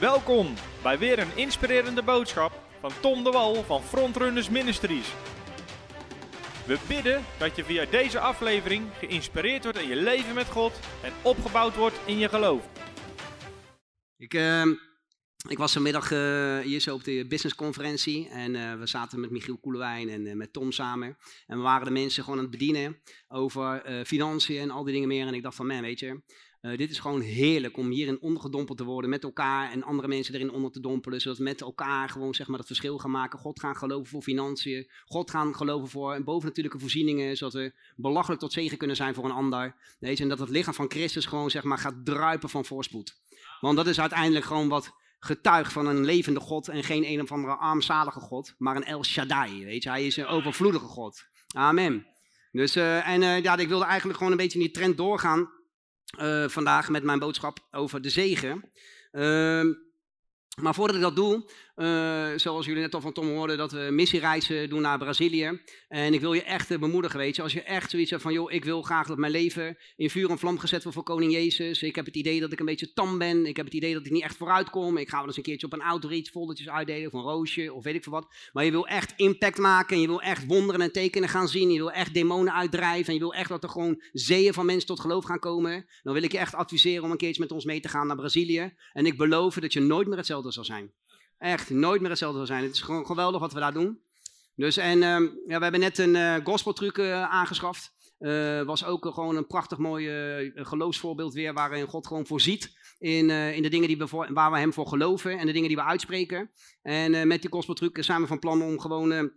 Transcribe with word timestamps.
Welkom 0.00 0.54
bij 0.82 0.98
weer 0.98 1.18
een 1.18 1.36
inspirerende 1.36 2.02
boodschap 2.02 2.62
van 2.80 2.90
Tom 3.00 3.24
de 3.24 3.30
Wal 3.30 3.62
van 3.64 3.82
Frontrunners 3.82 4.48
Ministries. 4.48 5.12
We 6.66 6.78
bidden 6.88 7.24
dat 7.38 7.56
je 7.56 7.64
via 7.64 7.84
deze 7.84 8.18
aflevering 8.18 8.84
geïnspireerd 8.98 9.62
wordt 9.62 9.78
in 9.78 9.88
je 9.88 9.96
leven 9.96 10.34
met 10.34 10.46
God 10.46 10.80
en 11.02 11.12
opgebouwd 11.22 11.76
wordt 11.76 12.00
in 12.04 12.18
je 12.18 12.28
geloof. 12.28 12.68
Ik, 14.16 14.34
uh, 14.34 14.66
ik 15.48 15.58
was 15.58 15.72
vanmiddag 15.72 16.10
uh, 16.10 16.58
hier 16.58 16.80
zo 16.80 16.94
op 16.94 17.04
de 17.04 17.26
businessconferentie 17.28 18.28
en 18.28 18.54
uh, 18.54 18.74
we 18.74 18.86
zaten 18.86 19.20
met 19.20 19.30
Michiel 19.30 19.58
Koelewijn 19.58 20.08
en 20.08 20.26
uh, 20.26 20.34
met 20.34 20.52
Tom 20.52 20.72
samen. 20.72 21.16
En 21.46 21.56
we 21.56 21.62
waren 21.62 21.86
de 21.86 21.92
mensen 21.92 22.22
gewoon 22.22 22.38
aan 22.38 22.44
het 22.44 22.58
bedienen 22.58 23.00
over 23.28 23.82
financiën 24.06 24.60
en 24.60 24.70
al 24.70 24.84
die 24.84 24.92
dingen 24.92 25.08
meer. 25.08 25.26
En 25.26 25.34
ik 25.34 25.42
dacht 25.42 25.56
van, 25.56 25.66
man, 25.66 25.80
weet 25.80 25.98
je, 25.98 26.20
uh, 26.62 26.76
dit 26.76 26.90
is 26.90 26.98
gewoon 26.98 27.20
heerlijk 27.20 27.76
om 27.76 27.90
hierin 27.90 28.20
ondergedompeld 28.20 28.78
te 28.78 28.84
worden 28.84 29.10
met 29.10 29.22
elkaar 29.22 29.72
en 29.72 29.82
andere 29.82 30.08
mensen 30.08 30.34
erin 30.34 30.50
onder 30.50 30.70
te 30.70 30.80
dompelen. 30.80 31.20
Zodat 31.20 31.38
we 31.38 31.44
met 31.44 31.60
elkaar 31.60 32.08
gewoon 32.08 32.34
zeg 32.34 32.46
maar, 32.46 32.58
het 32.58 32.66
verschil 32.66 32.98
gaan 32.98 33.10
maken. 33.10 33.38
God 33.38 33.60
gaan 33.60 33.76
geloven 33.76 34.06
voor 34.06 34.22
financiën. 34.22 34.90
God 35.04 35.30
gaan 35.30 35.54
geloven 35.54 35.88
voor 35.88 36.24
bovennatuurlijke 36.24 36.78
voorzieningen. 36.78 37.36
Zodat 37.36 37.54
we 37.54 37.72
belachelijk 37.96 38.40
tot 38.40 38.52
zegen 38.52 38.78
kunnen 38.78 38.96
zijn 38.96 39.14
voor 39.14 39.24
een 39.24 39.30
ander. 39.30 39.76
Je, 39.98 40.16
en 40.16 40.28
dat 40.28 40.38
het 40.38 40.48
lichaam 40.48 40.74
van 40.74 40.90
Christus 40.90 41.26
gewoon 41.26 41.50
zeg 41.50 41.62
maar, 41.62 41.78
gaat 41.78 42.04
druipen 42.04 42.48
van 42.48 42.64
voorspoed. 42.64 43.20
Want 43.60 43.76
dat 43.76 43.86
is 43.86 44.00
uiteindelijk 44.00 44.44
gewoon 44.44 44.68
wat 44.68 44.92
getuigt 45.18 45.72
van 45.72 45.86
een 45.86 46.04
levende 46.04 46.40
God. 46.40 46.68
En 46.68 46.84
geen 46.84 47.04
een 47.04 47.20
of 47.20 47.32
andere 47.32 47.56
armzalige 47.56 48.20
God. 48.20 48.54
Maar 48.58 48.76
een 48.76 48.84
El 48.84 49.04
Shaddai. 49.04 49.64
Weet 49.64 49.82
je, 49.82 49.88
hij 49.88 50.06
is 50.06 50.16
een 50.16 50.26
overvloedige 50.26 50.84
God. 50.84 51.24
Amen. 51.54 52.06
Dus, 52.52 52.76
uh, 52.76 53.08
en 53.08 53.22
uh, 53.22 53.42
ja, 53.42 53.56
ik 53.56 53.68
wilde 53.68 53.84
eigenlijk 53.84 54.18
gewoon 54.18 54.32
een 54.32 54.38
beetje 54.38 54.58
in 54.58 54.64
die 54.64 54.74
trend 54.74 54.96
doorgaan. 54.96 55.56
Uh, 56.16 56.48
vandaag 56.48 56.88
met 56.88 57.02
mijn 57.02 57.18
boodschap 57.18 57.66
over 57.70 58.00
de 58.00 58.10
zegen. 58.10 58.70
Uh, 59.12 59.74
maar 60.60 60.74
voordat 60.74 60.96
ik 60.96 61.02
dat 61.02 61.16
doe, 61.16 61.50
uh, 61.78 62.28
zoals 62.36 62.66
jullie 62.66 62.82
net 62.82 62.94
al 62.94 63.00
van 63.00 63.12
Tom 63.12 63.28
hoorden, 63.28 63.56
dat 63.56 63.72
we 63.72 63.88
missiereizen 63.90 64.68
doen 64.68 64.80
naar 64.80 64.98
Brazilië. 64.98 65.60
En 65.88 66.14
ik 66.14 66.20
wil 66.20 66.32
je 66.32 66.42
echt 66.42 66.78
bemoedigen, 66.80 67.18
weet 67.18 67.36
je. 67.36 67.42
Als 67.42 67.52
je 67.52 67.62
echt 67.62 67.90
zoiets 67.90 68.10
hebt 68.10 68.22
van, 68.22 68.32
joh, 68.32 68.52
ik 68.52 68.64
wil 68.64 68.82
graag 68.82 69.06
dat 69.06 69.18
mijn 69.18 69.32
leven 69.32 69.76
in 69.96 70.10
vuur 70.10 70.30
en 70.30 70.38
vlam 70.38 70.58
gezet 70.58 70.82
wordt 70.82 70.96
voor 70.98 71.06
koning 71.06 71.32
Jezus. 71.32 71.82
Ik 71.82 71.94
heb 71.94 72.06
het 72.06 72.16
idee 72.16 72.40
dat 72.40 72.52
ik 72.52 72.60
een 72.60 72.66
beetje 72.66 72.92
tam 72.92 73.18
ben. 73.18 73.46
Ik 73.46 73.56
heb 73.56 73.64
het 73.64 73.74
idee 73.74 73.94
dat 73.94 74.06
ik 74.06 74.12
niet 74.12 74.22
echt 74.22 74.36
vooruit 74.36 74.70
kom. 74.70 74.96
Ik 74.96 75.08
ga 75.08 75.16
wel 75.18 75.26
eens 75.26 75.36
een 75.36 75.42
keertje 75.42 75.66
op 75.66 75.72
een 75.72 75.82
outreach 75.82 76.26
foldertjes 76.26 76.68
uitdelen, 76.68 77.06
of 77.06 77.12
een 77.12 77.30
roosje, 77.30 77.72
of 77.72 77.84
weet 77.84 77.94
ik 77.94 78.02
veel 78.02 78.12
wat. 78.12 78.26
Maar 78.52 78.64
je 78.64 78.70
wil 78.70 78.86
echt 78.86 79.12
impact 79.16 79.58
maken 79.58 79.94
en 79.94 80.00
je 80.00 80.06
wil 80.06 80.22
echt 80.22 80.46
wonderen 80.46 80.80
en 80.80 80.92
tekenen 80.92 81.28
gaan 81.28 81.48
zien. 81.48 81.70
Je 81.70 81.78
wil 81.78 81.92
echt 81.92 82.14
demonen 82.14 82.54
uitdrijven 82.54 83.06
en 83.06 83.14
je 83.14 83.20
wil 83.20 83.34
echt 83.34 83.48
dat 83.48 83.62
er 83.62 83.68
gewoon 83.68 84.02
zeeën 84.12 84.52
van 84.52 84.66
mensen 84.66 84.86
tot 84.86 85.00
geloof 85.00 85.24
gaan 85.24 85.38
komen. 85.38 85.86
Dan 86.02 86.14
wil 86.14 86.22
ik 86.22 86.32
je 86.32 86.38
echt 86.38 86.54
adviseren 86.54 87.04
om 87.04 87.10
een 87.10 87.16
keertje 87.16 87.42
met 87.42 87.52
ons 87.52 87.64
mee 87.64 87.80
te 87.80 87.88
gaan 87.88 88.06
naar 88.06 88.16
Brazilië. 88.16 88.74
En 88.92 89.06
ik 89.06 89.16
beloof 89.16 89.54
dat 89.54 89.72
je 89.72 89.80
nooit 89.80 90.08
meer 90.08 90.16
hetzelfde 90.16 90.52
zal 90.52 90.64
zijn. 90.64 90.92
Echt 91.38 91.70
nooit 91.70 92.00
meer 92.00 92.10
hetzelfde 92.10 92.38
zal 92.38 92.46
zijn. 92.46 92.62
Het 92.62 92.74
is 92.74 92.80
gewoon 92.80 93.06
geweldig 93.06 93.40
wat 93.40 93.52
we 93.52 93.60
daar 93.60 93.72
doen. 93.72 94.00
Dus 94.54 94.76
en 94.76 94.96
uh, 94.96 95.02
ja, 95.46 95.56
we 95.56 95.62
hebben 95.62 95.80
net 95.80 95.98
een 95.98 96.14
uh, 96.14 96.34
gospeltruc 96.44 96.98
uh, 96.98 97.22
aangeschaft. 97.22 97.96
Uh, 98.18 98.62
was 98.62 98.84
ook 98.84 99.06
gewoon 99.14 99.36
een 99.36 99.46
prachtig 99.46 99.78
mooi 99.78 100.10
geloofsvoorbeeld 100.54 101.34
weer, 101.34 101.54
waarin 101.54 101.86
God 101.86 102.06
gewoon 102.06 102.26
voorziet 102.26 102.76
in, 102.98 103.30
in 103.30 103.62
de 103.62 103.68
dingen 103.68 103.88
die 103.88 103.98
we 103.98 104.06
voor, 104.06 104.32
waar 104.32 104.50
we 104.50 104.58
hem 104.58 104.72
voor 104.72 104.86
geloven 104.86 105.38
en 105.38 105.46
de 105.46 105.52
dingen 105.52 105.68
die 105.68 105.76
we 105.76 105.84
uitspreken. 105.84 106.50
En 106.82 107.28
met 107.28 107.42
die 107.42 107.50
gospeltruc 107.50 108.04
zijn 108.04 108.20
we 108.20 108.26
van 108.26 108.38
plan 108.38 108.62
om 108.62 108.80
gewoon 108.80 109.32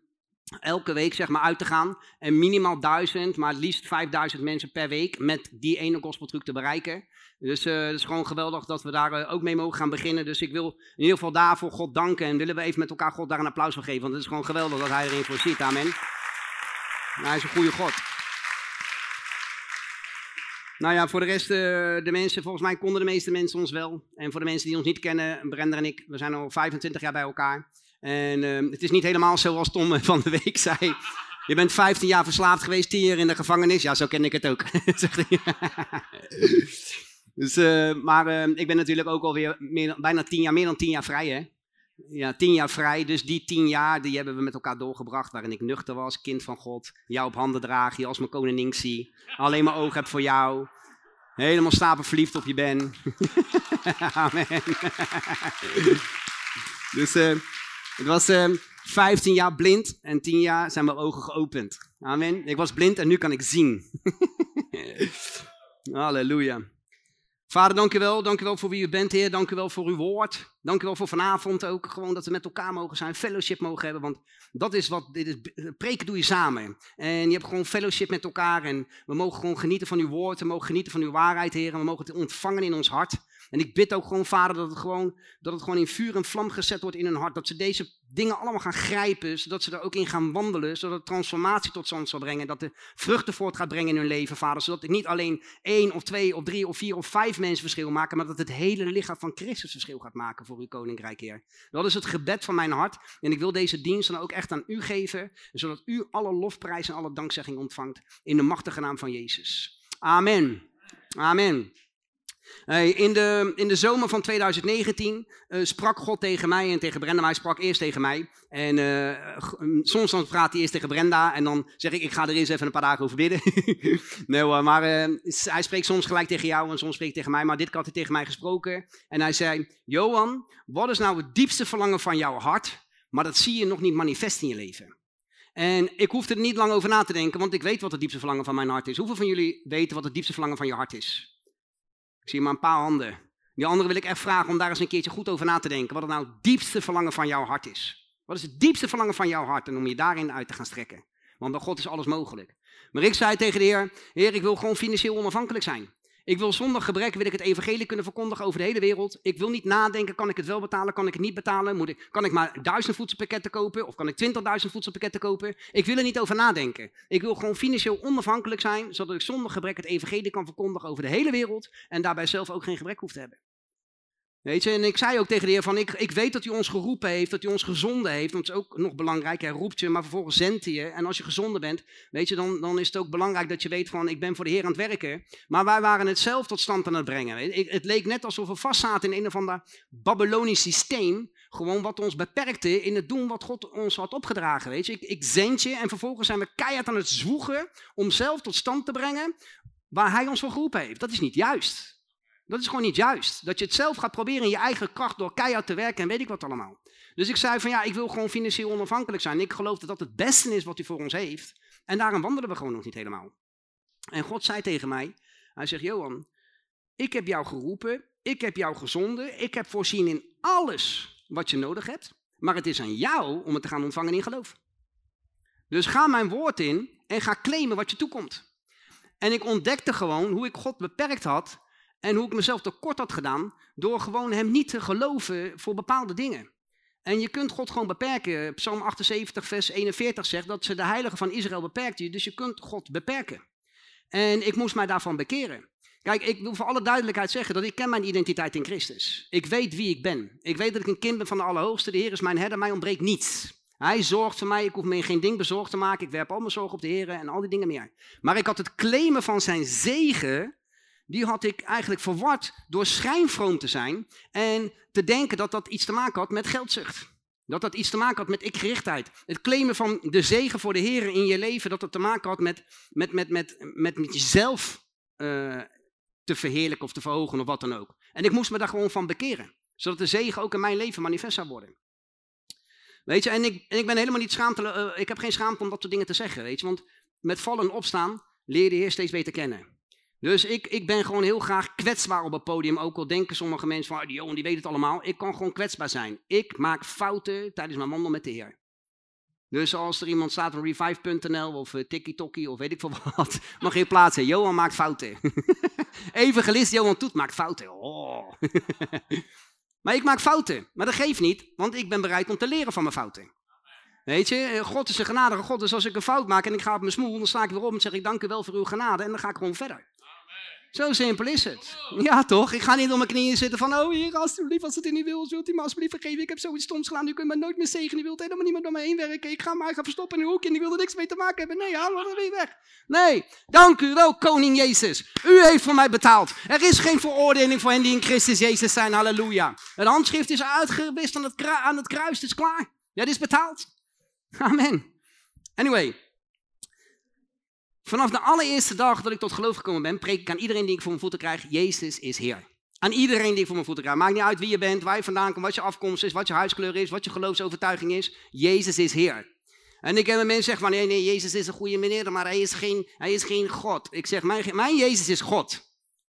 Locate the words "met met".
272.40-273.12, 272.90-273.30, 273.12-273.56, 273.30-273.98, 273.60-274.14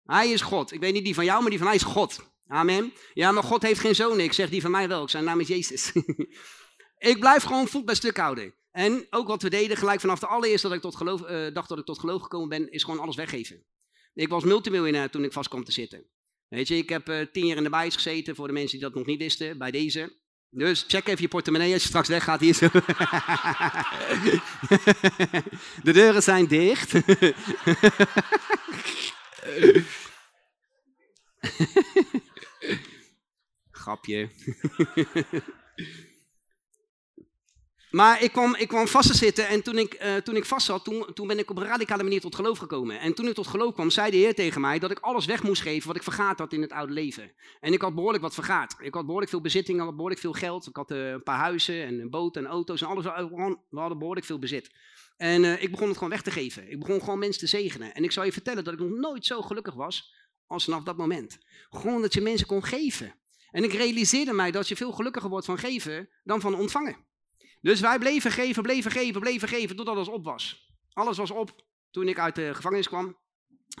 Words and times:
Hij 0.04 0.30
is 0.30 0.40
God. 0.40 0.72
Ik 0.72 0.80
weet 0.80 0.92
niet 0.92 1.04
die 1.04 1.14
van 1.14 1.24
jou, 1.24 1.40
maar 1.40 1.50
die 1.50 1.58
van 1.58 1.68
mij 1.68 1.76
is 1.76 1.82
God. 1.82 2.18
Amen. 2.46 2.92
Ja, 3.14 3.32
maar 3.32 3.42
God 3.42 3.62
heeft 3.62 3.80
geen 3.80 3.94
zoon. 3.94 4.20
Ik 4.20 4.32
zeg, 4.32 4.50
die 4.50 4.60
van 4.60 4.70
mij 4.70 4.88
wel. 4.88 5.08
Zijn 5.08 5.24
naam 5.24 5.40
is 5.40 5.48
Jezus. 5.48 5.92
ik 7.12 7.20
blijf 7.20 7.42
gewoon 7.42 7.68
voet 7.68 7.84
bij 7.84 7.94
stuk 7.94 8.16
houden. 8.16 8.54
En 8.74 9.06
ook 9.10 9.26
wat 9.26 9.42
we 9.42 9.50
deden, 9.50 9.76
gelijk 9.76 10.00
vanaf 10.00 10.18
de 10.18 10.26
allereerste 10.26 10.66
dat 10.66 10.76
ik 10.76 10.82
tot 10.82 10.96
geloof, 10.96 11.20
uh, 11.20 11.54
dag 11.54 11.66
dat 11.66 11.78
ik 11.78 11.84
tot 11.84 11.98
geloof 11.98 12.22
gekomen 12.22 12.48
ben, 12.48 12.70
is 12.70 12.82
gewoon 12.82 13.00
alles 13.00 13.16
weggeven. 13.16 13.64
Ik 14.14 14.28
was 14.28 14.44
multimiljonair 14.44 15.10
toen 15.10 15.24
ik 15.24 15.32
vast 15.32 15.48
kwam 15.48 15.64
te 15.64 15.72
zitten. 15.72 16.04
Weet 16.48 16.68
je, 16.68 16.76
ik 16.76 16.88
heb 16.88 17.08
uh, 17.08 17.26
tien 17.32 17.46
jaar 17.46 17.56
in 17.56 17.62
de 17.62 17.70
bijs 17.70 17.94
gezeten, 17.94 18.34
voor 18.34 18.46
de 18.46 18.52
mensen 18.52 18.78
die 18.78 18.86
dat 18.86 18.94
nog 18.94 19.06
niet 19.06 19.18
wisten, 19.18 19.58
bij 19.58 19.70
deze. 19.70 20.16
Dus 20.50 20.84
check 20.88 21.06
even 21.06 21.22
je 21.22 21.28
portemonnee 21.28 21.72
als 21.72 21.82
je 21.82 21.88
straks 21.88 22.08
weggaat 22.08 22.40
hier 22.40 22.54
zo. 22.54 22.68
de 25.82 25.92
deuren 25.92 26.22
zijn 26.22 26.46
dicht. 26.46 26.92
Grapje. 33.70 34.30
Maar 37.94 38.22
ik 38.22 38.32
kwam, 38.32 38.54
ik 38.54 38.68
kwam 38.68 38.86
vast 38.86 39.08
te 39.08 39.16
zitten 39.16 39.48
en 39.48 39.62
toen 39.62 39.78
ik, 39.78 40.04
uh, 40.04 40.16
toen 40.16 40.36
ik 40.36 40.44
vast 40.44 40.66
zat, 40.66 40.84
toen, 40.84 41.06
toen 41.14 41.26
ben 41.26 41.38
ik 41.38 41.50
op 41.50 41.56
een 41.56 41.66
radicale 41.66 42.02
manier 42.02 42.20
tot 42.20 42.34
geloof 42.34 42.58
gekomen. 42.58 43.00
En 43.00 43.14
toen 43.14 43.28
ik 43.28 43.34
tot 43.34 43.46
geloof 43.46 43.74
kwam, 43.74 43.90
zei 43.90 44.10
de 44.10 44.16
Heer 44.16 44.34
tegen 44.34 44.60
mij 44.60 44.78
dat 44.78 44.90
ik 44.90 44.98
alles 44.98 45.24
weg 45.24 45.42
moest 45.42 45.62
geven 45.62 45.86
wat 45.86 45.96
ik 45.96 46.02
vergaat 46.02 46.38
had 46.38 46.52
in 46.52 46.60
het 46.60 46.72
oude 46.72 46.92
leven. 46.92 47.32
En 47.60 47.72
ik 47.72 47.82
had 47.82 47.94
behoorlijk 47.94 48.22
wat 48.22 48.34
vergaat. 48.34 48.76
Ik 48.78 48.94
had 48.94 49.04
behoorlijk 49.04 49.30
veel 49.30 49.40
bezittingen, 49.40 49.80
ik 49.80 49.86
had 49.86 49.94
behoorlijk 49.94 50.20
veel 50.20 50.32
geld. 50.32 50.66
Ik 50.66 50.76
had 50.76 50.90
uh, 50.90 51.10
een 51.10 51.22
paar 51.22 51.38
huizen 51.38 51.84
en 51.84 52.00
een 52.00 52.10
boot 52.10 52.36
en 52.36 52.46
auto's 52.46 52.80
en 52.80 52.86
alles. 52.86 53.04
We 53.04 53.80
hadden 53.80 53.98
behoorlijk 53.98 54.26
veel 54.26 54.38
bezit. 54.38 54.70
En 55.16 55.44
uh, 55.44 55.62
ik 55.62 55.70
begon 55.70 55.86
het 55.88 55.96
gewoon 55.96 56.12
weg 56.12 56.22
te 56.22 56.30
geven. 56.30 56.70
Ik 56.70 56.78
begon 56.78 57.00
gewoon 57.00 57.18
mensen 57.18 57.40
te 57.40 57.46
zegenen. 57.46 57.94
En 57.94 58.04
ik 58.04 58.12
zal 58.12 58.24
je 58.24 58.32
vertellen 58.32 58.64
dat 58.64 58.72
ik 58.72 58.80
nog 58.80 58.90
nooit 58.90 59.26
zo 59.26 59.42
gelukkig 59.42 59.74
was 59.74 60.14
als 60.46 60.64
vanaf 60.64 60.82
dat 60.82 60.96
moment. 60.96 61.38
Gewoon 61.70 62.02
dat 62.02 62.14
je 62.14 62.20
mensen 62.20 62.46
kon 62.46 62.64
geven. 62.64 63.14
En 63.50 63.64
ik 63.64 63.72
realiseerde 63.72 64.32
mij 64.32 64.50
dat 64.50 64.68
je 64.68 64.76
veel 64.76 64.92
gelukkiger 64.92 65.30
wordt 65.30 65.46
van 65.46 65.58
geven 65.58 66.08
dan 66.24 66.40
van 66.40 66.54
ontvangen. 66.54 67.12
Dus 67.64 67.80
wij 67.80 67.98
bleven 67.98 68.30
geven, 68.30 68.62
bleven 68.62 68.90
geven, 68.90 69.20
bleven 69.20 69.48
geven, 69.48 69.76
totdat 69.76 69.94
alles 69.94 70.08
op 70.08 70.24
was. 70.24 70.68
Alles 70.92 71.16
was 71.16 71.30
op 71.30 71.64
toen 71.90 72.08
ik 72.08 72.18
uit 72.18 72.34
de 72.34 72.54
gevangenis 72.54 72.88
kwam. 72.88 73.16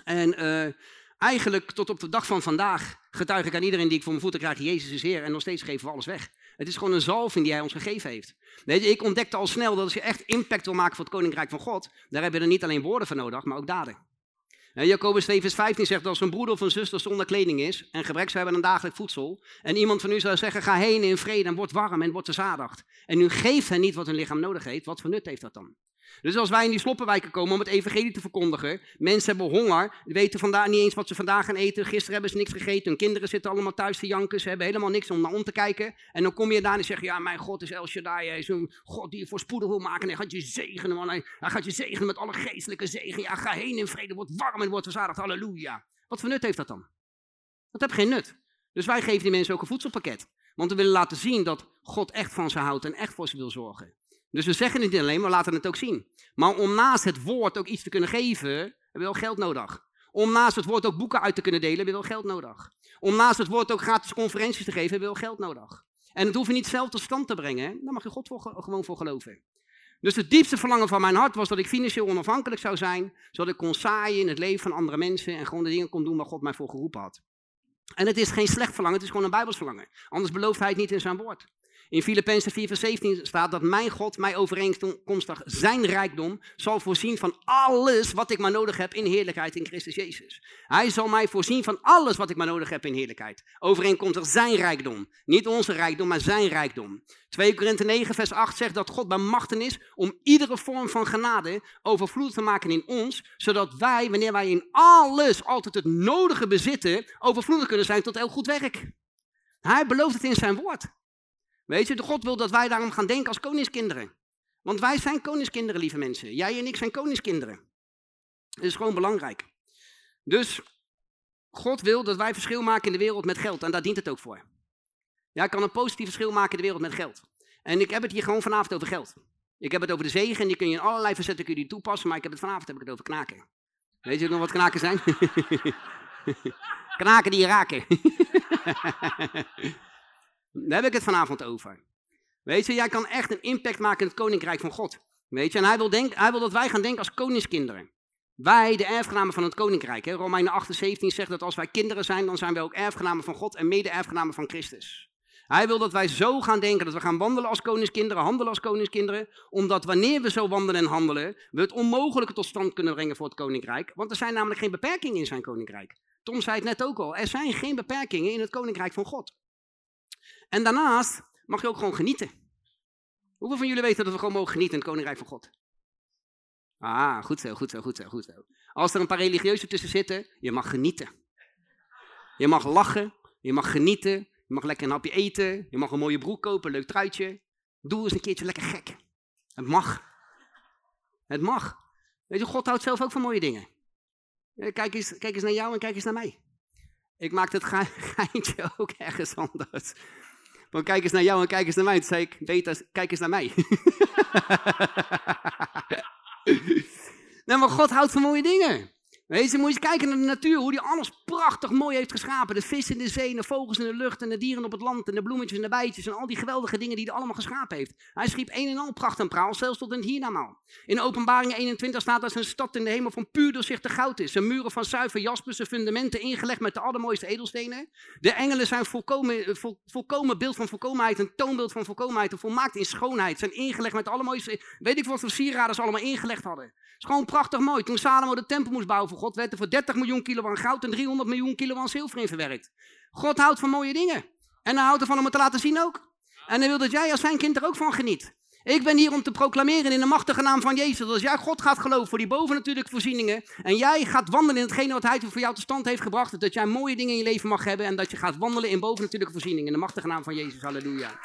En 0.04 0.42
uh, 0.42 0.72
eigenlijk 1.18 1.72
tot 1.72 1.90
op 1.90 2.00
de 2.00 2.08
dag 2.08 2.26
van 2.26 2.42
vandaag 2.42 2.96
getuig 3.10 3.46
ik 3.46 3.54
aan 3.54 3.62
iedereen 3.62 3.88
die 3.88 3.96
ik 3.96 4.02
voor 4.02 4.12
mijn 4.12 4.22
voeten 4.22 4.40
krijg, 4.40 4.58
Jezus 4.58 4.90
is 4.90 5.02
Heer. 5.02 5.22
En 5.22 5.32
nog 5.32 5.40
steeds 5.40 5.62
geven 5.62 5.86
we 5.86 5.92
alles 5.92 6.06
weg. 6.06 6.30
Het 6.56 6.68
is 6.68 6.76
gewoon 6.76 6.92
een 6.92 7.00
zalving 7.00 7.44
die 7.44 7.54
hij 7.54 7.62
ons 7.62 7.72
gegeven 7.72 8.10
heeft. 8.10 8.34
Weet 8.64 8.82
je, 8.82 8.90
ik 8.90 9.02
ontdekte 9.02 9.36
al 9.36 9.46
snel 9.46 9.74
dat 9.74 9.84
als 9.84 9.94
je 9.94 10.00
echt 10.00 10.20
impact 10.20 10.64
wil 10.64 10.74
maken 10.74 10.96
voor 10.96 11.04
het 11.04 11.14
Koninkrijk 11.14 11.50
van 11.50 11.58
God, 11.58 11.88
daar 12.08 12.22
hebben 12.22 12.40
we 12.40 12.46
er 12.46 12.52
niet 12.52 12.64
alleen 12.64 12.82
woorden 12.82 13.06
voor 13.06 13.16
nodig, 13.16 13.44
maar 13.44 13.56
ook 13.56 13.66
daden. 13.66 13.98
En 14.74 14.86
Jacobus 14.86 15.24
2 15.24 15.40
vers 15.40 15.54
15 15.54 15.86
zegt, 15.86 16.06
als 16.06 16.20
een 16.20 16.30
broeder 16.30 16.54
of 16.54 16.60
een 16.60 16.70
zuster 16.70 17.00
zonder 17.00 17.26
kleding 17.26 17.60
is 17.60 17.88
en 17.90 18.04
gebrek 18.04 18.30
zou 18.30 18.44
hebben 18.44 18.54
aan 18.54 18.70
dagelijks 18.70 18.98
voedsel, 18.98 19.42
en 19.62 19.76
iemand 19.76 20.00
van 20.00 20.10
u 20.10 20.20
zou 20.20 20.36
zeggen, 20.36 20.62
ga 20.62 20.74
heen 20.74 21.02
in 21.02 21.16
vrede 21.16 21.48
en 21.48 21.54
word 21.54 21.72
warm 21.72 22.02
en 22.02 22.12
word 22.12 22.24
verzadigd. 22.24 22.84
En 23.06 23.20
u 23.20 23.28
geeft 23.28 23.68
hen 23.68 23.80
niet 23.80 23.94
wat 23.94 24.06
hun 24.06 24.14
lichaam 24.14 24.40
nodig 24.40 24.64
heeft, 24.64 24.86
wat 24.86 25.00
voor 25.00 25.10
nut 25.10 25.26
heeft 25.26 25.40
dat 25.40 25.54
dan? 25.54 25.74
Dus 26.20 26.36
als 26.36 26.50
wij 26.50 26.64
in 26.64 26.70
die 26.70 26.78
sloppenwijken 26.78 27.30
komen 27.30 27.52
om 27.52 27.58
het 27.58 27.68
evangelie 27.68 28.12
te 28.12 28.20
verkondigen, 28.20 28.80
mensen 28.98 29.36
hebben 29.36 29.58
honger, 29.58 29.94
weten 30.04 30.40
vandaag 30.40 30.66
niet 30.66 30.80
eens 30.80 30.94
wat 30.94 31.08
ze 31.08 31.14
vandaag 31.14 31.44
gaan 31.46 31.56
eten, 31.56 31.84
gisteren 31.84 32.12
hebben 32.12 32.30
ze 32.30 32.36
niks 32.36 32.52
gegeten, 32.52 32.88
hun 32.88 32.96
kinderen 32.96 33.28
zitten 33.28 33.50
allemaal 33.50 33.74
thuis 33.74 33.98
te 33.98 34.06
janken, 34.06 34.40
ze 34.40 34.48
hebben 34.48 34.66
helemaal 34.66 34.88
niks 34.88 35.10
om 35.10 35.20
naar 35.20 35.32
om 35.32 35.44
te 35.44 35.52
kijken. 35.52 35.94
En 36.12 36.22
dan 36.22 36.32
kom 36.32 36.52
je 36.52 36.60
daar 36.60 36.76
en 36.76 36.84
zeg 36.84 37.00
je, 37.00 37.06
ja 37.06 37.18
mijn 37.18 37.38
God 37.38 37.62
is 37.62 37.70
El 37.70 37.86
Shaddai, 37.86 38.28
hij 38.28 38.38
is 38.38 38.48
een 38.48 38.72
God 38.84 39.10
die 39.10 39.20
je 39.20 39.26
voorspoedig 39.26 39.68
wil 39.68 39.78
maken 39.78 40.02
en 40.02 40.08
hij 40.08 40.16
gaat 40.16 40.30
je 40.30 40.40
zegenen, 40.40 40.96
man. 40.96 41.08
Hij, 41.08 41.24
gaat 41.40 41.64
je 41.64 41.70
zegenen 41.70 42.06
met 42.06 42.16
alle 42.16 42.32
geestelijke 42.32 42.86
zegen. 42.86 43.22
Ja, 43.22 43.34
ga 43.34 43.52
heen 43.52 43.78
in 43.78 43.86
vrede, 43.86 44.14
word 44.14 44.30
warm 44.36 44.62
en 44.62 44.68
word 44.68 44.84
verzadigd, 44.84 45.18
halleluja. 45.18 45.84
Wat 46.08 46.20
voor 46.20 46.28
nut 46.28 46.42
heeft 46.42 46.56
dat 46.56 46.68
dan? 46.68 46.86
Dat 47.70 47.80
heeft 47.80 47.92
geen 47.92 48.08
nut. 48.08 48.36
Dus 48.72 48.86
wij 48.86 49.02
geven 49.02 49.22
die 49.22 49.30
mensen 49.30 49.54
ook 49.54 49.60
een 49.60 49.66
voedselpakket. 49.66 50.28
Want 50.54 50.70
we 50.70 50.76
willen 50.76 50.92
laten 50.92 51.16
zien 51.16 51.44
dat 51.44 51.66
God 51.82 52.10
echt 52.10 52.32
van 52.32 52.50
ze 52.50 52.58
houdt 52.58 52.84
en 52.84 52.94
echt 52.94 53.14
voor 53.14 53.28
ze 53.28 53.36
wil 53.36 53.50
zorgen. 53.50 53.94
Dus 54.34 54.46
we 54.46 54.52
zeggen 54.52 54.80
het 54.80 54.90
niet 54.90 55.00
alleen, 55.00 55.20
maar 55.20 55.30
we 55.30 55.36
laten 55.36 55.54
het 55.54 55.66
ook 55.66 55.76
zien. 55.76 56.06
Maar 56.34 56.56
om 56.56 56.74
naast 56.74 57.04
het 57.04 57.22
woord 57.22 57.58
ook 57.58 57.66
iets 57.66 57.82
te 57.82 57.88
kunnen 57.88 58.08
geven, 58.08 58.50
hebben 58.50 58.74
we 58.92 58.98
wel 58.98 59.12
geld 59.12 59.38
nodig. 59.38 59.86
Om 60.12 60.32
naast 60.32 60.56
het 60.56 60.64
woord 60.64 60.86
ook 60.86 60.96
boeken 60.96 61.20
uit 61.20 61.34
te 61.34 61.40
kunnen 61.40 61.60
delen, 61.60 61.76
hebben 61.76 61.94
we 61.94 62.00
wel 62.00 62.10
geld 62.10 62.24
nodig. 62.24 62.70
Om 63.00 63.16
naast 63.16 63.38
het 63.38 63.48
woord 63.48 63.72
ook 63.72 63.80
gratis 63.80 64.14
conferenties 64.14 64.64
te 64.64 64.72
geven, 64.72 64.90
hebben 64.90 65.08
we 65.08 65.20
wel 65.20 65.28
geld 65.28 65.38
nodig. 65.38 65.84
En 66.12 66.26
het 66.26 66.34
hoef 66.34 66.46
je 66.46 66.52
niet 66.52 66.66
zelf 66.66 66.88
tot 66.88 67.00
stand 67.00 67.26
te 67.26 67.34
brengen, 67.34 67.84
daar 67.84 67.92
mag 67.92 68.02
je 68.02 68.08
God 68.08 68.28
gewoon 68.42 68.84
voor 68.84 68.96
geloven. 68.96 69.40
Dus 70.00 70.16
het 70.16 70.30
diepste 70.30 70.56
verlangen 70.56 70.88
van 70.88 71.00
mijn 71.00 71.14
hart 71.14 71.34
was 71.34 71.48
dat 71.48 71.58
ik 71.58 71.66
financieel 71.66 72.08
onafhankelijk 72.08 72.60
zou 72.60 72.76
zijn, 72.76 73.12
zodat 73.30 73.52
ik 73.52 73.58
kon 73.58 73.74
zaaien 73.74 74.20
in 74.20 74.28
het 74.28 74.38
leven 74.38 74.60
van 74.60 74.72
andere 74.72 74.96
mensen 74.96 75.36
en 75.36 75.46
gewoon 75.46 75.64
de 75.64 75.70
dingen 75.70 75.88
kon 75.88 76.04
doen 76.04 76.16
waar 76.16 76.26
God 76.26 76.42
mij 76.42 76.54
voor 76.54 76.68
geroepen 76.68 77.00
had. 77.00 77.22
En 77.94 78.06
het 78.06 78.16
is 78.16 78.30
geen 78.30 78.48
slecht 78.48 78.74
verlangen, 78.74 78.96
het 78.96 79.02
is 79.06 79.10
gewoon 79.10 79.24
een 79.24 79.30
Bijbels 79.30 79.56
verlangen. 79.56 79.88
Anders 80.08 80.32
belooft 80.32 80.58
hij 80.58 80.68
het 80.68 80.76
niet 80.76 80.92
in 80.92 81.00
zijn 81.00 81.16
woord. 81.16 81.46
In 81.94 82.02
Filippenzen 82.02 82.52
4 82.52 82.66
vers 82.66 82.80
17 82.80 83.18
staat 83.22 83.50
dat 83.50 83.62
mijn 83.62 83.90
God 83.90 84.18
mij 84.18 84.36
overeenkomstig 84.36 85.40
zijn 85.44 85.86
rijkdom 85.86 86.40
zal 86.56 86.80
voorzien 86.80 87.18
van 87.18 87.36
alles 87.44 88.12
wat 88.12 88.30
ik 88.30 88.38
maar 88.38 88.50
nodig 88.50 88.76
heb 88.76 88.94
in 88.94 89.04
heerlijkheid 89.04 89.56
in 89.56 89.66
Christus 89.66 89.94
Jezus. 89.94 90.42
Hij 90.66 90.90
zal 90.90 91.08
mij 91.08 91.28
voorzien 91.28 91.64
van 91.64 91.78
alles 91.82 92.16
wat 92.16 92.30
ik 92.30 92.36
maar 92.36 92.46
nodig 92.46 92.70
heb 92.70 92.86
in 92.86 92.94
heerlijkheid. 92.94 93.44
Overeenkomstig 93.58 94.26
zijn 94.26 94.54
rijkdom. 94.54 95.08
Niet 95.24 95.46
onze 95.46 95.72
rijkdom, 95.72 96.08
maar 96.08 96.20
zijn 96.20 96.48
rijkdom. 96.48 97.02
2 97.28 97.54
Korinthe 97.54 97.84
9 97.84 98.14
vers 98.14 98.32
8 98.32 98.56
zegt 98.56 98.74
dat 98.74 98.90
God 98.90 99.08
bij 99.08 99.18
machten 99.18 99.60
is 99.60 99.78
om 99.94 100.18
iedere 100.22 100.58
vorm 100.58 100.88
van 100.88 101.06
genade 101.06 101.62
overvloed 101.82 102.34
te 102.34 102.40
maken 102.40 102.70
in 102.70 102.82
ons, 102.86 103.24
zodat 103.36 103.74
wij, 103.74 104.10
wanneer 104.10 104.32
wij 104.32 104.50
in 104.50 104.68
alles 104.70 105.44
altijd 105.44 105.74
het 105.74 105.84
nodige 105.84 106.46
bezitten, 106.46 107.04
overvloedig 107.18 107.66
kunnen 107.66 107.86
zijn 107.86 108.02
tot 108.02 108.16
elk 108.16 108.30
goed 108.30 108.46
werk. 108.46 108.90
Hij 109.60 109.86
belooft 109.86 110.14
het 110.14 110.24
in 110.24 110.34
zijn 110.34 110.54
woord. 110.54 110.86
Weet 111.64 111.86
je, 111.86 112.02
God 112.02 112.24
wil 112.24 112.36
dat 112.36 112.50
wij 112.50 112.68
daarom 112.68 112.90
gaan 112.90 113.06
denken 113.06 113.28
als 113.28 113.40
koningskinderen. 113.40 114.12
Want 114.62 114.80
wij 114.80 114.98
zijn 114.98 115.20
koningskinderen, 115.20 115.80
lieve 115.80 115.98
mensen. 115.98 116.34
Jij 116.34 116.58
en 116.58 116.66
ik 116.66 116.76
zijn 116.76 116.90
koningskinderen. 116.90 117.60
Dat 118.48 118.64
is 118.64 118.76
gewoon 118.76 118.94
belangrijk. 118.94 119.44
Dus 120.22 120.60
God 121.50 121.80
wil 121.80 122.04
dat 122.04 122.16
wij 122.16 122.32
verschil 122.32 122.62
maken 122.62 122.86
in 122.86 122.92
de 122.92 122.98
wereld 122.98 123.24
met 123.24 123.38
geld. 123.38 123.62
En 123.62 123.70
daar 123.70 123.82
dient 123.82 123.96
het 123.96 124.08
ook 124.08 124.18
voor. 124.18 124.44
Ja, 125.32 125.44
ik 125.44 125.50
kan 125.50 125.62
een 125.62 125.70
positief 125.70 126.04
verschil 126.04 126.32
maken 126.32 126.50
in 126.50 126.56
de 126.56 126.62
wereld 126.62 126.80
met 126.80 126.94
geld. 126.94 127.20
En 127.62 127.80
ik 127.80 127.90
heb 127.90 128.02
het 128.02 128.12
hier 128.12 128.22
gewoon 128.22 128.42
vanavond 128.42 128.74
over 128.74 128.86
geld. 128.86 129.14
Ik 129.58 129.72
heb 129.72 129.80
het 129.80 129.90
over 129.90 130.04
de 130.04 130.10
zegen 130.10 130.40
en 130.40 130.46
die 130.46 130.56
kun 130.56 130.68
je 130.68 130.74
in 130.74 130.80
allerlei 130.80 131.14
verzetten 131.14 131.44
kun 131.44 131.56
je 131.56 131.66
toepassen. 131.66 132.08
Maar 132.08 132.16
ik 132.16 132.22
heb 132.22 132.32
het 132.32 132.40
vanavond 132.40 132.66
heb 132.66 132.76
ik 132.76 132.82
het 132.82 132.90
over 132.90 133.04
knaken. 133.04 133.44
Weet 134.00 134.20
je 134.20 134.28
nog 134.28 134.38
wat 134.38 134.50
knaken 134.50 134.80
zijn? 134.80 135.00
knaken 136.96 137.30
die 137.30 137.40
je 137.40 137.46
raken. 137.46 137.84
Daar 140.56 140.82
heb 140.82 140.84
ik 140.84 140.92
het 140.92 141.02
vanavond 141.02 141.44
over. 141.44 141.80
Weet 142.42 142.66
je, 142.66 142.74
jij 142.74 142.88
kan 142.88 143.06
echt 143.06 143.30
een 143.30 143.42
impact 143.42 143.78
maken 143.78 144.00
in 144.00 144.06
het 144.06 144.16
koninkrijk 144.16 144.60
van 144.60 144.70
God. 144.70 144.98
Weet 145.28 145.52
je, 145.52 145.58
en 145.58 145.64
hij 145.64 145.76
wil, 145.76 145.90
denk, 145.90 146.14
hij 146.14 146.30
wil 146.30 146.40
dat 146.40 146.52
wij 146.52 146.68
gaan 146.68 146.82
denken 146.82 146.98
als 146.98 147.14
koningskinderen. 147.14 147.90
Wij, 148.34 148.76
de 148.76 148.84
erfgenamen 148.84 149.32
van 149.32 149.42
het 149.42 149.54
koninkrijk. 149.54 150.04
Hè? 150.04 150.12
Romeinen 150.12 150.52
8, 150.52 150.74
17 150.74 151.10
zegt 151.10 151.30
dat 151.30 151.42
als 151.42 151.54
wij 151.54 151.66
kinderen 151.66 152.04
zijn, 152.04 152.26
dan 152.26 152.38
zijn 152.38 152.54
wij 152.54 152.62
ook 152.62 152.72
erfgenamen 152.72 153.24
van 153.24 153.34
God 153.34 153.56
en 153.56 153.68
mede-erfgenamen 153.68 154.34
van 154.34 154.48
Christus. 154.48 155.10
Hij 155.46 155.66
wil 155.66 155.78
dat 155.78 155.92
wij 155.92 156.08
zo 156.08 156.40
gaan 156.40 156.60
denken, 156.60 156.84
dat 156.84 156.94
we 156.94 157.00
gaan 157.00 157.18
wandelen 157.18 157.50
als 157.50 157.62
koningskinderen, 157.62 158.22
handelen 158.22 158.48
als 158.48 158.60
koningskinderen, 158.60 159.28
omdat 159.50 159.84
wanneer 159.84 160.22
we 160.22 160.30
zo 160.30 160.48
wandelen 160.48 160.80
en 160.80 160.88
handelen, 160.88 161.36
we 161.50 161.60
het 161.60 161.72
onmogelijke 161.72 162.32
tot 162.32 162.46
stand 162.46 162.72
kunnen 162.72 162.94
brengen 162.94 163.16
voor 163.16 163.26
het 163.26 163.34
koninkrijk. 163.34 163.92
Want 163.94 164.10
er 164.10 164.16
zijn 164.16 164.34
namelijk 164.34 164.60
geen 164.60 164.70
beperkingen 164.70 165.18
in 165.18 165.26
zijn 165.26 165.42
koninkrijk. 165.42 165.96
Tom 166.22 166.40
zei 166.40 166.56
het 166.56 166.64
net 166.64 166.82
ook 166.82 166.98
al, 166.98 167.16
er 167.16 167.26
zijn 167.26 167.52
geen 167.52 167.74
beperkingen 167.74 168.32
in 168.32 168.40
het 168.40 168.50
koninkrijk 168.50 168.92
van 168.92 169.04
God. 169.04 169.32
En 170.48 170.64
daarnaast 170.64 171.22
mag 171.46 171.60
je 171.60 171.68
ook 171.68 171.76
gewoon 171.76 171.94
genieten. 171.94 172.30
Hoeveel 173.36 173.58
van 173.58 173.68
jullie 173.68 173.82
weten 173.82 174.04
dat 174.04 174.12
we 174.12 174.18
gewoon 174.18 174.34
mogen 174.34 174.52
genieten 174.52 174.74
in 174.74 174.80
het 174.80 174.88
Koninkrijk 174.88 175.18
van 175.18 175.26
God? 175.26 175.50
Ah, 176.78 177.24
goed 177.24 177.40
zo, 177.40 177.54
goed 177.54 177.70
zo, 177.70 177.80
goed 177.80 177.96
zo, 177.96 178.04
goed 178.04 178.24
zo. 178.24 178.32
Als 178.72 178.94
er 178.94 179.00
een 179.00 179.06
paar 179.06 179.18
religieuzen 179.18 179.68
tussen 179.68 179.88
zitten, 179.88 180.26
je 180.40 180.52
mag 180.52 180.70
genieten. 180.70 181.08
Je 182.36 182.48
mag 182.48 182.66
lachen, 182.66 183.14
je 183.40 183.52
mag 183.52 183.70
genieten, 183.70 184.28
je 184.46 184.54
mag 184.54 184.64
lekker 184.64 184.86
een 184.86 184.92
hapje 184.92 185.10
eten, 185.10 185.66
je 185.70 185.78
mag 185.78 185.90
een 185.90 185.98
mooie 185.98 186.18
broek 186.18 186.42
kopen, 186.42 186.70
een 186.70 186.76
leuk 186.76 186.86
truitje. 186.86 187.40
Doe 187.80 188.02
eens 188.02 188.12
een 188.12 188.20
keertje 188.20 188.44
lekker 188.44 188.62
gek. 188.62 188.96
Het 189.54 189.66
mag. 189.66 190.02
Het 191.26 191.40
mag. 191.40 191.78
Weet 192.26 192.40
je, 192.40 192.46
God 192.46 192.66
houdt 192.66 192.82
zelf 192.82 193.02
ook 193.02 193.12
van 193.12 193.20
mooie 193.20 193.40
dingen. 193.40 193.68
Kijk 194.54 194.94
eens, 194.94 195.18
kijk 195.18 195.34
eens 195.34 195.42
naar 195.42 195.52
jou 195.52 195.72
en 195.72 195.78
kijk 195.78 195.94
eens 195.94 196.04
naar 196.04 196.12
mij. 196.12 196.43
Ik 197.24 197.32
maakte 197.32 197.56
het 197.56 197.64
geintje 198.14 198.70
ook 198.76 198.90
ergens 198.90 199.36
anders. 199.36 199.92
Maar 200.70 200.82
kijk 200.82 201.02
eens 201.02 201.12
naar 201.12 201.22
jou 201.22 201.40
en 201.40 201.46
kijk 201.46 201.66
eens 201.66 201.76
naar 201.76 201.84
mij. 201.84 201.94
Toen 201.94 202.04
zei 202.04 202.22
ik, 202.22 202.36
Beta, 202.40 202.74
kijk 202.92 203.10
eens 203.10 203.20
naar 203.20 203.28
mij. 203.28 203.52
nee, 207.46 207.56
maar 207.56 207.68
God 207.68 207.90
houdt 207.90 208.12
van 208.12 208.22
mooie 208.22 208.42
dingen. 208.42 208.93
Weet 209.26 209.50
je, 209.50 209.58
moet 209.58 209.72
je 209.72 209.78
kijken 209.78 210.08
naar 210.08 210.16
de 210.16 210.24
natuur, 210.24 210.56
hoe 210.56 210.70
die 210.70 210.80
alles 210.80 211.10
prachtig 211.24 211.70
mooi 211.70 211.96
heeft 211.96 212.10
geschapen. 212.10 212.54
De 212.54 212.62
vis 212.62 212.90
in 212.90 212.98
de 212.98 213.08
zee, 213.08 213.34
de 213.34 213.42
vogels 213.42 213.78
in 213.78 213.84
de 213.84 213.94
lucht 213.94 214.22
en 214.22 214.28
de 214.28 214.38
dieren 214.38 214.64
op 214.64 214.72
het 214.72 214.80
land 214.80 215.08
en 215.08 215.14
de 215.14 215.22
bloemetjes 215.22 215.58
en 215.58 215.64
de 215.64 215.70
bijtjes 215.70 216.06
en 216.06 216.16
al 216.16 216.26
die 216.26 216.36
geweldige 216.36 216.78
dingen 216.78 216.96
die 216.96 217.04
hij 217.04 217.14
allemaal 217.14 217.34
geschapen 217.34 217.76
heeft. 217.76 217.94
Hij 218.14 218.28
schiep 218.28 218.48
een 218.52 218.68
en 218.68 218.78
al 218.78 218.92
pracht 218.92 219.20
en 219.20 219.28
praal, 219.28 219.54
zelfs 219.54 219.78
tot 219.78 219.92
in 219.92 219.98
het 219.98 220.06
hiernamaal. 220.06 220.62
In 220.86 221.00
openbaring 221.00 221.56
21 221.56 222.00
staat 222.00 222.20
dat 222.20 222.32
zijn 222.32 222.44
stad 222.44 222.76
in 222.76 222.84
de 222.84 222.90
hemel 222.90 223.10
van 223.10 223.30
puur 223.30 223.52
doorzichtig 223.52 223.94
goud 223.94 224.20
is. 224.20 224.32
Zijn 224.32 224.46
muren 224.46 224.70
van 224.70 224.84
zuiver 224.84 225.20
jasper, 225.20 225.54
zijn 225.54 225.68
fundamenten 225.68 226.20
ingelegd 226.20 226.60
met 226.60 226.74
de 226.74 226.80
allermooiste 226.80 227.26
edelstenen. 227.26 227.88
De 228.20 228.32
engelen 228.32 228.66
zijn 228.66 228.84
volkomen, 228.84 229.46
eh, 229.46 229.54
volkomen 229.86 230.38
beeld 230.38 230.56
van 230.56 230.68
volkomenheid, 230.68 231.18
een 231.18 231.32
toonbeeld 231.36 231.72
van 231.72 231.84
volkomenheid, 231.84 232.32
een 232.32 232.38
volmaakt 232.38 232.76
in 232.76 232.84
schoonheid. 232.84 233.38
Zijn 233.38 233.54
ingelegd 233.54 233.94
met 233.94 234.04
de 234.04 234.10
allermooiste, 234.10 234.60
weet 234.78 234.98
ik 234.98 235.04
wat 235.04 235.20
voor 235.20 235.30
sieraden 235.30 235.74
ze 235.74 235.82
allemaal 235.82 236.00
ingelegd 236.00 236.44
hadden. 236.44 236.64
Het 236.64 237.02
is 237.02 237.08
gewoon 237.08 237.24
prachtig 237.24 237.60
mooi. 237.60 237.82
Toen 237.82 237.98
Salomo 237.98 238.34
de 238.34 238.46
tempel 238.46 238.72
moest 238.72 238.86
bouwen 238.86 239.08
God 239.24 239.36
werd 239.36 239.52
er 239.52 239.58
voor 239.58 239.70
30 239.70 239.94
miljoen 239.94 240.22
kilo 240.22 240.48
aan 240.48 240.56
goud 240.56 240.84
en 240.84 240.90
300 240.90 241.28
miljoen 241.28 241.54
kilo 241.54 241.76
aan 241.76 241.88
zilver 241.88 242.18
in 242.18 242.28
verwerkt. 242.28 242.70
God 243.10 243.38
houdt 243.38 243.60
van 243.60 243.70
mooie 243.70 243.92
dingen. 243.92 244.24
En 244.62 244.76
hij 244.76 244.84
houdt 244.84 245.00
ervan 245.00 245.18
om 245.18 245.24
het 245.24 245.32
te 245.32 245.38
laten 245.38 245.60
zien 245.60 245.80
ook. 245.80 246.12
En 246.46 246.60
hij 246.60 246.68
wil 246.68 246.78
dat 246.78 246.90
jij 246.90 247.10
als 247.10 247.20
zijn 247.20 247.38
kind 247.38 247.56
er 247.56 247.64
ook 247.64 247.76
van 247.76 247.92
geniet. 247.92 248.34
Ik 248.62 248.82
ben 248.82 248.96
hier 248.96 249.12
om 249.12 249.22
te 249.22 249.30
proclameren 249.30 249.92
in 249.92 250.00
de 250.00 250.06
machtige 250.06 250.42
naam 250.42 250.60
van 250.60 250.76
Jezus. 250.76 250.98
Dat 250.98 251.08
als 251.08 251.22
jij 251.22 251.36
God 251.36 251.62
gaat 251.62 251.78
geloven 251.78 252.08
voor 252.08 252.18
die 252.18 252.26
bovennatuurlijke 252.26 252.90
voorzieningen. 252.90 253.42
En 253.62 253.76
jij 253.76 254.04
gaat 254.04 254.28
wandelen 254.28 254.56
in 254.56 254.68
hetgene 254.68 254.92
wat 254.92 255.02
hij 255.02 255.20
voor 255.20 255.40
jou 255.40 255.54
tot 255.54 255.62
stand 255.62 255.84
heeft 255.84 256.02
gebracht. 256.02 256.40
Dat 256.40 256.54
jij 256.54 256.66
mooie 256.66 256.96
dingen 256.96 257.12
in 257.12 257.18
je 257.18 257.24
leven 257.24 257.48
mag 257.48 257.64
hebben. 257.64 257.86
En 257.86 257.96
dat 257.96 258.10
je 258.10 258.16
gaat 258.16 258.36
wandelen 258.36 258.70
in 258.70 258.80
bovennatuurlijke 258.80 259.32
voorzieningen. 259.32 259.66
In 259.66 259.72
de 259.72 259.78
machtige 259.78 260.06
naam 260.06 260.22
van 260.22 260.34
Jezus. 260.34 260.60
Halleluja. 260.60 261.20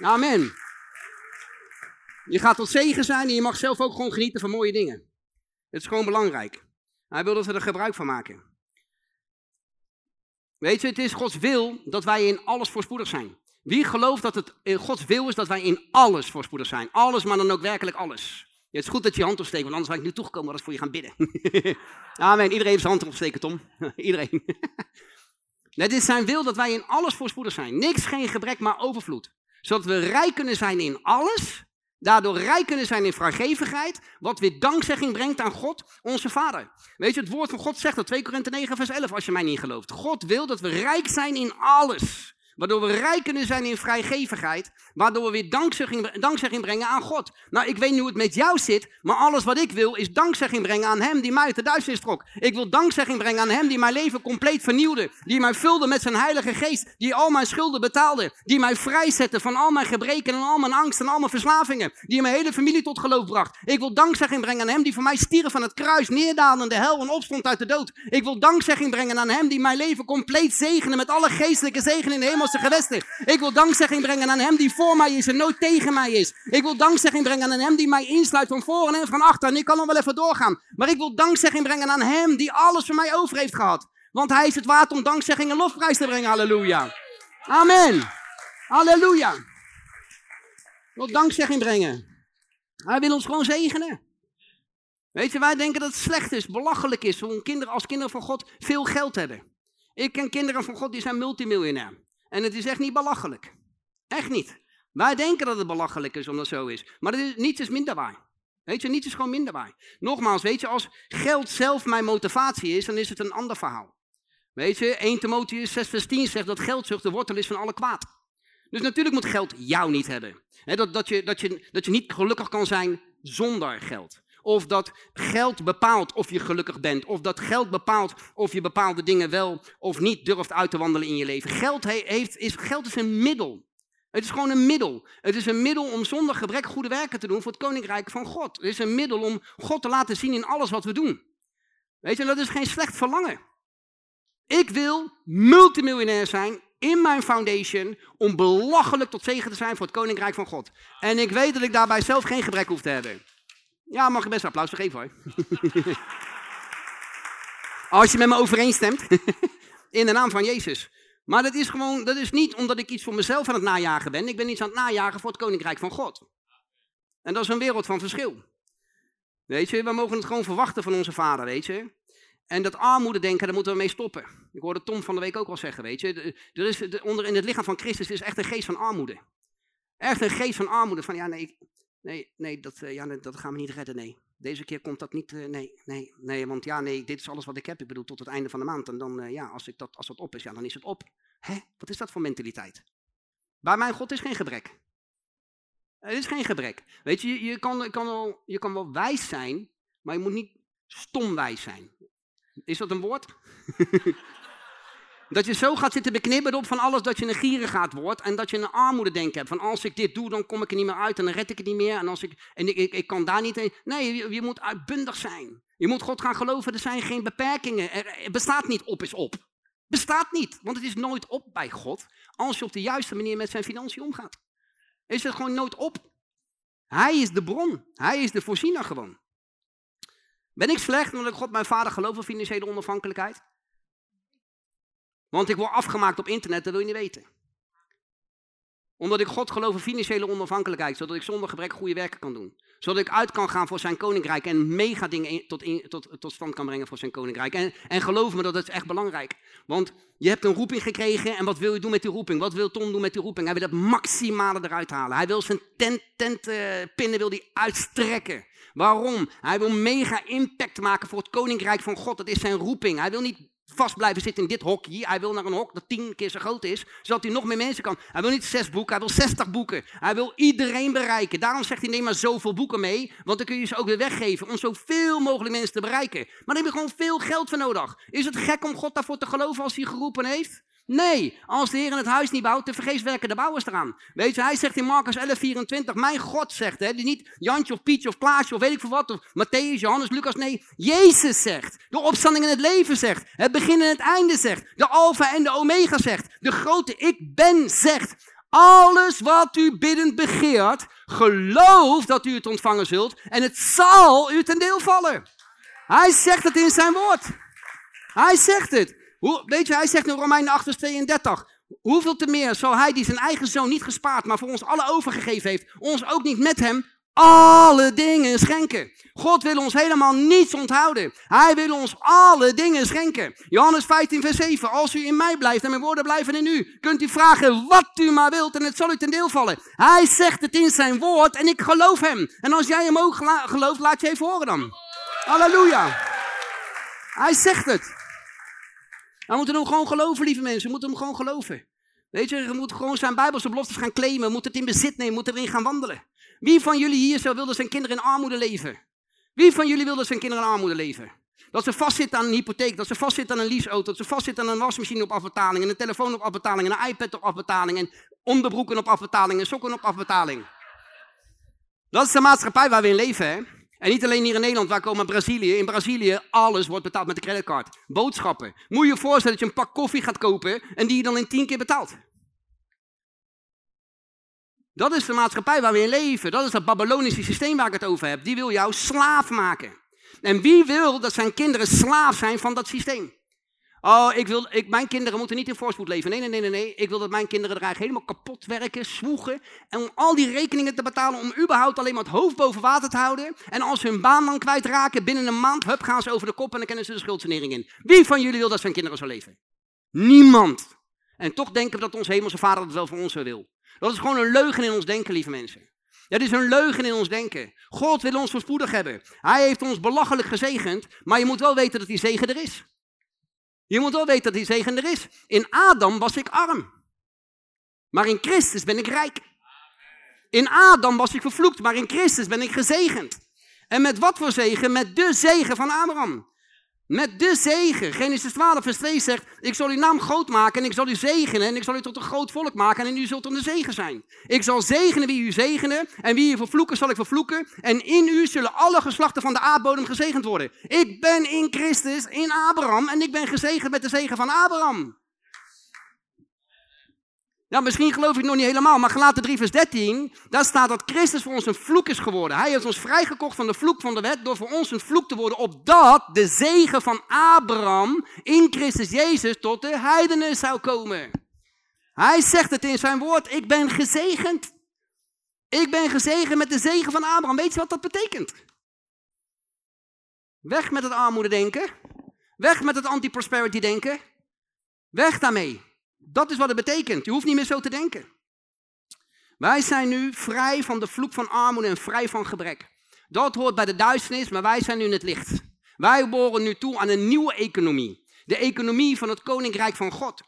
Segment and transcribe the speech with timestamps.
[0.00, 0.52] Amen.
[2.24, 5.12] Je gaat tot zegen zijn en je mag zelf ook gewoon genieten van mooie dingen.
[5.70, 6.63] Het is gewoon belangrijk.
[7.14, 8.42] Hij wil dat we er gebruik van maken.
[10.58, 13.36] Weet je, het is Gods wil dat wij in alles voorspoedig zijn.
[13.62, 16.88] Wie gelooft dat het Gods wil is dat wij in alles voorspoedig zijn?
[16.92, 18.46] Alles, maar dan ook werkelijk alles.
[18.70, 20.62] Het is goed dat je je hand opsteekt, want anders was ik nu toegekomen ik
[20.62, 21.14] voor je gaan bidden.
[22.14, 22.44] Amen.
[22.44, 23.60] Iedereen heeft zijn hand opsteken, Tom.
[23.96, 24.44] Iedereen.
[25.84, 27.78] Het is zijn wil dat wij in alles voorspoedig zijn.
[27.78, 29.32] Niks, geen gebrek, maar overvloed.
[29.60, 31.64] Zodat we rijk kunnen zijn in alles
[32.04, 36.70] Daardoor rijk kunnen zijn in vrijgevigheid, wat weer dankzegging brengt aan God, onze Vader.
[36.96, 39.32] Weet je, het woord van God zegt dat, 2 Korinthe 9 vers 11, als je
[39.32, 39.90] mij niet gelooft.
[39.90, 42.34] God wil dat we rijk zijn in alles.
[42.56, 44.70] Waardoor we rijk kunnen zijn in vrijgevigheid.
[44.94, 47.30] Waardoor we weer dankzegging, dankzegging brengen aan God.
[47.50, 48.88] Nou, ik weet niet hoe het met jou zit.
[49.02, 52.00] Maar alles wat ik wil is dankzegging brengen aan Hem die mij uit de duisternis
[52.00, 52.24] trok.
[52.38, 55.10] Ik wil dankzegging brengen aan Hem die mijn leven compleet vernieuwde.
[55.24, 56.94] Die mij vulde met zijn Heilige Geest.
[56.98, 58.32] Die al mijn schulden betaalde.
[58.44, 61.92] Die mij vrijzette van al mijn gebreken en al mijn angst en al mijn verslavingen.
[62.00, 63.56] Die mijn hele familie tot geloof bracht.
[63.64, 66.08] Ik wil dankzegging brengen aan Hem die voor mij stierf van het kruis.
[66.08, 67.92] Neerdaalde de hel en opstond uit de dood.
[68.08, 72.12] Ik wil dankzegging brengen aan Hem die mijn leven compleet zegende met alle geestelijke zegen
[72.12, 73.26] in de hemelse gewesten.
[73.34, 76.34] Ik wil dankzegging brengen aan Hem die voor mij is en nooit tegen mij is.
[76.44, 79.48] Ik wil dankzegging brengen aan Hem die mij insluit van voren en van achter.
[79.48, 80.60] En ik kan nog wel even doorgaan.
[80.76, 83.90] Maar ik wil dankzegging brengen aan Hem die alles voor mij over heeft gehad.
[84.12, 86.28] Want Hij is het waard om dankzegging en lofprijs te brengen.
[86.28, 86.94] Halleluja.
[87.42, 88.10] Amen.
[88.68, 89.32] Halleluja.
[89.32, 92.12] Ik wil dankzegging brengen.
[92.76, 94.00] Hij wil ons gewoon zegenen.
[95.12, 98.22] Weet je, wij denken dat het slecht is, belachelijk is, om kinderen als kinderen van
[98.22, 99.52] God veel geld hebben.
[99.94, 102.03] Ik ken kinderen van God die zijn multimiljonair.
[102.34, 103.54] En het is echt niet belachelijk.
[104.08, 104.60] Echt niet.
[104.92, 106.86] Wij denken dat het belachelijk is omdat het zo is.
[107.00, 108.26] Maar is, niets is minder waar.
[108.64, 109.96] Weet je, niets is gewoon minder waar.
[109.98, 113.94] Nogmaals, weet je, als geld zelf mijn motivatie is, dan is het een ander verhaal.
[114.52, 117.74] Weet je, 1 Timotheus 6 vers 10 zegt dat geldzucht de wortel is van alle
[117.74, 118.06] kwaad.
[118.70, 120.42] Dus natuurlijk moet geld jou niet hebben.
[120.64, 124.22] dat, dat, je, dat, je, dat je niet gelukkig kan zijn zonder geld.
[124.44, 127.04] Of dat geld bepaalt of je gelukkig bent.
[127.04, 131.08] Of dat geld bepaalt of je bepaalde dingen wel of niet durft uit te wandelen
[131.08, 131.50] in je leven.
[131.50, 133.66] Geld, heeft, is, geld is een middel.
[134.10, 135.06] Het is gewoon een middel.
[135.20, 138.26] Het is een middel om zonder gebrek goede werken te doen voor het koninkrijk van
[138.26, 138.56] God.
[138.56, 141.22] Het is een middel om God te laten zien in alles wat we doen.
[142.00, 143.40] Weet je, dat is geen slecht verlangen.
[144.46, 149.94] Ik wil multimiljonair zijn in mijn foundation om belachelijk tot zegen te zijn voor het
[149.94, 150.70] koninkrijk van God.
[151.00, 153.22] En ik weet dat ik daarbij zelf geen gebrek hoef te hebben.
[153.84, 155.10] Ja, mag ik best een applaus voor geven hoor.
[158.00, 159.06] Als je met me overeenstemt.
[159.90, 160.90] In de naam van Jezus.
[161.24, 164.12] Maar dat is gewoon, dat is niet omdat ik iets voor mezelf aan het najagen
[164.12, 164.28] ben.
[164.28, 166.22] Ik ben iets aan het najagen voor het koninkrijk van God.
[167.22, 168.42] En dat is een wereld van verschil.
[169.44, 171.92] Weet je, we mogen het gewoon verwachten van onze vader, weet je.
[172.46, 174.24] En dat armoede denken, daar moeten we mee stoppen.
[174.52, 176.34] Ik hoorde Tom van de week ook al zeggen, weet je.
[176.52, 179.18] Er is, onder in het lichaam van Christus is echt een geest van armoede.
[179.96, 181.02] Echt een geest van armoede.
[181.02, 181.58] Van ja, nee,
[182.04, 184.16] nee, nee, dat, uh, ja, dat gaan we niet redden, nee.
[184.36, 187.44] Deze keer komt dat niet, uh, nee, nee, nee, want ja, nee, dit is alles
[187.44, 187.80] wat ik heb.
[187.80, 188.88] Ik bedoel, tot het einde van de maand.
[188.88, 190.84] En dan, uh, ja, als, ik dat, als dat op is, ja, dan is het
[190.84, 191.02] op.
[191.40, 191.58] Hè?
[191.78, 192.84] Wat is dat voor mentaliteit?
[193.60, 194.78] Bij mijn God is geen gebrek.
[195.98, 196.84] Het is geen gebrek.
[197.04, 199.68] Weet je, je, kan, kan wel, je kan wel wijs zijn,
[200.00, 200.56] maar je moet niet
[200.86, 201.90] stomwijs zijn.
[202.64, 203.26] Is dat een woord?
[205.28, 208.20] Dat je zo gaat zitten beknibberen op van alles dat je een gierigaat wordt.
[208.20, 209.48] En dat je een armoede denken hebt.
[209.48, 211.50] Van als ik dit doe, dan kom ik er niet meer uit en dan red
[211.50, 211.96] ik het niet meer.
[211.96, 213.72] En, als ik, en ik, ik, kan daar niet heen.
[213.84, 215.62] Nee, je, je, moet uitbundig zijn.
[215.76, 217.90] Je moet God gaan geloven, er zijn geen beperkingen.
[217.90, 219.34] Er, bestaat niet op is op.
[219.86, 222.06] Bestaat niet, want het is nooit op bij God.
[222.30, 224.36] Als je op de juiste manier met zijn financiën omgaat.
[225.06, 225.96] Is het gewoon nooit op.
[226.86, 227.84] Hij is de bron.
[227.94, 229.18] Hij is de voorziener gewoon.
[230.52, 233.42] Ben ik slecht omdat ik God mijn vader geloof in financiële onafhankelijkheid?
[235.34, 237.24] Want ik word afgemaakt op internet, dat wil je niet weten.
[238.96, 242.56] Omdat ik God geloof in financiële onafhankelijkheid, zodat ik zonder gebrek goede werken kan doen.
[242.78, 246.54] Zodat ik uit kan gaan voor zijn koninkrijk en mega dingen tot, tot, tot stand
[246.54, 247.54] kan brengen voor zijn koninkrijk.
[247.54, 249.34] En, en geloof me, dat is echt belangrijk.
[249.66, 252.40] Want je hebt een roeping gekregen en wat wil je doen met die roeping?
[252.40, 253.46] Wat wil Tom doen met die roeping?
[253.46, 255.16] Hij wil het maximale eruit halen.
[255.16, 258.46] Hij wil zijn tent, tentpinnen uh, wil die uitstrekken.
[258.74, 259.28] Waarom?
[259.40, 262.16] Hij wil mega impact maken voor het koninkrijk van God.
[262.16, 262.98] Dat is zijn roeping.
[262.98, 265.06] Hij wil niet vast blijven zitten in dit hokje.
[265.06, 267.56] Hij wil naar een hok dat tien keer zo groot is, zodat hij nog meer
[267.56, 267.96] mensen kan.
[268.12, 269.84] Hij wil niet zes boeken, hij wil zestig boeken.
[269.86, 271.40] Hij wil iedereen bereiken.
[271.40, 273.98] Daarom zegt hij, neem maar zoveel boeken mee, want dan kun je ze ook weer
[273.98, 276.24] weggeven om zoveel mogelijk mensen te bereiken.
[276.26, 277.98] Maar dan heb je gewoon veel geld voor nodig.
[278.10, 280.62] Is het gek om God daarvoor te geloven als hij geroepen heeft?
[280.86, 283.96] Nee, als de Heer het huis niet bouwt, te vergeefs werken de bouwers eraan.
[284.14, 287.82] Weet je, hij zegt in Marcus 11, 24, mijn God zegt, hè, niet Jantje of
[287.82, 291.84] Pietje of Klaasje of weet ik veel wat, of Matthäus, Johannes, Lucas, nee, Jezus zegt,
[291.88, 295.42] de opstanding in het leven zegt, het begin en het einde zegt, de alfa en
[295.42, 298.14] de omega zegt, de grote ik ben zegt,
[298.48, 304.42] alles wat u biddend begeert, geloof dat u het ontvangen zult en het zal u
[304.42, 305.28] ten deel vallen.
[305.86, 307.22] Hij zegt het in zijn woord.
[308.12, 309.03] Hij zegt het.
[309.46, 311.46] Weet je, hij zegt in Romeinen 8 vers 32.
[311.82, 314.88] Hoeveel te meer zal hij die zijn eigen zoon niet gespaard, maar voor ons alle
[314.88, 316.84] overgegeven heeft, ons ook niet met hem
[317.14, 318.90] alle dingen schenken.
[319.12, 321.12] God wil ons helemaal niets onthouden.
[321.26, 323.34] Hij wil ons alle dingen schenken.
[323.48, 324.70] Johannes 15 vers 7.
[324.70, 327.90] Als u in mij blijft en mijn woorden blijven in u, kunt u vragen wat
[327.94, 329.58] u maar wilt en het zal u ten deel vallen.
[329.76, 332.30] Hij zegt het in zijn woord en ik geloof hem.
[332.40, 334.70] En als jij hem ook gelooft, laat je even horen dan.
[335.24, 335.96] Halleluja.
[337.10, 338.03] Hij zegt het.
[339.26, 340.62] We moeten hem gewoon geloven, lieve mensen.
[340.62, 341.66] We moeten hem gewoon geloven.
[342.10, 345.14] Weet je, je moet gewoon zijn bijbelse beloftes gaan claimen, moet het in bezit nemen,
[345.14, 346.04] moet erin gaan wandelen.
[346.38, 348.82] Wie van jullie hier zo wil dat zijn kinderen in armoede leven?
[349.34, 351.12] Wie van jullie wil dat zijn kinderen in armoede leven?
[351.50, 354.44] Dat ze vastzitten aan een hypotheek, dat ze vastzitten aan een leaseauto, dat ze vastzitten
[354.44, 357.90] aan een wasmachine op afbetaling, een telefoon op afbetaling, een iPad op afbetaling, en
[358.22, 360.46] onderbroeken op afbetaling, en sokken op afbetaling.
[361.90, 363.40] Dat is de maatschappij waar we in leven, hè?
[363.84, 365.56] En niet alleen hier in Nederland, waar komen Brazilië.
[365.56, 367.76] In Brazilië, alles wordt betaald met de creditcard.
[367.86, 368.54] Boodschappen.
[368.68, 371.16] Moet je je voorstellen dat je een pak koffie gaat kopen en die je dan
[371.16, 371.96] in tien keer betaalt.
[374.72, 376.30] Dat is de maatschappij waar we in leven.
[376.30, 378.24] Dat is dat Babylonische systeem waar ik het over heb.
[378.24, 379.76] Die wil jou slaaf maken.
[380.20, 383.12] En wie wil dat zijn kinderen slaaf zijn van dat systeem?
[383.86, 386.10] Oh, ik wil, ik, mijn kinderen moeten niet in voorspoed leven.
[386.10, 386.74] Nee, nee, nee, nee.
[386.74, 389.40] Ik wil dat mijn kinderen er eigenlijk helemaal kapot werken, zwoegen.
[389.68, 392.88] En om al die rekeningen te betalen, om überhaupt alleen maar het hoofd boven water
[392.88, 393.34] te houden.
[393.48, 396.32] En als ze hun baan dan kwijtraken, binnen een maand, hup, gaan ze over de
[396.32, 397.68] kop en dan kennen ze de schuldsanering in.
[397.82, 399.38] Wie van jullie wil dat zijn kinderen zo leven?
[399.90, 400.76] Niemand.
[401.16, 403.48] En toch denken we dat onze hemelse vader het wel voor ons wil.
[403.78, 405.70] Dat is gewoon een leugen in ons denken, lieve mensen.
[406.08, 407.52] Dat is een leugen in ons denken.
[407.68, 409.02] God wil ons voorspoedig hebben.
[409.20, 412.64] Hij heeft ons belachelijk gezegend, maar je moet wel weten dat die zegen er is.
[413.74, 415.06] Je moet wel weten dat die zegen er is.
[415.26, 416.72] In Adam was ik arm.
[417.90, 419.18] Maar in Christus ben ik rijk.
[420.30, 423.18] In Adam was ik vervloekt, maar in Christus ben ik gezegend.
[423.68, 424.72] En met wat voor zegen?
[424.72, 426.28] Met de zegen van Abraham.
[426.86, 427.92] Met de zegen.
[427.92, 430.94] Genesis 12 vers 2 zegt, ik zal uw naam groot maken en ik zal u
[430.94, 433.72] zegenen en ik zal u tot een groot volk maken en u zult een zegen
[433.72, 434.04] zijn.
[434.26, 438.08] Ik zal zegenen wie u zegenen en wie u vervloeken zal ik vervloeken en in
[438.08, 440.52] u zullen alle geslachten van de aardbodem gezegend worden.
[440.66, 444.96] Ik ben in Christus, in Abraham en ik ben gezegend met de zegen van Abraham.
[447.48, 450.82] Ja, misschien geloof ik nog niet helemaal, maar gelaten 3 vers 13, daar staat dat
[450.86, 452.36] Christus voor ons een vloek is geworden.
[452.36, 455.08] Hij heeft ons vrijgekocht van de vloek van de wet door voor ons een vloek
[455.08, 461.10] te worden, opdat de zegen van Abraham in Christus Jezus tot de heidenen zou komen.
[461.92, 464.52] Hij zegt het in zijn woord, ik ben gezegend.
[465.48, 467.36] Ik ben gezegend met de zegen van Abraham.
[467.36, 468.32] Weet je wat dat betekent?
[470.40, 471.68] Weg met het armoede denken.
[472.36, 474.00] Weg met het anti-prosperity denken.
[474.90, 475.73] Weg daarmee.
[476.14, 477.04] Dat is wat het betekent.
[477.04, 478.12] Je hoeft niet meer zo te denken.
[479.38, 482.68] Wij zijn nu vrij van de vloek van armoede en vrij van gebrek.
[483.08, 485.42] Dat hoort bij de duisternis, maar wij zijn nu in het licht.
[485.76, 488.04] Wij behoren nu toe aan een nieuwe economie.
[488.24, 490.22] De economie van het koninkrijk van God.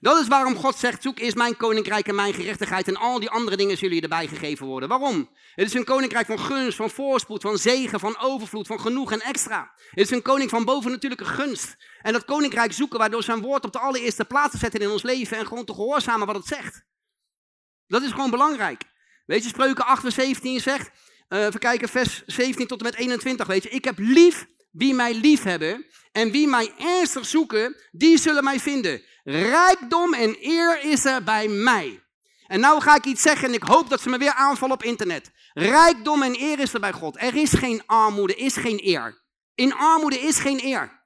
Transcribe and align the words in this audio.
Dat 0.00 0.20
is 0.20 0.28
waarom 0.28 0.56
God 0.56 0.76
zegt, 0.76 1.02
zoek 1.02 1.18
eerst 1.18 1.36
mijn 1.36 1.56
koninkrijk 1.56 2.08
en 2.08 2.14
mijn 2.14 2.34
gerechtigheid 2.34 2.88
en 2.88 2.96
al 2.96 3.20
die 3.20 3.30
andere 3.30 3.56
dingen 3.56 3.76
zullen 3.76 3.94
je 3.94 4.02
erbij 4.02 4.26
gegeven 4.26 4.66
worden. 4.66 4.88
Waarom? 4.88 5.30
Het 5.54 5.66
is 5.66 5.74
een 5.74 5.84
koninkrijk 5.84 6.26
van 6.26 6.38
gunst, 6.38 6.76
van 6.76 6.90
voorspoed, 6.90 7.42
van 7.42 7.58
zegen, 7.58 8.00
van 8.00 8.18
overvloed, 8.18 8.66
van 8.66 8.80
genoeg 8.80 9.12
en 9.12 9.20
extra. 9.20 9.72
Het 9.90 9.98
is 10.00 10.10
een 10.10 10.22
koning 10.22 10.50
van 10.50 10.64
bovennatuurlijke 10.64 11.24
gunst. 11.24 11.76
En 12.02 12.12
dat 12.12 12.24
koninkrijk 12.24 12.72
zoeken 12.72 12.98
wij 12.98 13.08
door 13.08 13.22
zijn 13.22 13.40
woord 13.40 13.64
op 13.64 13.72
de 13.72 13.78
allereerste 13.78 14.24
plaats 14.24 14.50
te 14.50 14.58
zetten 14.58 14.80
in 14.80 14.90
ons 14.90 15.02
leven 15.02 15.36
en 15.36 15.46
gewoon 15.46 15.64
te 15.64 15.74
gehoorzamen 15.74 16.26
wat 16.26 16.36
het 16.36 16.46
zegt. 16.46 16.84
Dat 17.86 18.02
is 18.02 18.10
gewoon 18.10 18.30
belangrijk. 18.30 18.82
Weet 19.26 19.42
je, 19.42 19.48
Spreuken 19.48 19.86
8 19.86 20.00
vers 20.00 20.14
17 20.14 20.60
zegt, 20.60 20.90
uh, 21.28 21.44
even 21.44 21.60
kijken, 21.60 21.88
vers 21.88 22.22
17 22.26 22.66
tot 22.66 22.78
en 22.78 22.84
met 22.84 22.94
21, 22.94 23.46
weet 23.46 23.62
je, 23.62 23.68
ik 23.68 23.84
heb 23.84 23.98
lief 23.98 24.46
wie 24.70 24.94
mij 24.94 25.14
lief 25.14 25.42
hebben 25.42 25.86
en 26.12 26.30
wie 26.30 26.48
mij 26.48 26.72
ernstig 26.78 27.26
zoeken, 27.26 27.76
die 27.90 28.18
zullen 28.18 28.44
mij 28.44 28.60
vinden. 28.60 29.02
Rijkdom 29.24 30.14
en 30.14 30.36
eer 30.40 30.82
is 30.82 31.04
er 31.04 31.22
bij 31.22 31.48
mij. 31.48 32.02
En 32.46 32.60
nou 32.60 32.80
ga 32.80 32.94
ik 32.94 33.04
iets 33.04 33.22
zeggen 33.22 33.48
en 33.48 33.54
ik 33.54 33.62
hoop 33.62 33.88
dat 33.88 34.00
ze 34.00 34.08
me 34.08 34.18
weer 34.18 34.32
aanvallen 34.32 34.74
op 34.74 34.82
internet. 34.82 35.30
Rijkdom 35.52 36.22
en 36.22 36.40
eer 36.40 36.58
is 36.58 36.74
er 36.74 36.80
bij 36.80 36.92
God. 36.92 37.16
Er 37.20 37.36
is 37.36 37.52
geen 37.52 37.82
armoede, 37.86 38.34
is 38.34 38.56
geen 38.56 38.80
eer. 38.82 39.22
In 39.54 39.74
armoede 39.74 40.18
is 40.18 40.38
geen 40.38 40.64
eer. 40.64 40.99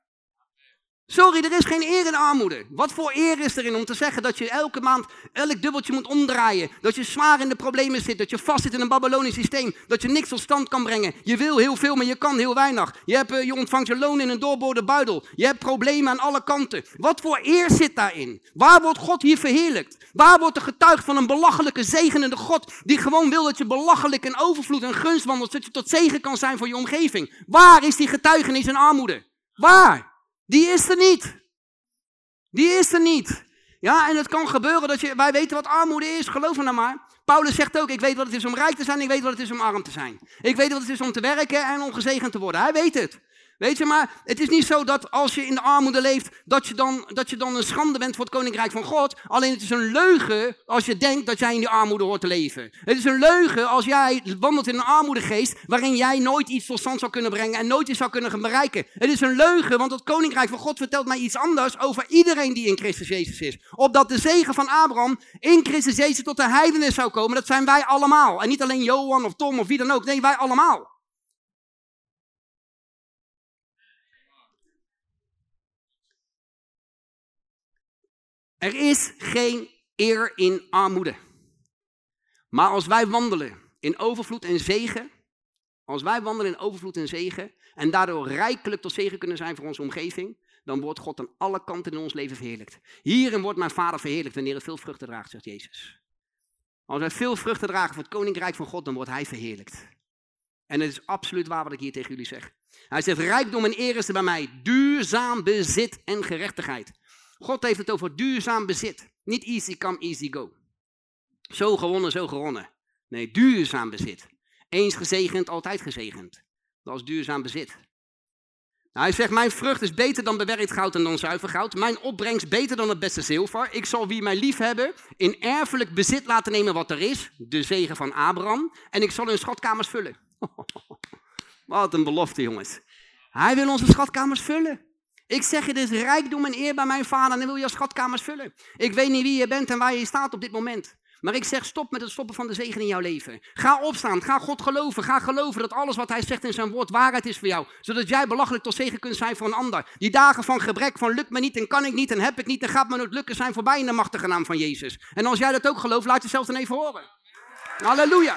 Sorry, 1.06 1.44
er 1.44 1.52
is 1.52 1.64
geen 1.64 1.82
eer 1.82 2.06
in 2.06 2.14
armoede. 2.14 2.64
Wat 2.70 2.92
voor 2.92 3.12
eer 3.14 3.40
is 3.40 3.56
erin 3.56 3.74
om 3.74 3.84
te 3.84 3.94
zeggen 3.94 4.22
dat 4.22 4.38
je 4.38 4.50
elke 4.50 4.80
maand 4.80 5.06
elk 5.32 5.62
dubbeltje 5.62 5.92
moet 5.92 6.06
omdraaien? 6.06 6.70
Dat 6.80 6.94
je 6.94 7.02
zwaar 7.02 7.40
in 7.40 7.48
de 7.48 7.54
problemen 7.54 8.00
zit, 8.00 8.18
dat 8.18 8.30
je 8.30 8.38
vast 8.38 8.62
zit 8.62 8.74
in 8.74 8.80
een 8.80 8.88
Babylonisch 8.88 9.34
systeem, 9.34 9.74
dat 9.86 10.02
je 10.02 10.08
niks 10.08 10.28
tot 10.28 10.40
stand 10.40 10.68
kan 10.68 10.84
brengen. 10.84 11.14
Je 11.22 11.36
wil 11.36 11.58
heel 11.58 11.76
veel, 11.76 11.94
maar 11.94 12.06
je 12.06 12.16
kan 12.16 12.38
heel 12.38 12.54
weinig. 12.54 12.94
Je, 13.04 13.16
hebt, 13.16 13.30
eh, 13.30 13.44
je 13.44 13.54
ontvangt 13.54 13.86
je 13.86 13.96
loon 13.96 14.20
in 14.20 14.28
een 14.28 14.38
doorboorde 14.38 14.84
buidel. 14.84 15.24
Je 15.34 15.46
hebt 15.46 15.58
problemen 15.58 16.12
aan 16.12 16.18
alle 16.18 16.44
kanten. 16.44 16.84
Wat 16.96 17.20
voor 17.20 17.38
eer 17.42 17.70
zit 17.70 17.96
daarin? 17.96 18.42
Waar 18.54 18.82
wordt 18.82 18.98
God 18.98 19.22
hier 19.22 19.38
verheerlijkt? 19.38 19.96
Waar 20.12 20.38
wordt 20.38 20.56
er 20.56 20.62
getuigd 20.62 21.04
van 21.04 21.16
een 21.16 21.26
belachelijke 21.26 21.84
zegenende 21.84 22.36
God 22.36 22.72
die 22.84 22.98
gewoon 22.98 23.30
wil 23.30 23.44
dat 23.44 23.58
je 23.58 23.66
belachelijk 23.66 24.24
en 24.24 24.38
overvloed 24.38 24.82
en 24.82 24.94
gunst 24.94 25.24
wandelt, 25.24 25.50
zodat 25.50 25.66
je 25.66 25.72
tot 25.72 25.88
zegen 25.88 26.20
kan 26.20 26.36
zijn 26.36 26.58
voor 26.58 26.68
je 26.68 26.76
omgeving? 26.76 27.44
Waar 27.46 27.84
is 27.84 27.96
die 27.96 28.08
getuigenis 28.08 28.66
in 28.66 28.76
armoede? 28.76 29.24
Waar? 29.54 30.13
Die 30.46 30.66
is 30.66 30.88
er 30.88 30.96
niet. 30.96 31.36
Die 32.50 32.68
is 32.68 32.92
er 32.92 33.00
niet. 33.00 33.44
Ja, 33.80 34.08
en 34.08 34.16
het 34.16 34.28
kan 34.28 34.48
gebeuren 34.48 34.88
dat 34.88 35.00
je, 35.00 35.14
wij 35.14 35.32
weten 35.32 35.56
wat 35.56 35.66
armoede 35.66 36.06
is, 36.06 36.28
geloof 36.28 36.56
me 36.56 36.62
nou 36.62 36.76
maar. 36.76 37.06
Paulus 37.24 37.54
zegt 37.54 37.78
ook, 37.78 37.90
ik 37.90 38.00
weet 38.00 38.16
wat 38.16 38.26
het 38.26 38.34
is 38.34 38.44
om 38.44 38.54
rijk 38.54 38.76
te 38.76 38.84
zijn, 38.84 39.00
ik 39.00 39.08
weet 39.08 39.22
wat 39.22 39.30
het 39.30 39.40
is 39.40 39.50
om 39.50 39.60
arm 39.60 39.82
te 39.82 39.90
zijn. 39.90 40.18
Ik 40.40 40.56
weet 40.56 40.72
wat 40.72 40.80
het 40.80 40.90
is 40.90 41.00
om 41.00 41.12
te 41.12 41.20
werken 41.20 41.66
en 41.66 41.80
om 41.80 41.92
gezegend 41.92 42.32
te 42.32 42.38
worden. 42.38 42.60
Hij 42.60 42.72
weet 42.72 42.94
het. 42.94 43.20
Weet 43.64 43.78
je, 43.78 43.84
maar 43.84 44.10
het 44.24 44.40
is 44.40 44.48
niet 44.48 44.66
zo 44.66 44.84
dat 44.84 45.10
als 45.10 45.34
je 45.34 45.46
in 45.46 45.54
de 45.54 45.60
armoede 45.62 46.00
leeft, 46.00 46.28
dat 46.44 46.66
je, 46.66 46.74
dan, 46.74 47.04
dat 47.08 47.30
je 47.30 47.36
dan 47.36 47.56
een 47.56 47.62
schande 47.62 47.98
bent 47.98 48.16
voor 48.16 48.24
het 48.24 48.34
koninkrijk 48.34 48.72
van 48.72 48.84
God. 48.84 49.14
Alleen 49.26 49.50
het 49.52 49.62
is 49.62 49.70
een 49.70 49.92
leugen 49.92 50.56
als 50.66 50.86
je 50.86 50.96
denkt 50.96 51.26
dat 51.26 51.38
jij 51.38 51.52
in 51.52 51.58
die 51.58 51.68
armoede 51.68 52.04
hoort 52.04 52.20
te 52.20 52.26
leven. 52.26 52.70
Het 52.84 52.96
is 52.98 53.04
een 53.04 53.18
leugen 53.18 53.68
als 53.68 53.84
jij 53.84 54.22
wandelt 54.40 54.66
in 54.66 54.74
een 54.74 54.84
armoedegeest, 54.84 55.54
waarin 55.66 55.96
jij 55.96 56.18
nooit 56.18 56.48
iets 56.48 56.66
tot 56.66 56.78
stand 56.78 56.98
zou 56.98 57.10
kunnen 57.10 57.30
brengen 57.30 57.58
en 57.58 57.66
nooit 57.66 57.88
iets 57.88 57.98
zou 57.98 58.10
kunnen 58.10 58.40
bereiken. 58.40 58.86
Het 58.92 59.10
is 59.10 59.20
een 59.20 59.36
leugen, 59.36 59.78
want 59.78 59.92
het 59.92 60.02
koninkrijk 60.02 60.48
van 60.48 60.58
God 60.58 60.78
vertelt 60.78 61.06
mij 61.06 61.18
iets 61.18 61.36
anders 61.36 61.78
over 61.78 62.04
iedereen 62.08 62.54
die 62.54 62.66
in 62.66 62.78
Christus 62.78 63.08
Jezus 63.08 63.40
is. 63.40 63.58
Opdat 63.70 64.08
de 64.08 64.18
zegen 64.18 64.54
van 64.54 64.68
Abraham 64.68 65.18
in 65.40 65.60
Christus 65.62 65.96
Jezus 65.96 66.24
tot 66.24 66.36
de 66.36 66.48
heidenen 66.48 66.92
zou 66.92 67.10
komen, 67.10 67.34
dat 67.34 67.46
zijn 67.46 67.64
wij 67.64 67.84
allemaal. 67.84 68.42
En 68.42 68.48
niet 68.48 68.62
alleen 68.62 68.82
Johan 68.82 69.24
of 69.24 69.34
Tom 69.34 69.58
of 69.58 69.66
wie 69.66 69.78
dan 69.78 69.90
ook, 69.90 70.04
nee, 70.04 70.20
wij 70.20 70.36
allemaal. 70.36 70.93
Er 78.64 78.74
is 78.74 79.12
geen 79.18 79.68
eer 79.96 80.32
in 80.34 80.66
armoede. 80.70 81.14
Maar 82.48 82.68
als 82.68 82.86
wij 82.86 83.06
wandelen 83.06 83.58
in 83.80 83.98
overvloed 83.98 84.44
en 84.44 84.60
zegen, 84.60 85.10
als 85.84 86.02
wij 86.02 86.22
wandelen 86.22 86.52
in 86.52 86.58
overvloed 86.58 86.96
en 86.96 87.08
zegen 87.08 87.52
en 87.74 87.90
daardoor 87.90 88.28
rijkelijk 88.28 88.82
tot 88.82 88.92
zegen 88.92 89.18
kunnen 89.18 89.36
zijn 89.36 89.56
voor 89.56 89.66
onze 89.66 89.82
omgeving, 89.82 90.38
dan 90.62 90.80
wordt 90.80 90.98
God 90.98 91.20
aan 91.20 91.34
alle 91.38 91.64
kanten 91.64 91.92
in 91.92 91.98
ons 91.98 92.12
leven 92.12 92.36
verheerlijkt. 92.36 92.78
Hierin 93.02 93.42
wordt 93.42 93.58
mijn 93.58 93.70
vader 93.70 94.00
verheerlijkt 94.00 94.34
wanneer 94.34 94.54
het 94.54 94.62
veel 94.62 94.78
vruchten 94.78 95.06
draagt, 95.06 95.30
zegt 95.30 95.44
Jezus. 95.44 96.00
Als 96.84 96.98
wij 97.00 97.10
veel 97.10 97.36
vruchten 97.36 97.68
dragen 97.68 97.94
voor 97.94 98.02
het 98.02 98.12
koninkrijk 98.12 98.54
van 98.54 98.66
God, 98.66 98.84
dan 98.84 98.94
wordt 98.94 99.10
hij 99.10 99.26
verheerlijkt. 99.26 99.88
En 100.66 100.80
het 100.80 100.90
is 100.90 101.06
absoluut 101.06 101.46
waar 101.46 101.64
wat 101.64 101.72
ik 101.72 101.80
hier 101.80 101.92
tegen 101.92 102.10
jullie 102.10 102.26
zeg. 102.26 102.52
Hij 102.88 103.02
zegt, 103.02 103.18
rijkdom 103.18 103.64
en 103.64 103.80
eer 103.80 103.96
is 103.96 104.06
er 104.06 104.12
bij 104.12 104.22
mij, 104.22 104.60
duurzaam 104.62 105.42
bezit 105.42 106.02
en 106.04 106.24
gerechtigheid. 106.24 106.92
God 107.44 107.62
heeft 107.62 107.78
het 107.78 107.90
over 107.90 108.16
duurzaam 108.16 108.66
bezit. 108.66 109.08
Niet 109.24 109.44
easy 109.44 109.76
come, 109.76 109.98
easy 109.98 110.32
go. 110.32 110.52
Zo 111.40 111.76
gewonnen, 111.76 112.10
zo 112.10 112.26
gewonnen. 112.26 112.70
Nee, 113.08 113.30
duurzaam 113.30 113.90
bezit. 113.90 114.26
Eens 114.68 114.94
gezegend, 114.94 115.48
altijd 115.48 115.80
gezegend. 115.80 116.42
Dat 116.82 116.96
is 116.96 117.04
duurzaam 117.04 117.42
bezit. 117.42 117.76
Nou, 118.92 119.06
hij 119.06 119.12
zegt, 119.12 119.30
mijn 119.30 119.50
vrucht 119.50 119.82
is 119.82 119.94
beter 119.94 120.24
dan 120.24 120.36
bewerkt 120.36 120.72
goud 120.72 120.94
en 120.94 121.02
dan 121.02 121.18
zuiver 121.18 121.48
goud. 121.48 121.74
Mijn 121.74 121.98
opbrengst 121.98 122.48
beter 122.48 122.76
dan 122.76 122.88
het 122.88 122.98
beste 122.98 123.22
zilver. 123.22 123.68
Ik 123.72 123.84
zal 123.84 124.08
wie 124.08 124.22
mij 124.22 124.36
lief 124.36 124.56
hebben 124.56 124.92
in 125.16 125.40
erfelijk 125.40 125.94
bezit 125.94 126.26
laten 126.26 126.52
nemen 126.52 126.74
wat 126.74 126.90
er 126.90 127.00
is. 127.00 127.30
De 127.38 127.62
zegen 127.62 127.96
van 127.96 128.12
Abraham. 128.12 128.72
En 128.90 129.02
ik 129.02 129.10
zal 129.10 129.26
hun 129.26 129.38
schatkamers 129.38 129.88
vullen. 129.88 130.16
Wat 131.66 131.94
een 131.94 132.04
belofte, 132.04 132.42
jongens. 132.42 132.80
Hij 133.30 133.54
wil 133.54 133.70
onze 133.70 133.86
schatkamers 133.86 134.40
vullen. 134.40 134.93
Ik 135.26 135.42
zeg 135.42 135.66
je, 135.66 135.74
dit 135.74 135.90
is 135.90 136.00
rijkdom 136.00 136.44
en 136.44 136.54
eer 136.54 136.74
bij 136.74 136.86
mijn 136.86 137.04
vader 137.04 137.40
en 137.40 137.46
wil 137.46 137.56
je 137.56 137.68
schatkamers 137.68 138.22
vullen. 138.22 138.54
Ik 138.76 138.92
weet 138.92 139.08
niet 139.08 139.22
wie 139.22 139.38
je 139.38 139.48
bent 139.48 139.70
en 139.70 139.78
waar 139.78 139.94
je 139.94 140.06
staat 140.06 140.34
op 140.34 140.40
dit 140.40 140.52
moment. 140.52 140.96
Maar 141.24 141.34
ik 141.34 141.44
zeg 141.44 141.64
stop 141.64 141.90
met 141.90 142.00
het 142.00 142.10
stoppen 142.10 142.34
van 142.34 142.46
de 142.46 142.54
zegen 142.54 142.80
in 142.80 142.86
jouw 142.86 143.00
leven. 143.00 143.40
Ga 143.54 143.80
opstaan, 143.80 144.22
ga 144.22 144.38
God 144.38 144.62
geloven. 144.62 145.02
Ga 145.02 145.18
geloven 145.18 145.60
dat 145.60 145.72
alles 145.72 145.96
wat 145.96 146.08
hij 146.08 146.22
zegt 146.22 146.44
in 146.44 146.52
zijn 146.52 146.70
woord 146.70 146.90
waarheid 146.90 147.26
is 147.26 147.38
voor 147.38 147.48
jou. 147.48 147.66
Zodat 147.80 148.08
jij 148.08 148.26
belachelijk 148.26 148.62
tot 148.62 148.74
zegen 148.74 148.98
kunt 148.98 149.16
zijn 149.16 149.36
voor 149.36 149.46
een 149.46 149.52
ander. 149.52 149.88
Die 149.98 150.10
dagen 150.10 150.44
van 150.44 150.60
gebrek, 150.60 150.98
van 150.98 151.10
lukt 151.10 151.30
me 151.30 151.40
niet 151.40 151.56
en 151.56 151.66
kan 151.66 151.84
ik 151.84 151.92
niet 151.92 152.10
en 152.10 152.20
heb 152.20 152.38
ik 152.38 152.46
niet 152.46 152.62
en 152.62 152.68
gaat 152.68 152.88
me 152.88 152.96
nooit 152.96 153.12
lukken 153.12 153.34
zijn 153.34 153.52
voorbij 153.52 153.80
in 153.80 153.86
de 153.86 153.92
machtige 153.92 154.26
naam 154.26 154.44
van 154.46 154.58
Jezus. 154.58 155.00
En 155.14 155.26
als 155.26 155.38
jij 155.38 155.52
dat 155.52 155.68
ook 155.68 155.78
gelooft, 155.78 156.06
laat 156.06 156.22
jezelf 156.22 156.46
dan 156.46 156.56
even 156.56 156.76
horen. 156.76 157.02
Halleluja. 157.78 158.36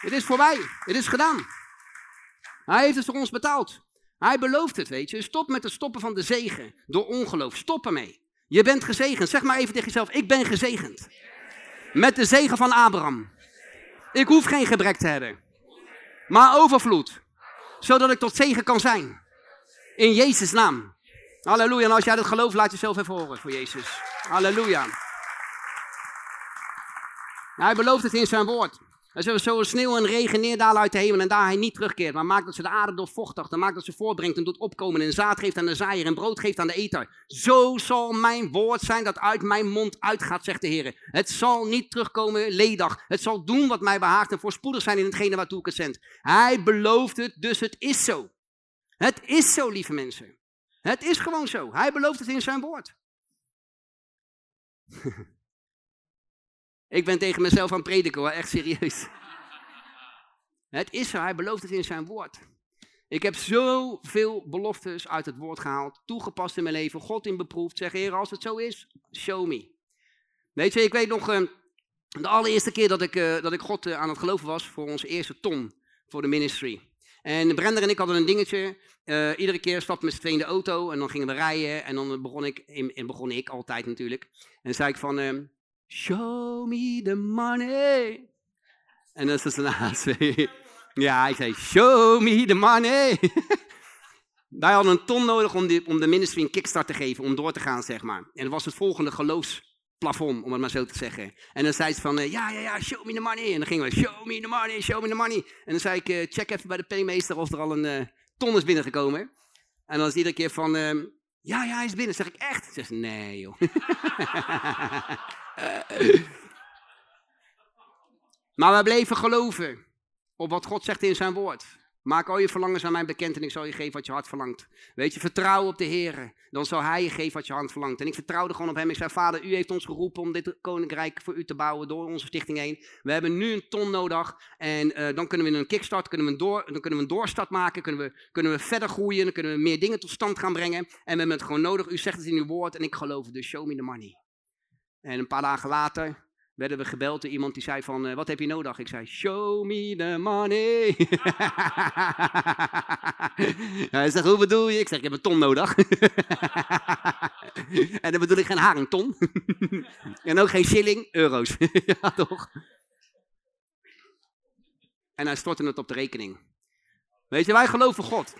Het 0.00 0.12
is 0.12 0.24
voorbij. 0.24 0.58
Het 0.78 0.96
is 0.96 1.06
gedaan. 1.06 1.46
Hij 2.64 2.84
heeft 2.84 2.96
het 2.96 3.04
voor 3.04 3.14
ons 3.14 3.30
betaald. 3.30 3.82
Hij 4.24 4.38
belooft 4.38 4.76
het, 4.76 4.88
weet 4.88 5.10
je. 5.10 5.22
Stop 5.22 5.48
met 5.48 5.62
het 5.62 5.72
stoppen 5.72 6.00
van 6.00 6.14
de 6.14 6.22
zegen 6.22 6.74
door 6.86 7.06
ongeloof. 7.06 7.56
Stop 7.56 7.86
ermee. 7.86 8.20
Je 8.46 8.62
bent 8.62 8.84
gezegend. 8.84 9.28
Zeg 9.28 9.42
maar 9.42 9.58
even 9.58 9.72
tegen 9.74 9.86
jezelf, 9.86 10.10
ik 10.10 10.28
ben 10.28 10.44
gezegend. 10.44 11.08
Met 11.92 12.16
de 12.16 12.24
zegen 12.24 12.56
van 12.56 12.72
Abraham. 12.72 13.30
Ik 14.12 14.26
hoef 14.26 14.44
geen 14.44 14.66
gebrek 14.66 14.96
te 14.96 15.06
hebben. 15.06 15.40
Maar 16.28 16.56
overvloed. 16.56 17.20
Zodat 17.80 18.10
ik 18.10 18.18
tot 18.18 18.36
zegen 18.36 18.64
kan 18.64 18.80
zijn. 18.80 19.20
In 19.96 20.14
Jezus' 20.14 20.52
naam. 20.52 20.94
Halleluja. 21.42 21.84
En 21.84 21.90
als 21.90 22.04
jij 22.04 22.16
dat 22.16 22.26
gelooft, 22.26 22.54
laat 22.54 22.70
jezelf 22.70 22.96
even 22.96 23.14
horen 23.14 23.38
voor 23.38 23.52
Jezus. 23.52 24.00
Halleluja. 24.28 24.86
Hij 27.56 27.74
belooft 27.74 28.02
het 28.02 28.14
in 28.14 28.26
zijn 28.26 28.44
woord. 28.44 28.78
Hij 29.14 29.22
zullen 29.22 29.40
zoals 29.40 29.68
sneeuw 29.68 29.96
en 29.96 30.06
regen 30.06 30.40
neerdalen 30.40 30.82
uit 30.82 30.92
de 30.92 30.98
hemel 30.98 31.20
en 31.20 31.28
daar 31.28 31.44
hij 31.44 31.56
niet 31.56 31.74
terugkeert. 31.74 32.14
Maar 32.14 32.26
maakt 32.26 32.46
dat 32.46 32.54
ze 32.54 32.62
de 32.62 32.68
aarde 32.68 32.94
doorvochtig, 32.94 33.48
dan 33.48 33.58
maakt 33.58 33.74
dat 33.74 33.84
ze 33.84 33.92
voorbrengt 33.92 34.36
en 34.36 34.44
doet 34.44 34.58
opkomen 34.58 35.00
en 35.00 35.12
zaad 35.12 35.38
geeft 35.38 35.56
aan 35.56 35.66
de 35.66 35.74
zaaier 35.74 36.06
en 36.06 36.14
brood 36.14 36.40
geeft 36.40 36.58
aan 36.58 36.66
de 36.66 36.74
eter. 36.74 37.24
Zo 37.26 37.78
zal 37.78 38.12
mijn 38.12 38.52
woord 38.52 38.80
zijn 38.80 39.04
dat 39.04 39.18
uit 39.18 39.42
mijn 39.42 39.68
mond 39.68 39.96
uitgaat, 40.00 40.44
zegt 40.44 40.60
de 40.60 40.66
Heer. 40.66 41.08
Het 41.10 41.30
zal 41.30 41.64
niet 41.64 41.90
terugkomen 41.90 42.50
ledig. 42.50 43.04
Het 43.08 43.22
zal 43.22 43.44
doen 43.44 43.68
wat 43.68 43.80
mij 43.80 43.98
behaagt 43.98 44.32
en 44.32 44.38
voorspoedig 44.38 44.82
zijn 44.82 44.98
in 44.98 45.04
hetgene 45.04 45.36
waartoe 45.36 45.58
ik 45.58 45.66
het 45.66 45.74
zend. 45.74 45.98
Hij 46.20 46.62
belooft 46.62 47.16
het, 47.16 47.34
dus 47.38 47.60
het 47.60 47.76
is 47.78 48.04
zo. 48.04 48.30
Het 48.96 49.20
is 49.24 49.54
zo, 49.54 49.68
lieve 49.68 49.92
mensen. 49.92 50.38
Het 50.80 51.02
is 51.02 51.18
gewoon 51.18 51.48
zo. 51.48 51.72
Hij 51.72 51.92
belooft 51.92 52.18
het 52.18 52.28
in 52.28 52.42
zijn 52.42 52.60
woord. 52.60 52.94
Ik 56.94 57.04
ben 57.04 57.18
tegen 57.18 57.42
mezelf 57.42 57.70
aan 57.70 57.78
het 57.78 57.86
prediken 57.86 58.20
hoor, 58.20 58.30
echt 58.30 58.48
serieus. 58.48 59.06
Het 60.70 60.92
is 60.92 61.10
zo, 61.10 61.18
hij 61.18 61.34
belooft 61.34 61.62
het 61.62 61.70
in 61.70 61.84
zijn 61.84 62.06
woord. 62.06 62.38
Ik 63.08 63.22
heb 63.22 63.34
zoveel 63.34 64.44
beloftes 64.46 65.08
uit 65.08 65.26
het 65.26 65.36
woord 65.36 65.60
gehaald, 65.60 66.02
toegepast 66.04 66.56
in 66.56 66.62
mijn 66.62 66.74
leven, 66.74 67.00
God 67.00 67.26
in 67.26 67.36
beproefd. 67.36 67.78
Zeg, 67.78 67.92
Heer, 67.92 68.14
als 68.14 68.30
het 68.30 68.42
zo 68.42 68.56
is, 68.56 68.86
show 69.12 69.46
me. 69.46 69.70
Weet 70.52 70.72
je, 70.72 70.82
ik 70.82 70.92
weet 70.92 71.08
nog 71.08 71.30
uh, 71.30 71.40
de 72.08 72.28
allereerste 72.28 72.72
keer 72.72 72.88
dat 72.88 73.02
ik, 73.02 73.16
uh, 73.16 73.42
dat 73.42 73.52
ik 73.52 73.60
God 73.60 73.86
uh, 73.86 74.00
aan 74.00 74.08
het 74.08 74.18
geloven 74.18 74.46
was 74.46 74.66
voor 74.66 74.86
onze 74.86 75.06
eerste 75.06 75.40
ton, 75.40 75.72
voor 76.08 76.22
de 76.22 76.28
ministry. 76.28 76.80
En 77.22 77.54
Brenda 77.54 77.80
en 77.80 77.88
ik 77.88 77.98
hadden 77.98 78.16
een 78.16 78.26
dingetje. 78.26 78.76
iedere 79.36 79.58
keer 79.58 79.82
stapte 79.82 80.04
met 80.04 80.14
z'n 80.14 80.26
in 80.26 80.38
de 80.38 80.44
auto 80.44 80.90
en 80.90 80.98
dan 80.98 81.10
gingen 81.10 81.26
we 81.26 81.32
rijden. 81.32 81.84
En 81.84 81.94
dan 81.94 82.22
begon 82.22 82.44
ik, 82.44 82.58
en 82.94 83.06
begon 83.06 83.30
ik 83.30 83.48
altijd 83.48 83.86
natuurlijk. 83.86 84.28
En 84.62 84.74
zei 84.74 84.88
ik 84.88 84.96
van, 84.96 85.48
Show 85.86 86.66
me 86.66 87.00
the 87.02 87.14
money. 87.14 88.28
En 89.12 89.26
dan 89.26 89.34
is 89.34 89.44
het 89.44 89.56
een 90.18 90.48
Ja, 90.94 91.28
ik 91.28 91.36
zei, 91.36 91.54
show 91.54 92.20
me 92.20 92.44
the 92.46 92.54
money. 92.54 93.18
Wij 94.48 94.72
hadden 94.72 94.92
een 94.92 95.04
ton 95.04 95.24
nodig 95.24 95.54
om, 95.54 95.66
die, 95.66 95.86
om 95.86 96.00
de 96.00 96.06
ministry 96.06 96.42
een 96.42 96.50
kickstart 96.50 96.86
te 96.86 96.94
geven, 96.94 97.24
om 97.24 97.34
door 97.34 97.52
te 97.52 97.60
gaan, 97.60 97.82
zeg 97.82 98.02
maar. 98.02 98.30
En 98.34 98.42
dat 98.42 98.52
was 98.52 98.64
het 98.64 98.74
volgende 98.74 99.10
geloofsplafond, 99.10 100.44
om 100.44 100.52
het 100.52 100.60
maar 100.60 100.70
zo 100.70 100.84
te 100.84 100.98
zeggen. 100.98 101.34
En 101.52 101.64
dan 101.64 101.72
zei 101.72 101.92
ze 101.92 102.00
van, 102.00 102.18
uh, 102.18 102.32
ja, 102.32 102.50
ja, 102.50 102.60
ja, 102.60 102.80
show 102.80 103.04
me 103.04 103.12
the 103.12 103.20
money. 103.20 103.52
En 103.52 103.58
dan 103.58 103.66
gingen 103.66 103.84
we, 103.84 103.90
show 103.90 104.24
me 104.24 104.40
the 104.40 104.48
money, 104.48 104.80
show 104.80 105.02
me 105.02 105.08
the 105.08 105.14
money. 105.14 105.36
En 105.36 105.72
dan 105.72 105.80
zei 105.80 105.98
ik, 105.98 106.08
uh, 106.08 106.26
check 106.28 106.50
even 106.50 106.68
bij 106.68 106.76
de 106.76 106.82
paymeester 106.82 107.36
of 107.36 107.52
er 107.52 107.60
al 107.60 107.72
een 107.72 107.84
uh, 107.84 108.06
ton 108.36 108.56
is 108.56 108.64
binnengekomen. 108.64 109.30
En 109.86 109.98
dan 109.98 110.06
is 110.06 110.14
iedere 110.14 110.34
keer 110.34 110.50
van, 110.50 110.70
ja, 111.40 111.64
ja, 111.64 111.74
hij 111.76 111.84
is 111.84 111.94
binnen. 111.94 112.14
Zeg 112.14 112.26
ik, 112.26 112.34
echt? 112.34 112.74
Zeg 112.74 112.90
nee 112.90 113.38
joh. 113.38 113.60
maar 118.54 118.76
we 118.76 118.82
bleven 118.82 119.16
geloven 119.16 119.86
op 120.36 120.50
wat 120.50 120.66
God 120.66 120.84
zegt 120.84 121.02
in 121.02 121.16
zijn 121.16 121.32
woord. 121.32 121.64
Maak 122.04 122.28
al 122.28 122.38
je 122.38 122.48
verlangens 122.48 122.84
aan 122.84 122.92
mij 122.92 123.04
bekend 123.04 123.36
en 123.36 123.42
ik 123.42 123.50
zal 123.50 123.64
je 123.64 123.72
geven 123.72 123.92
wat 123.92 124.06
je 124.06 124.12
hart 124.12 124.28
verlangt. 124.28 124.68
Weet 124.94 125.14
je, 125.14 125.20
vertrouw 125.20 125.66
op 125.66 125.78
de 125.78 125.84
Heer. 125.84 126.32
Dan 126.50 126.66
zal 126.66 126.82
Hij 126.82 127.02
je 127.02 127.10
geven 127.10 127.32
wat 127.32 127.46
je 127.46 127.52
hart 127.52 127.72
verlangt. 127.72 128.00
En 128.00 128.06
ik 128.06 128.14
vertrouwde 128.14 128.54
gewoon 128.54 128.68
op 128.68 128.76
Hem. 128.76 128.90
Ik 128.90 128.96
zei, 128.96 129.10
Vader, 129.10 129.44
U 129.44 129.54
heeft 129.54 129.70
ons 129.70 129.84
geroepen 129.84 130.22
om 130.22 130.32
dit 130.32 130.56
koninkrijk 130.60 131.22
voor 131.22 131.34
U 131.34 131.44
te 131.44 131.54
bouwen 131.54 131.88
door 131.88 132.06
onze 132.06 132.26
stichting 132.26 132.58
heen. 132.58 132.84
We 133.02 133.12
hebben 133.12 133.36
nu 133.36 133.52
een 133.52 133.68
ton 133.68 133.90
nodig. 133.90 134.36
En 134.56 135.00
uh, 135.00 135.14
dan 135.14 135.26
kunnen 135.26 135.52
we 135.52 135.58
een 135.58 135.66
kickstart, 135.66 136.08
kunnen 136.08 136.26
we 136.26 136.32
een 136.32 136.38
door, 136.38 136.62
dan 136.72 136.80
kunnen 136.80 136.98
we 136.98 137.04
een 137.04 137.16
doorstart 137.16 137.50
maken. 137.50 137.82
Kunnen 137.82 138.00
we, 138.00 138.28
kunnen 138.32 138.52
we 138.52 138.58
verder 138.58 138.88
groeien. 138.88 139.24
Dan 139.24 139.32
kunnen 139.32 139.52
we 139.52 139.58
meer 139.58 139.80
dingen 139.80 140.00
tot 140.00 140.10
stand 140.10 140.38
gaan 140.38 140.52
brengen. 140.52 140.78
En 140.78 140.88
we 141.04 141.18
hebben 141.18 141.30
het 141.30 141.42
gewoon 141.42 141.60
nodig. 141.60 141.86
U 141.86 141.98
zegt 141.98 142.16
het 142.16 142.26
in 142.26 142.36
uw 142.36 142.46
woord 142.46 142.76
en 142.76 142.82
ik 142.82 142.94
geloof. 142.94 143.30
Dus 143.30 143.46
show 143.46 143.66
me 143.66 143.74
the 143.76 143.82
money. 143.82 144.23
En 145.04 145.18
een 145.18 145.26
paar 145.26 145.42
dagen 145.42 145.68
later 145.68 146.24
werden 146.54 146.78
we 146.78 146.84
gebeld 146.84 147.22
door 147.22 147.30
iemand 147.30 147.54
die 147.54 147.62
zei 147.62 147.82
van, 147.82 148.06
uh, 148.06 148.14
wat 148.14 148.28
heb 148.28 148.38
je 148.38 148.46
nodig? 148.46 148.78
Ik 148.78 148.88
zei, 148.88 149.06
show 149.06 149.64
me 149.64 149.94
the 149.96 150.16
money. 150.18 150.86
Hij 154.00 154.10
zegt, 154.10 154.24
hoe 154.24 154.38
bedoel 154.38 154.68
je? 154.68 154.78
Ik 154.78 154.88
zeg, 154.88 154.98
ik 154.98 155.04
heb 155.04 155.12
een 155.12 155.20
ton 155.20 155.38
nodig. 155.38 155.74
en 158.04 158.10
dan 158.10 158.20
bedoel 158.20 158.36
ik 158.36 158.46
geen 158.46 158.58
harington. 158.58 159.16
en 160.22 160.38
ook 160.38 160.50
geen 160.50 160.64
shilling, 160.64 161.08
euro's. 161.10 161.56
ja, 161.86 162.10
toch? 162.10 162.50
En 165.14 165.26
hij 165.26 165.36
stortte 165.36 165.64
het 165.64 165.78
op 165.78 165.88
de 165.88 165.94
rekening. 165.94 166.38
Weet 167.28 167.46
je, 167.46 167.52
wij 167.52 167.66
geloven 167.66 168.04
God. 168.04 168.34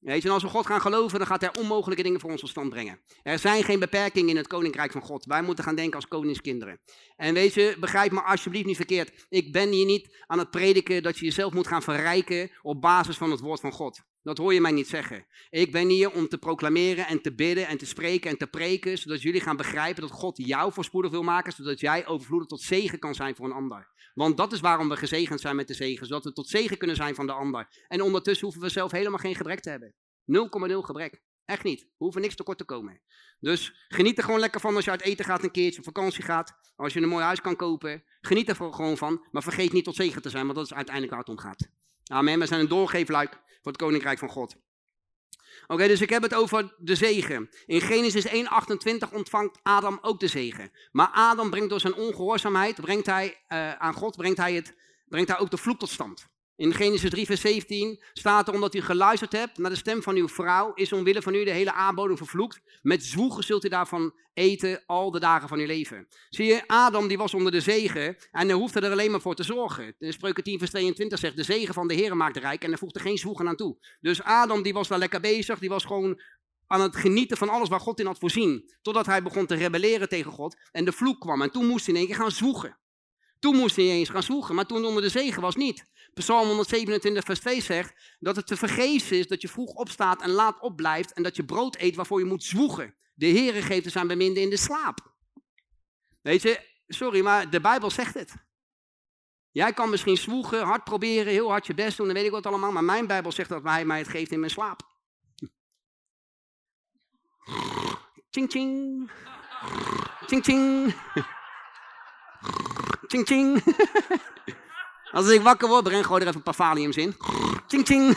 Weet 0.00 0.22
je, 0.22 0.28
en 0.28 0.34
als 0.34 0.42
we 0.42 0.48
God 0.48 0.66
gaan 0.66 0.80
geloven, 0.80 1.18
dan 1.18 1.26
gaat 1.26 1.40
hij 1.40 1.56
onmogelijke 1.58 2.02
dingen 2.02 2.20
voor 2.20 2.30
ons 2.30 2.40
tot 2.40 2.50
stand 2.50 2.68
brengen. 2.68 3.00
Er 3.22 3.38
zijn 3.38 3.64
geen 3.64 3.78
beperkingen 3.78 4.30
in 4.30 4.36
het 4.36 4.46
koninkrijk 4.46 4.92
van 4.92 5.02
God. 5.02 5.24
Wij 5.24 5.42
moeten 5.42 5.64
gaan 5.64 5.74
denken 5.74 5.94
als 5.94 6.08
koningskinderen. 6.08 6.80
En 7.16 7.34
weet 7.34 7.54
je, 7.54 7.76
begrijp 7.80 8.12
me 8.12 8.22
alsjeblieft 8.22 8.66
niet 8.66 8.76
verkeerd. 8.76 9.26
Ik 9.28 9.52
ben 9.52 9.70
hier 9.70 9.86
niet 9.86 10.24
aan 10.26 10.38
het 10.38 10.50
prediken 10.50 11.02
dat 11.02 11.18
je 11.18 11.24
jezelf 11.24 11.52
moet 11.52 11.66
gaan 11.66 11.82
verrijken 11.82 12.50
op 12.62 12.80
basis 12.80 13.16
van 13.16 13.30
het 13.30 13.40
woord 13.40 13.60
van 13.60 13.72
God. 13.72 14.00
Dat 14.26 14.38
hoor 14.38 14.54
je 14.54 14.60
mij 14.60 14.72
niet 14.72 14.88
zeggen. 14.88 15.26
Ik 15.50 15.72
ben 15.72 15.88
hier 15.88 16.12
om 16.12 16.28
te 16.28 16.38
proclameren 16.38 17.06
en 17.06 17.20
te 17.20 17.34
bidden 17.34 17.66
en 17.66 17.78
te 17.78 17.86
spreken 17.86 18.30
en 18.30 18.36
te 18.36 18.46
preken, 18.46 18.98
zodat 18.98 19.22
jullie 19.22 19.40
gaan 19.40 19.56
begrijpen 19.56 20.02
dat 20.02 20.10
God 20.10 20.36
jou 20.36 20.72
voorspoedig 20.72 21.10
wil 21.10 21.22
maken, 21.22 21.52
zodat 21.52 21.80
jij 21.80 22.06
overvloedig 22.06 22.48
tot 22.48 22.60
zegen 22.60 22.98
kan 22.98 23.14
zijn 23.14 23.36
voor 23.36 23.46
een 23.46 23.52
ander. 23.52 23.88
Want 24.14 24.36
dat 24.36 24.52
is 24.52 24.60
waarom 24.60 24.88
we 24.88 24.96
gezegend 24.96 25.40
zijn 25.40 25.56
met 25.56 25.68
de 25.68 25.74
zegen, 25.74 26.06
zodat 26.06 26.24
we 26.24 26.32
tot 26.32 26.48
zegen 26.48 26.76
kunnen 26.76 26.96
zijn 26.96 27.14
van 27.14 27.26
de 27.26 27.32
ander. 27.32 27.68
En 27.88 28.00
ondertussen 28.00 28.44
hoeven 28.44 28.62
we 28.62 28.68
zelf 28.68 28.90
helemaal 28.90 29.18
geen 29.18 29.34
gebrek 29.34 29.60
te 29.60 29.70
hebben. 29.70 29.94
0,0 30.72 30.76
gebrek. 30.76 31.22
Echt 31.44 31.64
niet. 31.64 31.80
We 31.80 31.88
hoeven 31.96 32.20
niks 32.20 32.34
tekort 32.34 32.58
te 32.58 32.64
komen. 32.64 33.00
Dus 33.40 33.86
geniet 33.88 34.18
er 34.18 34.24
gewoon 34.24 34.40
lekker 34.40 34.60
van 34.60 34.74
als 34.74 34.84
je 34.84 34.90
uit 34.90 35.02
eten 35.02 35.24
gaat 35.24 35.42
een 35.42 35.50
keertje, 35.50 35.78
op 35.78 35.84
vakantie 35.84 36.24
gaat. 36.24 36.58
Als 36.76 36.92
je 36.92 37.00
een 37.00 37.08
mooi 37.08 37.24
huis 37.24 37.40
kan 37.40 37.56
kopen. 37.56 38.04
Geniet 38.20 38.48
er 38.48 38.56
gewoon 38.56 38.96
van. 38.96 39.26
Maar 39.30 39.42
vergeet 39.42 39.72
niet 39.72 39.84
tot 39.84 39.96
zegen 39.96 40.22
te 40.22 40.30
zijn, 40.30 40.44
want 40.44 40.56
dat 40.56 40.64
is 40.64 40.74
uiteindelijk 40.74 41.14
waar 41.14 41.24
het 41.24 41.34
om 41.36 41.38
gaat. 41.38 41.68
Amen. 42.06 42.38
We 42.38 42.46
zijn 42.46 42.60
een 42.60 42.68
doorgeefluik 42.68 43.44
voor 43.66 43.74
het 43.74 43.84
koninkrijk 43.84 44.18
van 44.18 44.28
God. 44.28 44.56
Oké, 45.66 45.86
dus 45.86 46.00
ik 46.00 46.10
heb 46.10 46.22
het 46.22 46.34
over 46.34 46.74
de 46.78 46.94
zegen. 46.94 47.50
In 47.66 47.80
Genesis 47.80 48.26
1:28 48.26 49.12
ontvangt 49.12 49.58
Adam 49.62 49.98
ook 50.02 50.20
de 50.20 50.26
zegen. 50.26 50.70
Maar 50.90 51.08
Adam 51.12 51.50
brengt 51.50 51.70
door 51.70 51.80
zijn 51.80 51.94
ongehoorzaamheid, 51.94 52.80
brengt 52.80 53.06
hij, 53.06 53.44
uh, 53.48 53.72
aan 53.72 53.94
God, 53.94 54.16
brengt 54.16 54.38
hij, 54.38 54.54
het, 54.54 54.74
brengt 55.04 55.28
hij 55.28 55.38
ook 55.38 55.50
de 55.50 55.56
vloek 55.56 55.78
tot 55.78 55.90
stand. 55.90 56.26
In 56.56 56.74
Genesis 56.74 57.10
3, 57.10 57.26
vers 57.26 57.40
17 57.40 58.02
staat 58.12 58.48
er, 58.48 58.54
omdat 58.54 58.74
u 58.74 58.80
geluisterd 58.80 59.32
hebt 59.32 59.58
naar 59.58 59.70
de 59.70 59.76
stem 59.76 60.02
van 60.02 60.16
uw 60.16 60.28
vrouw, 60.28 60.72
is 60.74 60.92
omwille 60.92 61.22
van 61.22 61.34
u 61.34 61.44
de 61.44 61.50
hele 61.50 61.72
aanboding 61.72 62.18
vervloekt. 62.18 62.60
Met 62.82 63.04
zwoegen 63.04 63.44
zult 63.44 63.64
u 63.64 63.68
daarvan 63.68 64.14
eten 64.34 64.82
al 64.86 65.10
de 65.10 65.20
dagen 65.20 65.48
van 65.48 65.58
uw 65.58 65.66
leven. 65.66 66.06
Zie 66.30 66.46
je, 66.46 66.62
Adam 66.66 67.08
die 67.08 67.18
was 67.18 67.34
onder 67.34 67.52
de 67.52 67.60
zegen 67.60 68.16
en 68.30 68.46
hij 68.46 68.56
hoefde 68.56 68.80
er 68.80 68.90
alleen 68.90 69.10
maar 69.10 69.20
voor 69.20 69.34
te 69.34 69.42
zorgen. 69.42 69.94
In 69.98 70.12
Spreuken 70.12 70.44
10, 70.44 70.58
vers 70.58 70.70
22 70.70 71.18
zegt, 71.18 71.36
de 71.36 71.42
zegen 71.42 71.74
van 71.74 71.88
de 71.88 71.94
Heer 71.94 72.16
maakt 72.16 72.36
rijk 72.36 72.62
en 72.62 72.68
hij 72.68 72.78
voegde 72.78 73.00
geen 73.00 73.18
zwoegen 73.18 73.48
aan 73.48 73.56
toe. 73.56 73.76
Dus 74.00 74.22
Adam 74.22 74.62
die 74.62 74.72
was 74.72 74.88
daar 74.88 74.98
lekker 74.98 75.20
bezig, 75.20 75.58
die 75.58 75.68
was 75.68 75.84
gewoon 75.84 76.20
aan 76.66 76.80
het 76.80 76.96
genieten 76.96 77.36
van 77.36 77.48
alles 77.48 77.68
waar 77.68 77.80
God 77.80 78.00
in 78.00 78.06
had 78.06 78.18
voorzien. 78.18 78.72
Totdat 78.82 79.06
hij 79.06 79.22
begon 79.22 79.46
te 79.46 79.54
rebelleren 79.54 80.08
tegen 80.08 80.32
God 80.32 80.56
en 80.72 80.84
de 80.84 80.92
vloek 80.92 81.20
kwam. 81.20 81.42
En 81.42 81.50
toen 81.50 81.66
moest 81.66 81.86
hij 81.86 81.94
in 81.94 82.00
één 82.00 82.08
keer 82.08 82.20
gaan 82.20 82.30
zwoegen. 82.30 82.76
Toen 83.38 83.56
moest 83.56 83.76
hij 83.76 83.84
eens 83.84 84.08
gaan 84.08 84.22
zwoegen, 84.22 84.54
maar 84.54 84.66
toen 84.66 84.84
onder 84.84 85.02
de 85.02 85.08
zegen 85.08 85.42
was 85.42 85.56
niet. 85.56 85.84
Psalm 86.14 86.46
127 86.46 87.24
vers 87.24 87.40
2 87.40 87.60
zegt 87.60 88.16
dat 88.18 88.36
het 88.36 88.46
te 88.46 88.56
vergeefs 88.56 89.10
is 89.10 89.26
dat 89.26 89.42
je 89.42 89.48
vroeg 89.48 89.70
opstaat 89.70 90.22
en 90.22 90.30
laat 90.30 90.60
opblijft 90.60 91.12
en 91.12 91.22
dat 91.22 91.36
je 91.36 91.44
brood 91.44 91.76
eet 91.80 91.96
waarvoor 91.96 92.18
je 92.18 92.24
moet 92.24 92.44
zwoegen. 92.44 92.94
De 93.14 93.26
Heere 93.26 93.62
geeft 93.62 93.84
er 93.84 93.90
zijn 93.90 94.06
beminde 94.06 94.40
in 94.40 94.50
de 94.50 94.56
slaap. 94.56 95.14
Weet 96.22 96.42
je, 96.42 96.60
sorry, 96.88 97.20
maar 97.20 97.50
de 97.50 97.60
Bijbel 97.60 97.90
zegt 97.90 98.14
het. 98.14 98.34
Jij 99.50 99.72
kan 99.72 99.90
misschien 99.90 100.16
zwoegen, 100.16 100.62
hard 100.62 100.84
proberen, 100.84 101.32
heel 101.32 101.48
hard 101.48 101.66
je 101.66 101.74
best 101.74 101.96
doen, 101.96 102.06
dan 102.06 102.16
weet 102.16 102.24
ik 102.24 102.30
wat 102.30 102.46
allemaal. 102.46 102.72
Maar 102.72 102.84
mijn 102.84 103.06
Bijbel 103.06 103.32
zegt 103.32 103.48
dat 103.48 103.62
hij 103.62 103.84
mij 103.84 103.98
het 103.98 104.08
geeft 104.08 104.32
in 104.32 104.40
mijn 104.40 104.52
slaap. 104.52 104.82
Ching 108.30 108.50
ching. 108.50 109.10
Ching 110.26 110.44
ching. 110.44 110.94
Ching 113.06 113.26
ching. 113.26 113.62
Als 115.16 115.28
ik 115.28 115.42
wakker 115.42 115.68
word, 115.68 115.84
breng 115.84 116.06
gooi 116.06 116.20
er 116.20 116.26
even 116.26 116.38
een 116.38 116.42
paar 116.42 116.54
valiums 116.54 116.96
in. 116.96 117.16
Ching 117.66 117.86
ching. 117.86 118.16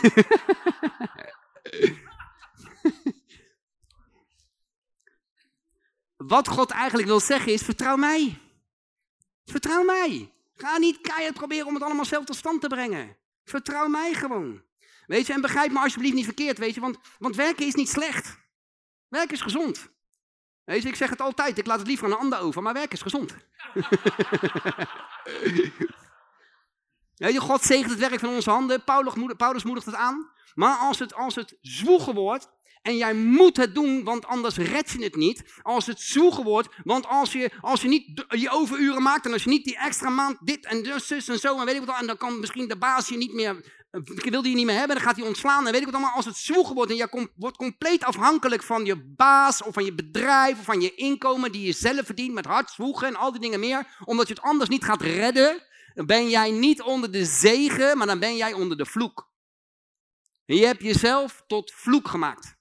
Wat 6.16 6.48
God 6.48 6.70
eigenlijk 6.70 7.08
wil 7.08 7.20
zeggen 7.20 7.52
is, 7.52 7.62
vertrouw 7.62 7.96
mij. 7.96 8.38
Vertrouw 9.44 9.84
mij. 9.84 10.32
Ga 10.54 10.78
niet 10.78 11.00
keihard 11.00 11.34
proberen 11.34 11.66
om 11.66 11.74
het 11.74 11.82
allemaal 11.82 12.04
zelf 12.04 12.24
tot 12.24 12.36
stand 12.36 12.60
te 12.60 12.68
brengen. 12.68 13.16
Vertrouw 13.44 13.88
mij 13.88 14.14
gewoon. 14.14 14.62
Weet 15.06 15.26
je, 15.26 15.32
en 15.32 15.40
begrijp 15.40 15.72
me 15.72 15.78
alsjeblieft 15.78 16.14
niet 16.14 16.24
verkeerd, 16.24 16.58
weet 16.58 16.74
je, 16.74 16.80
want, 16.80 16.98
want 17.18 17.36
werken 17.36 17.66
is 17.66 17.74
niet 17.74 17.88
slecht. 17.88 18.38
Werken 19.08 19.34
is 19.34 19.40
gezond. 19.40 19.88
Ik 20.76 20.96
zeg 20.96 21.10
het 21.10 21.20
altijd, 21.20 21.58
ik 21.58 21.66
laat 21.66 21.78
het 21.78 21.86
liever 21.86 22.06
aan 22.06 22.12
een 22.12 22.18
ander 22.18 22.38
over, 22.38 22.62
maar 22.62 22.72
werken 22.72 22.92
is 22.92 23.02
gezond. 23.02 23.34
weet 27.16 27.38
God 27.38 27.62
zegent 27.62 27.90
het 27.90 27.98
werk 27.98 28.20
van 28.20 28.28
onze 28.28 28.50
handen, 28.50 28.84
Paulus, 28.84 29.14
Paulus 29.36 29.64
moedigt 29.64 29.86
het 29.86 29.94
aan. 29.94 30.30
Maar 30.54 30.76
als 30.76 30.98
het, 30.98 31.14
als 31.14 31.34
het 31.34 31.56
zwoegen 31.60 32.14
wordt, 32.14 32.50
en 32.82 32.96
jij 32.96 33.14
moet 33.14 33.56
het 33.56 33.74
doen, 33.74 34.04
want 34.04 34.26
anders 34.26 34.56
red 34.56 34.90
je 34.90 35.04
het 35.04 35.16
niet. 35.16 35.42
Als 35.62 35.86
het 35.86 36.00
zwoegen 36.00 36.44
wordt, 36.44 36.68
want 36.84 37.06
als 37.06 37.32
je, 37.32 37.50
als 37.60 37.82
je 37.82 37.88
niet 37.88 38.26
je 38.28 38.50
overuren 38.50 39.02
maakt 39.02 39.26
en 39.26 39.32
als 39.32 39.44
je 39.44 39.50
niet 39.50 39.64
die 39.64 39.76
extra 39.76 40.08
maand 40.08 40.38
dit 40.40 40.66
en 40.66 40.82
dus 40.82 41.10
en 41.10 41.38
zo 41.38 41.58
en 41.58 41.64
weet 41.64 41.74
ik 41.74 41.84
wat, 41.84 42.00
en 42.00 42.06
dan 42.06 42.16
kan 42.16 42.40
misschien 42.40 42.68
de 42.68 42.78
baas 42.78 43.08
je 43.08 43.16
niet 43.16 43.32
meer, 43.32 43.72
eh, 43.90 44.00
wil 44.04 44.42
die 44.42 44.50
je 44.50 44.56
niet 44.56 44.66
meer 44.66 44.78
hebben, 44.78 44.96
dan 44.96 45.04
gaat 45.04 45.16
hij 45.16 45.26
ontslaan 45.26 45.66
en 45.66 45.72
weet 45.72 45.80
ik 45.80 45.86
wat 45.86 45.94
allemaal. 45.94 46.14
Als 46.14 46.24
het 46.24 46.36
zwoegen 46.36 46.74
wordt 46.74 46.90
en 46.90 46.96
je 46.96 47.28
wordt 47.36 47.56
compleet 47.56 48.04
afhankelijk 48.04 48.62
van 48.62 48.84
je 48.84 49.14
baas 49.16 49.62
of 49.62 49.74
van 49.74 49.84
je 49.84 49.94
bedrijf 49.94 50.58
of 50.58 50.64
van 50.64 50.80
je 50.80 50.94
inkomen 50.94 51.52
die 51.52 51.66
je 51.66 51.72
zelf 51.72 52.06
verdient 52.06 52.34
met 52.34 52.46
hard 52.46 52.70
zwoegen 52.70 53.08
en 53.08 53.16
al 53.16 53.32
die 53.32 53.40
dingen 53.40 53.60
meer, 53.60 53.96
omdat 54.04 54.28
je 54.28 54.34
het 54.34 54.42
anders 54.42 54.70
niet 54.70 54.84
gaat 54.84 55.02
redden, 55.02 55.62
dan 55.94 56.06
ben 56.06 56.28
jij 56.28 56.50
niet 56.50 56.82
onder 56.82 57.12
de 57.12 57.24
zegen, 57.24 57.98
maar 57.98 58.06
dan 58.06 58.18
ben 58.18 58.36
jij 58.36 58.52
onder 58.52 58.76
de 58.76 58.86
vloek. 58.86 59.28
En 60.46 60.56
je 60.56 60.66
hebt 60.66 60.82
jezelf 60.82 61.42
tot 61.46 61.72
vloek 61.74 62.08
gemaakt. 62.08 62.58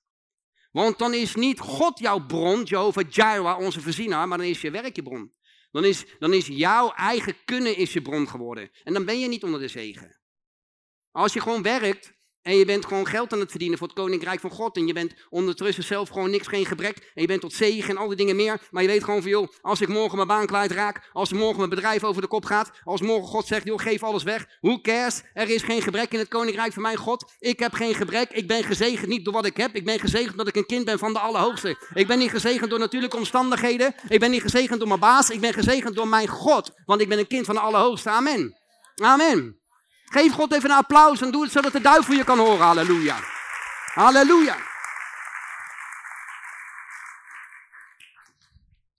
Want 0.79 0.97
dan 0.97 1.13
is 1.13 1.35
niet 1.35 1.59
God 1.59 1.99
jouw 1.99 2.25
bron, 2.25 2.63
Jehovah 2.63 3.09
Jireh, 3.09 3.57
onze 3.59 3.81
voorzienaar, 3.81 4.27
maar 4.27 4.37
dan 4.37 4.47
is 4.47 4.61
je 4.61 4.71
werk 4.71 4.95
je 4.95 5.03
bron. 5.03 5.33
Dan 5.71 5.85
is, 5.85 6.05
dan 6.19 6.33
is 6.33 6.47
jouw 6.47 6.91
eigen 6.91 7.35
kunnen 7.45 7.75
is 7.75 7.93
je 7.93 8.01
bron 8.01 8.27
geworden. 8.27 8.71
En 8.83 8.93
dan 8.93 9.05
ben 9.05 9.19
je 9.19 9.27
niet 9.27 9.43
onder 9.43 9.59
de 9.59 9.67
zegen. 9.67 10.19
Als 11.11 11.33
je 11.33 11.41
gewoon 11.41 11.61
werkt, 11.61 12.13
en 12.41 12.57
je 12.57 12.65
bent 12.65 12.85
gewoon 12.85 13.07
geld 13.07 13.33
aan 13.33 13.39
het 13.39 13.49
verdienen 13.49 13.77
voor 13.77 13.87
het 13.87 13.95
koninkrijk 13.95 14.39
van 14.39 14.51
God. 14.51 14.77
En 14.77 14.87
je 14.87 14.93
bent 14.93 15.13
ondertussen 15.29 15.83
zelf 15.83 16.09
gewoon 16.09 16.29
niks, 16.29 16.47
geen 16.47 16.65
gebrek. 16.65 17.11
En 17.13 17.21
je 17.21 17.27
bent 17.27 17.41
tot 17.41 17.53
zegen 17.53 17.89
en 17.89 17.97
al 17.97 18.07
die 18.07 18.17
dingen 18.17 18.35
meer. 18.35 18.61
Maar 18.71 18.81
je 18.81 18.87
weet 18.87 19.03
gewoon 19.03 19.21
van, 19.21 19.31
joh, 19.31 19.47
als 19.61 19.81
ik 19.81 19.87
morgen 19.87 20.15
mijn 20.15 20.27
baan 20.27 20.45
kwijtraak. 20.45 21.09
Als 21.13 21.33
morgen 21.33 21.57
mijn 21.57 21.69
bedrijf 21.69 22.03
over 22.03 22.21
de 22.21 22.27
kop 22.27 22.45
gaat. 22.45 22.71
Als 22.83 23.01
morgen 23.01 23.27
God 23.27 23.47
zegt, 23.47 23.65
joh, 23.65 23.79
geef 23.79 24.03
alles 24.03 24.23
weg. 24.23 24.45
Who 24.61 24.81
cares? 24.81 25.21
Er 25.33 25.49
is 25.49 25.63
geen 25.63 25.81
gebrek 25.81 26.11
in 26.11 26.19
het 26.19 26.27
koninkrijk 26.27 26.73
van 26.73 26.81
mijn 26.81 26.97
God. 26.97 27.31
Ik 27.39 27.59
heb 27.59 27.73
geen 27.73 27.95
gebrek. 27.95 28.31
Ik 28.31 28.47
ben 28.47 28.63
gezegend 28.63 29.07
niet 29.07 29.25
door 29.25 29.33
wat 29.33 29.45
ik 29.45 29.57
heb. 29.57 29.75
Ik 29.75 29.85
ben 29.85 29.99
gezegend 29.99 30.31
omdat 30.31 30.47
ik 30.47 30.55
een 30.55 30.65
kind 30.65 30.85
ben 30.85 30.99
van 30.99 31.13
de 31.13 31.19
Allerhoogste. 31.19 31.77
Ik 31.93 32.07
ben 32.07 32.19
niet 32.19 32.29
gezegend 32.29 32.69
door 32.69 32.79
natuurlijke 32.79 33.17
omstandigheden. 33.17 33.95
Ik 34.07 34.19
ben 34.19 34.31
niet 34.31 34.41
gezegend 34.41 34.79
door 34.79 34.87
mijn 34.87 34.99
baas. 34.99 35.29
Ik 35.29 35.39
ben 35.39 35.53
gezegend 35.53 35.95
door 35.95 36.07
mijn 36.07 36.27
God. 36.27 36.71
Want 36.85 37.01
ik 37.01 37.09
ben 37.09 37.19
een 37.19 37.27
kind 37.27 37.45
van 37.45 37.55
de 37.55 37.61
Allerhoogste. 37.61 38.09
Amen. 38.09 38.57
Amen. 38.95 39.58
Geef 40.09 40.33
God 40.33 40.53
even 40.53 40.69
een 40.69 40.75
applaus 40.75 41.21
en 41.21 41.31
doe 41.31 41.43
het 41.43 41.51
zodat 41.51 41.71
de 41.71 41.81
duivel 41.81 42.13
je 42.13 42.23
kan 42.23 42.37
horen. 42.37 42.65
Halleluja. 42.65 43.19
Halleluja. 43.93 44.55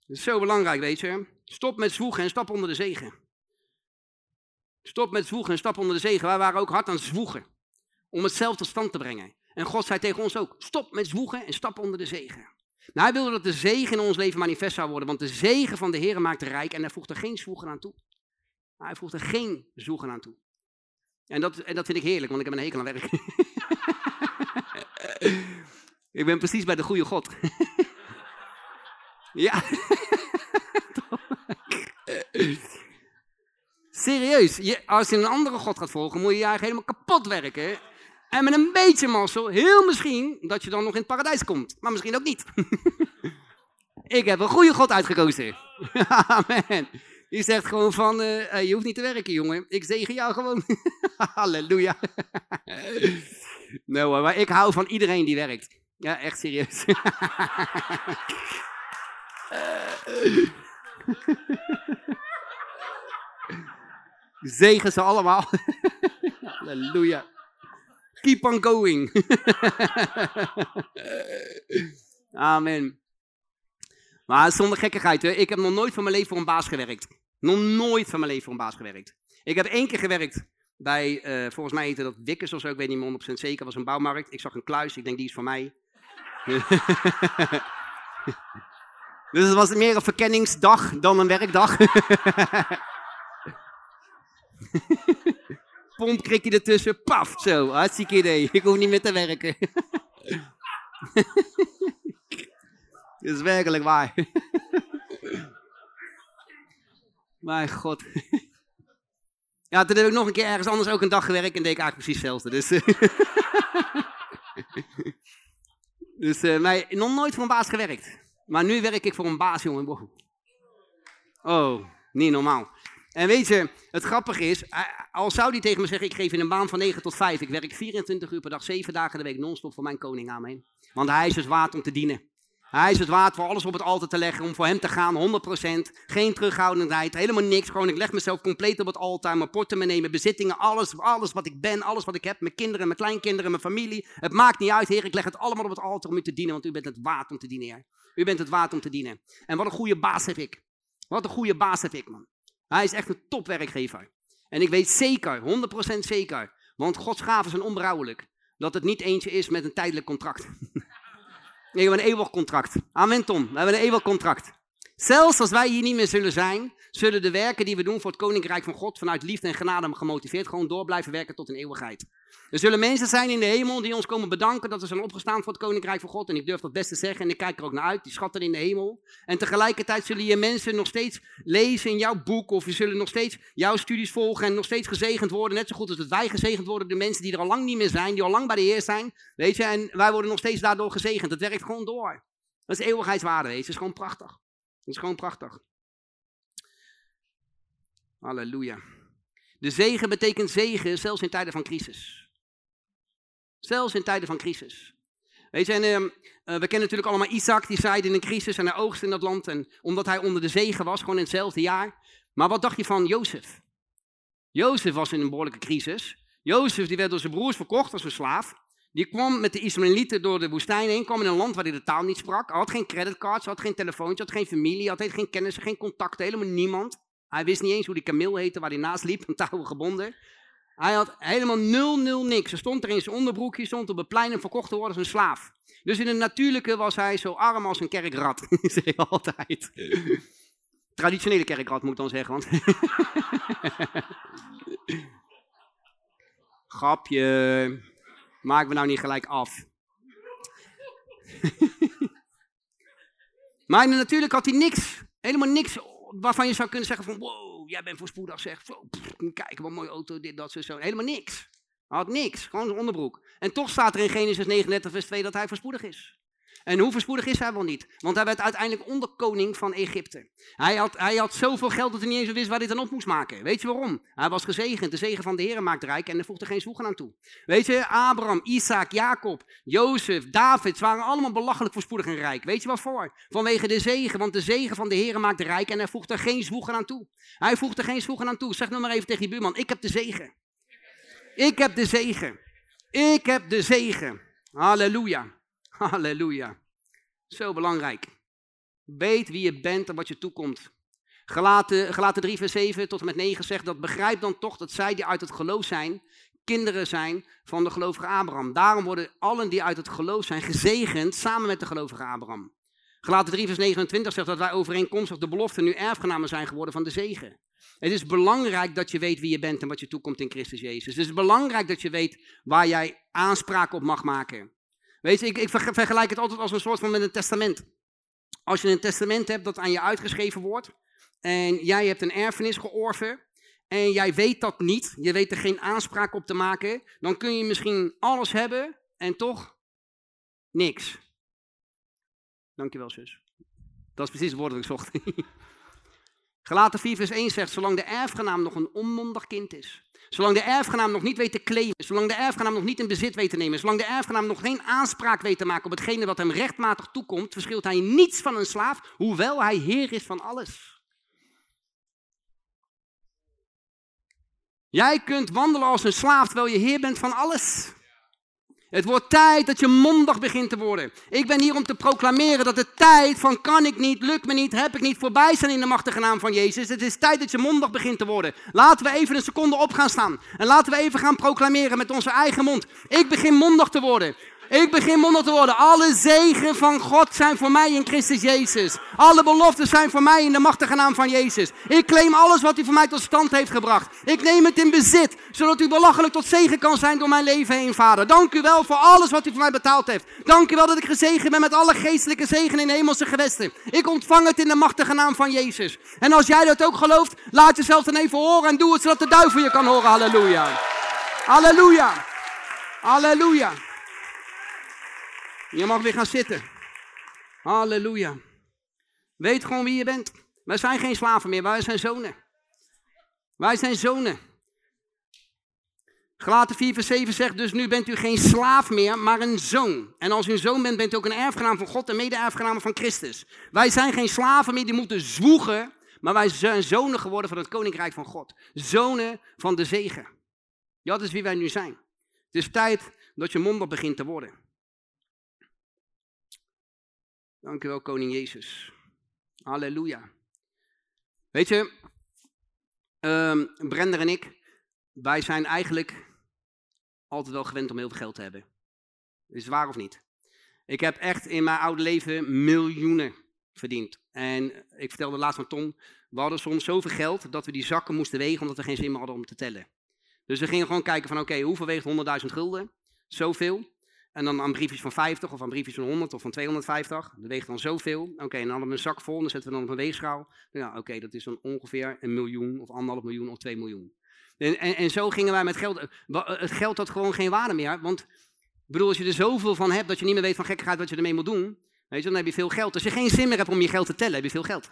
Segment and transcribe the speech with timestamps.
[0.07, 1.25] Dat is zo belangrijk, weet je.
[1.43, 3.13] Stop met zwoegen en stap onder de zegen.
[4.83, 6.27] Stop met zwoegen en stap onder de zegen.
[6.27, 7.45] Wij waren ook hard aan het zwoegen.
[8.09, 9.35] Om het zelf tot stand te brengen.
[9.53, 12.49] En God zei tegen ons ook: stop met zwoegen en stap onder de zegen.
[12.93, 15.07] Nou, hij wilde dat de zegen in ons leven manifest zou worden.
[15.07, 17.79] Want de zegen van de Heer maakt rijk en hij voegt er geen zwoegen aan
[17.79, 17.93] toe.
[18.77, 20.35] Hij voegt er geen zwoegen aan toe.
[21.31, 23.09] En dat, en dat vind ik heerlijk, want ik heb een hekel aan werk.
[26.21, 27.29] ik ben precies bij de goede God.
[29.47, 29.63] ja.
[33.91, 37.27] Serieus, je, als je een andere God gaat volgen, moet je je eigenlijk helemaal kapot
[37.27, 37.79] werken.
[38.29, 41.75] En met een beetje mazzel, heel misschien, dat je dan nog in het paradijs komt.
[41.79, 42.43] Maar misschien ook niet.
[44.19, 45.57] ik heb een goede God uitgekozen.
[46.07, 46.87] Amen.
[47.31, 49.65] Die zegt gewoon van, uh, je hoeft niet te werken, jongen.
[49.67, 50.63] Ik zegen jou gewoon.
[51.35, 51.95] Halleluja.
[53.85, 55.79] nou, maar ik hou van iedereen die werkt.
[55.97, 56.85] Ja, echt serieus.
[64.41, 65.49] Zegen ze allemaal.
[66.59, 67.25] Halleluja.
[68.21, 69.25] Keep on going.
[72.31, 72.99] Amen.
[74.25, 75.29] Maar zonder gekkigheid, hè.
[75.29, 77.19] ik heb nog nooit van mijn leven voor een baas gewerkt.
[77.41, 79.15] Nog nooit van mijn leven voor een baas gewerkt.
[79.43, 80.45] Ik heb één keer gewerkt
[80.77, 83.65] bij, uh, volgens mij heette dat Wikkers of zo, ik weet niet meer 100% zeker,
[83.65, 84.33] was een bouwmarkt.
[84.33, 85.73] Ik zag een kluis, ik denk die is voor mij.
[89.31, 91.77] dus het was meer een verkenningsdag dan een werkdag.
[95.95, 98.49] Pompkrikje ertussen, paf, zo, hartstikke idee.
[98.51, 99.55] Ik hoef niet meer te werken.
[103.19, 104.13] Dat is werkelijk waar.
[107.41, 108.03] Mijn god.
[109.69, 111.71] Ja, toen heb ik nog een keer ergens anders ook een dag gewerkt en deed
[111.71, 112.49] ik eigenlijk precies hetzelfde.
[112.49, 112.81] Dus, uh,
[116.25, 118.19] dus uh, mij, nog nooit voor een baas gewerkt.
[118.45, 120.09] Maar nu werk ik voor een baas, jongen.
[121.41, 122.69] Oh, niet normaal.
[123.11, 124.79] En weet je, het grappige is, eh,
[125.11, 127.41] al zou die tegen me zeggen, ik geef je een baan van 9 tot 5.
[127.41, 130.29] Ik werk 24 uur per dag, 7 dagen de week non-stop voor mijn koning.
[130.29, 130.65] Amen.
[130.93, 132.30] Want hij is dus waard om te dienen.
[132.71, 134.87] Hij is het waard voor alles op het altaar te leggen, om voor hem te
[134.87, 135.41] gaan,
[135.87, 135.91] 100%.
[136.07, 137.69] Geen terughoudendheid, helemaal niks.
[137.69, 139.37] Gewoon, ik leg mezelf compleet op het altaar.
[139.37, 142.41] Mijn portemonnee, mijn bezittingen, alles, alles wat ik ben, alles wat ik heb.
[142.41, 144.07] Mijn kinderen, mijn kleinkinderen, mijn familie.
[144.13, 145.05] Het maakt niet uit, Heer.
[145.05, 146.97] Ik leg het allemaal op het altaar om u te dienen, want u bent het
[147.01, 147.85] waard om te dienen, Heer.
[148.15, 149.21] U bent het waard om te dienen.
[149.45, 150.63] En wat een goede baas heb ik.
[151.07, 152.27] Wat een goede baas heb ik, man.
[152.67, 154.11] Hij is echt een topwerkgever.
[154.49, 155.41] En ik weet zeker,
[155.95, 158.27] 100% zeker, want Gods gaven zijn onberouwelijk,
[158.57, 160.47] dat het niet eentje is met een tijdelijk contract.
[161.71, 162.75] We hebben een eeuwig contract.
[162.91, 163.49] Amen, Tom.
[163.51, 164.51] We hebben een eeuwig contract.
[164.95, 168.11] Zelfs als wij hier niet meer zullen zijn, zullen de werken die we doen voor
[168.11, 171.55] het Koninkrijk van God vanuit liefde en genade gemotiveerd gewoon door blijven werken tot een
[171.55, 172.05] eeuwigheid.
[172.49, 175.43] Er zullen mensen zijn in de hemel die ons komen bedanken dat we zijn opgestaan
[175.43, 176.29] voor het Koninkrijk van God.
[176.29, 178.11] En ik durf dat best te zeggen en ik kijk er ook naar uit, die
[178.11, 179.03] schatten in de hemel.
[179.25, 183.07] En tegelijkertijd zullen je mensen nog steeds lezen in jouw boek of je zullen nog
[183.07, 185.57] steeds jouw studies volgen en nog steeds gezegend worden.
[185.57, 187.77] Net zo goed als dat wij gezegend worden door mensen die er al lang niet
[187.77, 189.13] meer zijn, die al lang bij de Heer zijn.
[189.35, 191.31] Weet je, en wij worden nog steeds daardoor gezegend.
[191.31, 192.23] Het werkt gewoon door.
[192.65, 193.63] Dat is eeuwigheidswaarde, weet je.
[193.63, 194.27] Dat is gewoon prachtig.
[194.27, 195.59] Dat is gewoon prachtig.
[198.19, 198.79] Halleluja.
[199.59, 202.20] De zegen betekent zegen zelfs in tijden van crisis.
[203.61, 204.93] Zelfs in tijden van crisis.
[205.51, 205.97] En, uh,
[206.45, 209.21] we kennen natuurlijk allemaal Isaac, die zaaide in een crisis en hij oogst in dat
[209.21, 209.47] land.
[209.47, 211.95] En omdat hij onder de zegen was, gewoon in hetzelfde jaar.
[212.33, 213.61] Maar wat dacht je van Jozef?
[214.51, 216.17] Jozef was in een behoorlijke crisis.
[216.41, 218.53] Jozef die werd door zijn broers verkocht als een slaaf.
[218.91, 221.73] Die kwam met de Ismaëlieten door de woestijn heen, kwam in een land waar hij
[221.73, 222.49] de taal niet sprak.
[222.49, 226.25] Hij had geen creditcards, had geen telefoontje, had geen familie, had geen kennissen, geen contacten,
[226.25, 226.97] helemaal niemand.
[227.27, 230.15] Hij wist niet eens hoe die kameel heette waar hij naast liep, een touwen gebonden.
[230.81, 232.51] Hij had helemaal nul, nul niks.
[232.51, 235.05] Hij stond er in zijn onderbroekje, stond op het plein en verkocht te worden als
[235.05, 235.51] een slaaf.
[235.83, 239.71] Dus in het natuurlijke was hij zo arm als een kerkrat, zei hij altijd.
[240.93, 242.47] Traditionele kerkrat moet ik dan zeggen, want...
[246.77, 247.81] Grapje.
[248.41, 249.65] Maak me nou niet gelijk af.
[253.67, 255.03] maar natuurlijk had hij niks.
[255.19, 255.77] Helemaal niks
[256.09, 258.61] waarvan je zou kunnen zeggen van wow, jij bent voorspoedig zeg.
[259.33, 260.77] Kijk, wat een mooie auto, dit, dat, zo, zo.
[260.77, 261.49] Helemaal niks.
[261.87, 263.21] Hij had niks, gewoon zijn onderbroek.
[263.39, 266.20] En toch staat er in Genesis 39 vers 2 dat hij voorspoedig is.
[266.63, 267.87] En hoe verspoedig is hij wel niet?
[267.97, 270.29] Want hij werd uiteindelijk onderkoning van Egypte.
[270.55, 272.91] Hij had, hij had zoveel geld dat hij niet eens wist waar hij dan op
[272.91, 273.43] moest maken.
[273.43, 274.01] Weet je waarom?
[274.13, 274.91] Hij was gezegend.
[274.91, 277.13] De zegen van de Heer maakt rijk en er voegde geen zwoegen aan toe.
[277.45, 282.43] Weet je, Abraham, Isaac, Jacob, Jozef, David, ze waren allemaal belachelijk voorspoedig en rijk.
[282.43, 283.13] Weet je waarvoor?
[283.29, 284.19] Vanwege de zegen.
[284.19, 287.07] Want de zegen van de Heer maakt rijk en hij voegde geen zwoegen aan toe.
[287.37, 288.55] Hij voegde geen zwoegen aan toe.
[288.55, 290.33] Zeg nou maar even tegen je buurman, ik heb de zegen.
[291.35, 292.39] Ik heb de zegen.
[292.89, 294.21] Ik heb de zegen.
[294.51, 295.40] Halleluja.
[295.89, 296.57] Halleluja.
[297.27, 298.05] Zo belangrijk.
[298.83, 300.71] Weet wie je bent en wat je toekomt.
[301.25, 304.71] Gelaten, Gelaten 3 vers 7 tot en met 9 zegt dat begrijp dan toch dat
[304.71, 306.01] zij die uit het geloof zijn,
[306.43, 308.53] kinderen zijn van de gelovige Abraham.
[308.53, 312.53] Daarom worden allen die uit het geloof zijn gezegend samen met de gelovige Abraham.
[312.99, 316.83] Gelaten 3 vers 29 zegt dat wij overeenkomstig de belofte nu erfgenamen zijn geworden van
[316.83, 317.39] de zegen.
[317.79, 320.59] Het is belangrijk dat je weet wie je bent en wat je toekomt in Christus
[320.59, 320.95] Jezus.
[320.95, 324.51] Het is belangrijk dat je weet waar jij aanspraak op mag maken.
[325.01, 327.63] Weet je, ik, ik vergelijk het altijd als een soort van met een testament.
[328.43, 330.71] Als je een testament hebt dat aan je uitgeschreven wordt
[331.19, 333.19] en jij hebt een erfenis georven
[333.67, 337.37] en jij weet dat niet, je weet er geen aanspraak op te maken, dan kun
[337.37, 339.55] je misschien alles hebben en toch
[340.51, 340.97] niks.
[342.55, 343.21] Dankjewel zus.
[343.95, 344.91] Dat is precies het woord dat ik zocht.
[346.49, 349.83] Gelaten 4 vers 1 zegt, zolang de erfgenaam nog een onmondig kind is,
[350.13, 353.15] Zolang de erfgenaam nog niet weet te claimen, zolang de erfgenaam nog niet in bezit
[353.15, 356.17] weet te nemen, zolang de erfgenaam nog geen aanspraak weet te maken op hetgene wat
[356.17, 360.81] hem rechtmatig toekomt, verschilt hij niets van een slaaf, hoewel hij heer is van alles.
[364.69, 367.71] Jij kunt wandelen als een slaaf terwijl je heer bent van alles.
[368.71, 370.91] Het wordt tijd dat je mondig begint te worden.
[371.09, 374.33] Ik ben hier om te proclameren dat de tijd van kan ik niet, lukt me
[374.33, 376.69] niet, heb ik niet, voorbij zijn in de machtige naam van Jezus.
[376.69, 378.33] Het is tijd dat je mondig begint te worden.
[378.51, 380.19] Laten we even een seconde op gaan staan.
[380.37, 382.65] En laten we even gaan proclameren met onze eigen mond.
[382.87, 384.15] Ik begin mondig te worden.
[384.51, 385.57] Ik begin mondig te worden.
[385.57, 388.77] Alle zegen van God zijn voor mij in Christus Jezus.
[388.95, 391.51] Alle beloften zijn voor mij in de machtige naam van Jezus.
[391.67, 393.87] Ik claim alles wat u voor mij tot stand heeft gebracht.
[394.03, 397.55] Ik neem het in bezit, zodat u belachelijk tot zegen kan zijn door mijn leven
[397.55, 398.07] heen, Vader.
[398.07, 400.05] Dank u wel voor alles wat u voor mij betaald heeft.
[400.23, 403.53] Dank u wel dat ik gezegend ben met alle geestelijke zegen in hemelse gewesten.
[403.69, 405.77] Ik ontvang het in de machtige naam van Jezus.
[405.99, 408.99] En als jij dat ook gelooft, laat jezelf dan even horen en doe het zodat
[408.99, 409.89] de duivel je kan horen.
[409.89, 410.47] Halleluja.
[411.25, 412.05] Halleluja.
[412.81, 413.51] Halleluja.
[415.51, 416.41] Je mag weer gaan zitten.
[417.43, 418.17] Halleluja.
[419.15, 420.11] Weet gewoon wie je bent.
[420.43, 422.15] Wij zijn geen slaven meer, wij zijn zonen.
[423.35, 424.19] Wij zijn zonen.
[426.17, 429.95] Galaten 4 vers 7 zegt dus, nu bent u geen slaaf meer, maar een zoon.
[429.97, 432.61] En als u een zoon bent, bent u ook een erfgenaam van God en mede-erfgenaam
[432.61, 433.25] van Christus.
[433.51, 437.47] Wij zijn geen slaven meer die moeten zwoegen, maar wij zijn zonen geworden van het
[437.47, 438.33] koninkrijk van God.
[438.53, 440.07] Zonen van de zegen.
[440.83, 441.77] Dat is wie wij nu zijn.
[442.25, 444.40] Het is tijd dat je mond begint te worden.
[447.41, 448.71] Dank u wel, koning Jezus.
[449.43, 450.09] Halleluja.
[451.31, 451.71] Weet je,
[452.99, 454.31] um, Brender en ik,
[454.91, 456.05] wij zijn eigenlijk
[457.07, 458.45] altijd wel gewend om heel veel geld te hebben.
[459.27, 460.01] Is het waar of niet?
[460.65, 463.15] Ik heb echt in mijn oude leven miljoenen
[463.53, 463.99] verdiend.
[464.11, 465.75] En ik vertelde laatst aan Tom,
[466.09, 468.89] we hadden soms zoveel geld dat we die zakken moesten wegen omdat we geen zin
[468.89, 469.67] meer hadden om te tellen.
[470.25, 472.71] Dus we gingen gewoon kijken van oké, hoeveel weegt 100.000 gulden?
[473.07, 473.69] Zoveel.
[474.13, 477.13] En dan aan briefjes van 50 of aan briefjes van 100 of van 250.
[477.17, 478.13] Dat weegt dan zoveel.
[478.17, 479.83] Oké, en dan hadden we een zak vol en dan zetten we dan op een
[479.83, 480.27] weegschaal.
[480.51, 483.93] Ja, oké, dat is dan ongeveer een miljoen of anderhalf miljoen of 2 miljoen.
[484.37, 485.77] En, en, zo gingen wij met geld.
[485.77, 487.81] Eh, eh, het geld had gewoon geen waarde meer.
[487.81, 488.07] Want ik
[488.67, 490.89] bedoel, als je er zoveel van hebt dat je niet meer weet van gekkigheid wat
[490.89, 491.57] je ermee moet doen.
[491.87, 492.73] Weet je, dan heb je veel geld.
[492.73, 494.71] Als je geen zin meer hebt om je geld te tellen, heb je veel geld.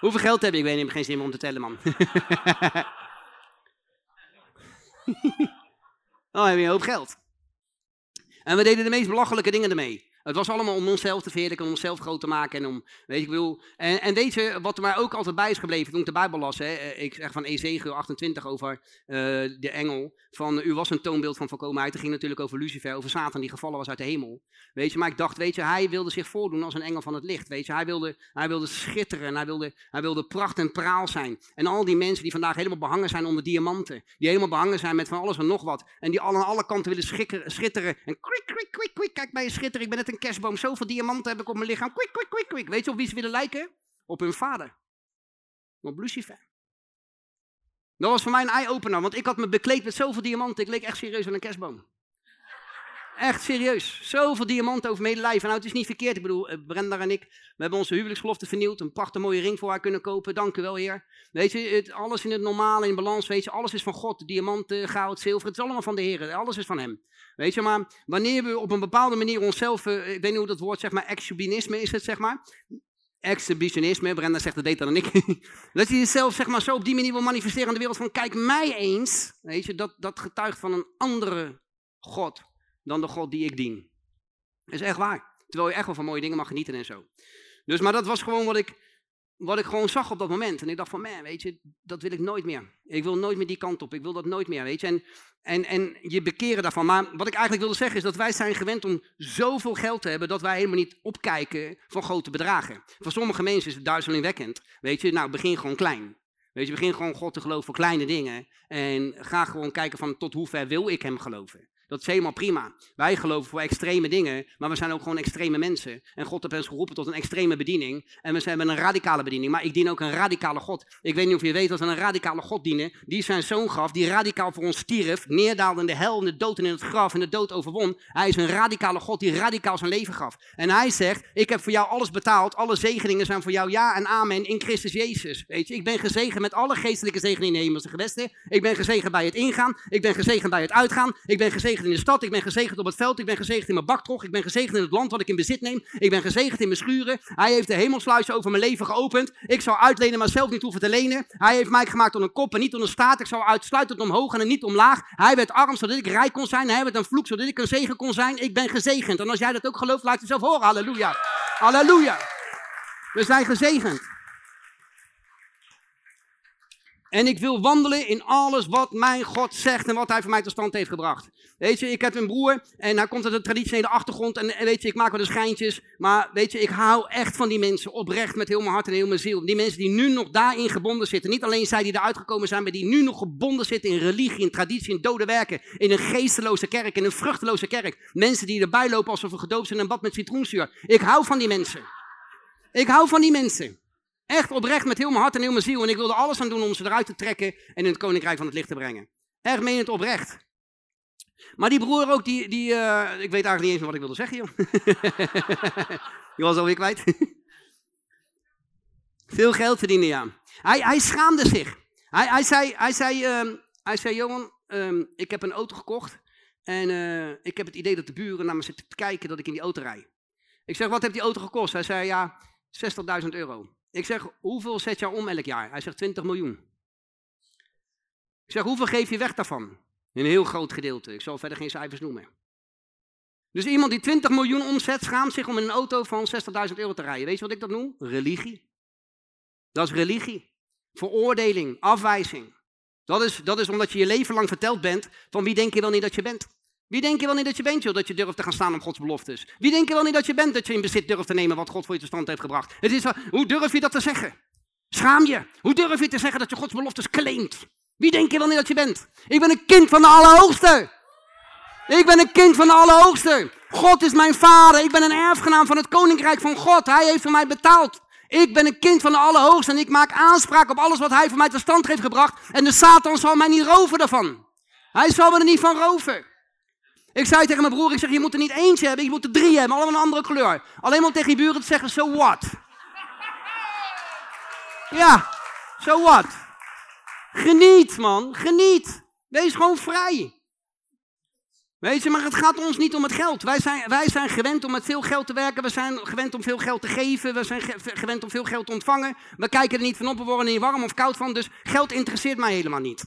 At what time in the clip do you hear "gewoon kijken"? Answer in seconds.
109.44-109.98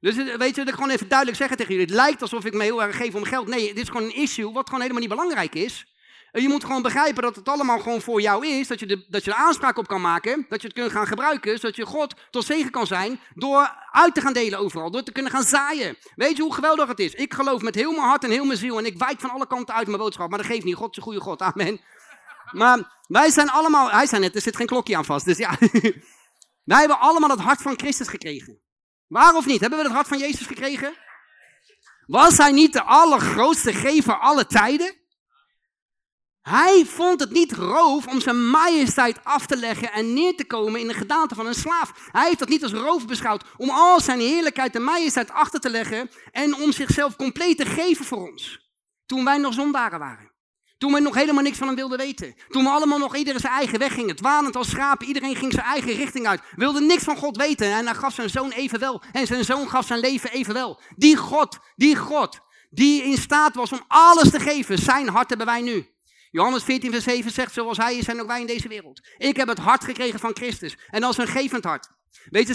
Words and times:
Dus 0.00 0.16
eh, 0.16 0.36
weet 0.36 0.54
je, 0.54 0.62
ik 0.62 0.74
gewoon 0.74 0.90
even 0.90 1.08
duidelijk 1.08 1.38
zeggen 1.38 1.56
tegen 1.56 1.72
jullie. 1.72 1.88
Het 1.88 1.96
lijkt 1.96 2.22
alsof 2.22 2.44
ik 2.44 2.54
me 2.54 2.62
heel 2.62 2.82
erg 2.82 2.96
geef 2.96 3.14
om 3.14 3.24
geld. 3.24 3.48
Nee, 3.48 3.66
dit 3.66 3.82
is 3.82 3.88
gewoon 3.88 4.02
een 4.02 4.14
issue 4.14 4.52
wat 4.52 4.66
gewoon 4.66 4.80
helemaal 4.80 5.00
niet 5.00 5.10
belangrijk 5.10 5.54
is. 5.54 5.86
Je 6.32 6.48
moet 6.48 6.64
gewoon 6.64 6.82
begrijpen 6.82 7.22
dat 7.22 7.36
het 7.36 7.48
allemaal 7.48 7.78
gewoon 7.78 8.00
voor 8.00 8.20
jou 8.20 8.46
is. 8.46 8.68
Dat 8.68 8.80
je, 8.80 8.86
de, 8.86 9.06
dat 9.08 9.24
je 9.24 9.30
er 9.30 9.36
aanspraak 9.36 9.78
op 9.78 9.86
kan 9.86 10.00
maken. 10.00 10.46
Dat 10.48 10.60
je 10.60 10.66
het 10.66 10.76
kunt 10.76 10.92
gaan 10.92 11.06
gebruiken. 11.06 11.58
Zodat 11.58 11.76
je 11.76 11.86
God 11.86 12.14
tot 12.30 12.44
zegen 12.44 12.70
kan 12.70 12.86
zijn. 12.86 13.20
Door 13.34 13.74
uit 13.90 14.14
te 14.14 14.20
gaan 14.20 14.32
delen 14.32 14.58
overal. 14.58 14.90
Door 14.90 15.02
te 15.02 15.12
kunnen 15.12 15.32
gaan 15.32 15.42
zaaien. 15.42 15.96
Weet 16.14 16.36
je 16.36 16.42
hoe 16.42 16.54
geweldig 16.54 16.88
het 16.88 16.98
is? 16.98 17.14
Ik 17.14 17.34
geloof 17.34 17.62
met 17.62 17.74
heel 17.74 17.90
mijn 17.90 18.02
hart 18.02 18.24
en 18.24 18.30
heel 18.30 18.44
mijn 18.44 18.58
ziel. 18.58 18.78
En 18.78 18.86
ik 18.86 18.98
wijk 18.98 19.20
van 19.20 19.30
alle 19.30 19.46
kanten 19.46 19.74
uit 19.74 19.86
mijn 19.86 19.98
boodschap. 19.98 20.28
Maar 20.28 20.38
dat 20.38 20.46
geeft 20.46 20.64
niet. 20.64 20.74
God 20.74 20.96
is 20.96 21.02
goede 21.02 21.20
God. 21.20 21.42
Amen. 21.42 21.80
Maar 22.52 23.02
wij 23.06 23.30
zijn 23.30 23.50
allemaal. 23.50 23.90
Hij 23.90 24.06
zei 24.06 24.20
net, 24.20 24.34
er 24.34 24.40
zit 24.40 24.56
geen 24.56 24.66
klokje 24.66 24.96
aan 24.96 25.04
vast. 25.04 25.24
Dus 25.24 25.38
ja. 25.38 25.56
wij 26.70 26.78
hebben 26.78 27.00
allemaal 27.00 27.30
het 27.30 27.40
hart 27.40 27.62
van 27.62 27.78
Christus 27.78 28.08
gekregen. 28.08 28.60
Waar 29.08 29.34
of 29.34 29.46
niet? 29.46 29.60
Hebben 29.60 29.78
we 29.78 29.84
het 29.84 29.94
hart 29.94 30.08
van 30.08 30.18
Jezus 30.18 30.46
gekregen? 30.46 30.94
Was 32.06 32.36
hij 32.36 32.52
niet 32.52 32.72
de 32.72 32.82
allergrootste 32.82 33.72
gever 33.72 34.18
alle 34.18 34.46
tijden? 34.46 34.96
Hij 36.42 36.84
vond 36.86 37.20
het 37.20 37.30
niet 37.30 37.52
roof 37.52 38.06
om 38.06 38.20
zijn 38.20 38.50
majesteit 38.50 39.24
af 39.24 39.46
te 39.46 39.56
leggen 39.56 39.92
en 39.92 40.14
neer 40.14 40.36
te 40.36 40.46
komen 40.46 40.80
in 40.80 40.88
de 40.88 40.94
gedaante 40.94 41.34
van 41.34 41.46
een 41.46 41.54
slaaf. 41.54 42.08
Hij 42.12 42.26
heeft 42.26 42.38
dat 42.38 42.48
niet 42.48 42.62
als 42.62 42.72
roof 42.72 43.06
beschouwd 43.06 43.44
om 43.56 43.70
al 43.70 44.00
zijn 44.00 44.20
heerlijkheid 44.20 44.74
en 44.74 44.82
majesteit 44.82 45.30
achter 45.30 45.60
te 45.60 45.70
leggen 45.70 46.10
en 46.30 46.54
om 46.54 46.72
zichzelf 46.72 47.16
compleet 47.16 47.56
te 47.56 47.66
geven 47.66 48.04
voor 48.04 48.30
ons. 48.30 48.70
Toen 49.06 49.24
wij 49.24 49.38
nog 49.38 49.54
zondaren 49.54 49.98
waren. 49.98 50.27
Toen 50.78 50.92
we 50.92 51.00
nog 51.00 51.14
helemaal 51.14 51.42
niks 51.42 51.58
van 51.58 51.66
hem 51.66 51.76
wilden 51.76 51.98
weten. 51.98 52.34
Toen 52.48 52.64
we 52.64 52.70
allemaal 52.70 52.98
nog 52.98 53.16
iedereen 53.16 53.40
zijn 53.40 53.52
eigen 53.52 53.78
weg 53.78 53.92
gingen. 53.92 54.16
Dwalend 54.16 54.56
als 54.56 54.70
schapen. 54.70 55.06
Iedereen 55.06 55.36
ging 55.36 55.52
zijn 55.52 55.66
eigen 55.66 55.92
richting 55.92 56.26
uit. 56.26 56.40
Wilde 56.56 56.80
niks 56.80 57.02
van 57.02 57.16
God 57.16 57.36
weten. 57.36 57.66
En 57.72 57.84
hij 57.84 57.94
gaf 57.94 58.14
zijn 58.14 58.30
zoon 58.30 58.50
evenwel. 58.50 59.02
En 59.12 59.26
zijn 59.26 59.44
zoon 59.44 59.68
gaf 59.68 59.86
zijn 59.86 60.00
leven 60.00 60.30
evenwel. 60.30 60.80
Die 60.96 61.16
God, 61.16 61.58
die 61.76 61.96
God, 61.96 62.40
die 62.70 63.02
in 63.02 63.16
staat 63.16 63.54
was 63.54 63.72
om 63.72 63.84
alles 63.88 64.30
te 64.30 64.40
geven. 64.40 64.78
Zijn 64.78 65.08
hart 65.08 65.28
hebben 65.28 65.46
wij 65.46 65.60
nu. 65.60 65.86
Johannes 66.30 66.62
14, 66.62 66.90
vers 66.90 67.04
7 67.04 67.30
zegt, 67.30 67.52
zoals 67.52 67.76
hij 67.76 67.96
is, 67.96 68.04
zijn 68.04 68.20
ook 68.20 68.26
wij 68.26 68.40
in 68.40 68.46
deze 68.46 68.68
wereld. 68.68 69.00
Ik 69.18 69.36
heb 69.36 69.48
het 69.48 69.58
hart 69.58 69.84
gekregen 69.84 70.20
van 70.20 70.34
Christus. 70.36 70.76
En 70.90 71.00
dat 71.00 71.10
is 71.10 71.16
een 71.16 71.26
gevend 71.26 71.64
hart. 71.64 71.88
Weet 72.30 72.46
je, 72.46 72.54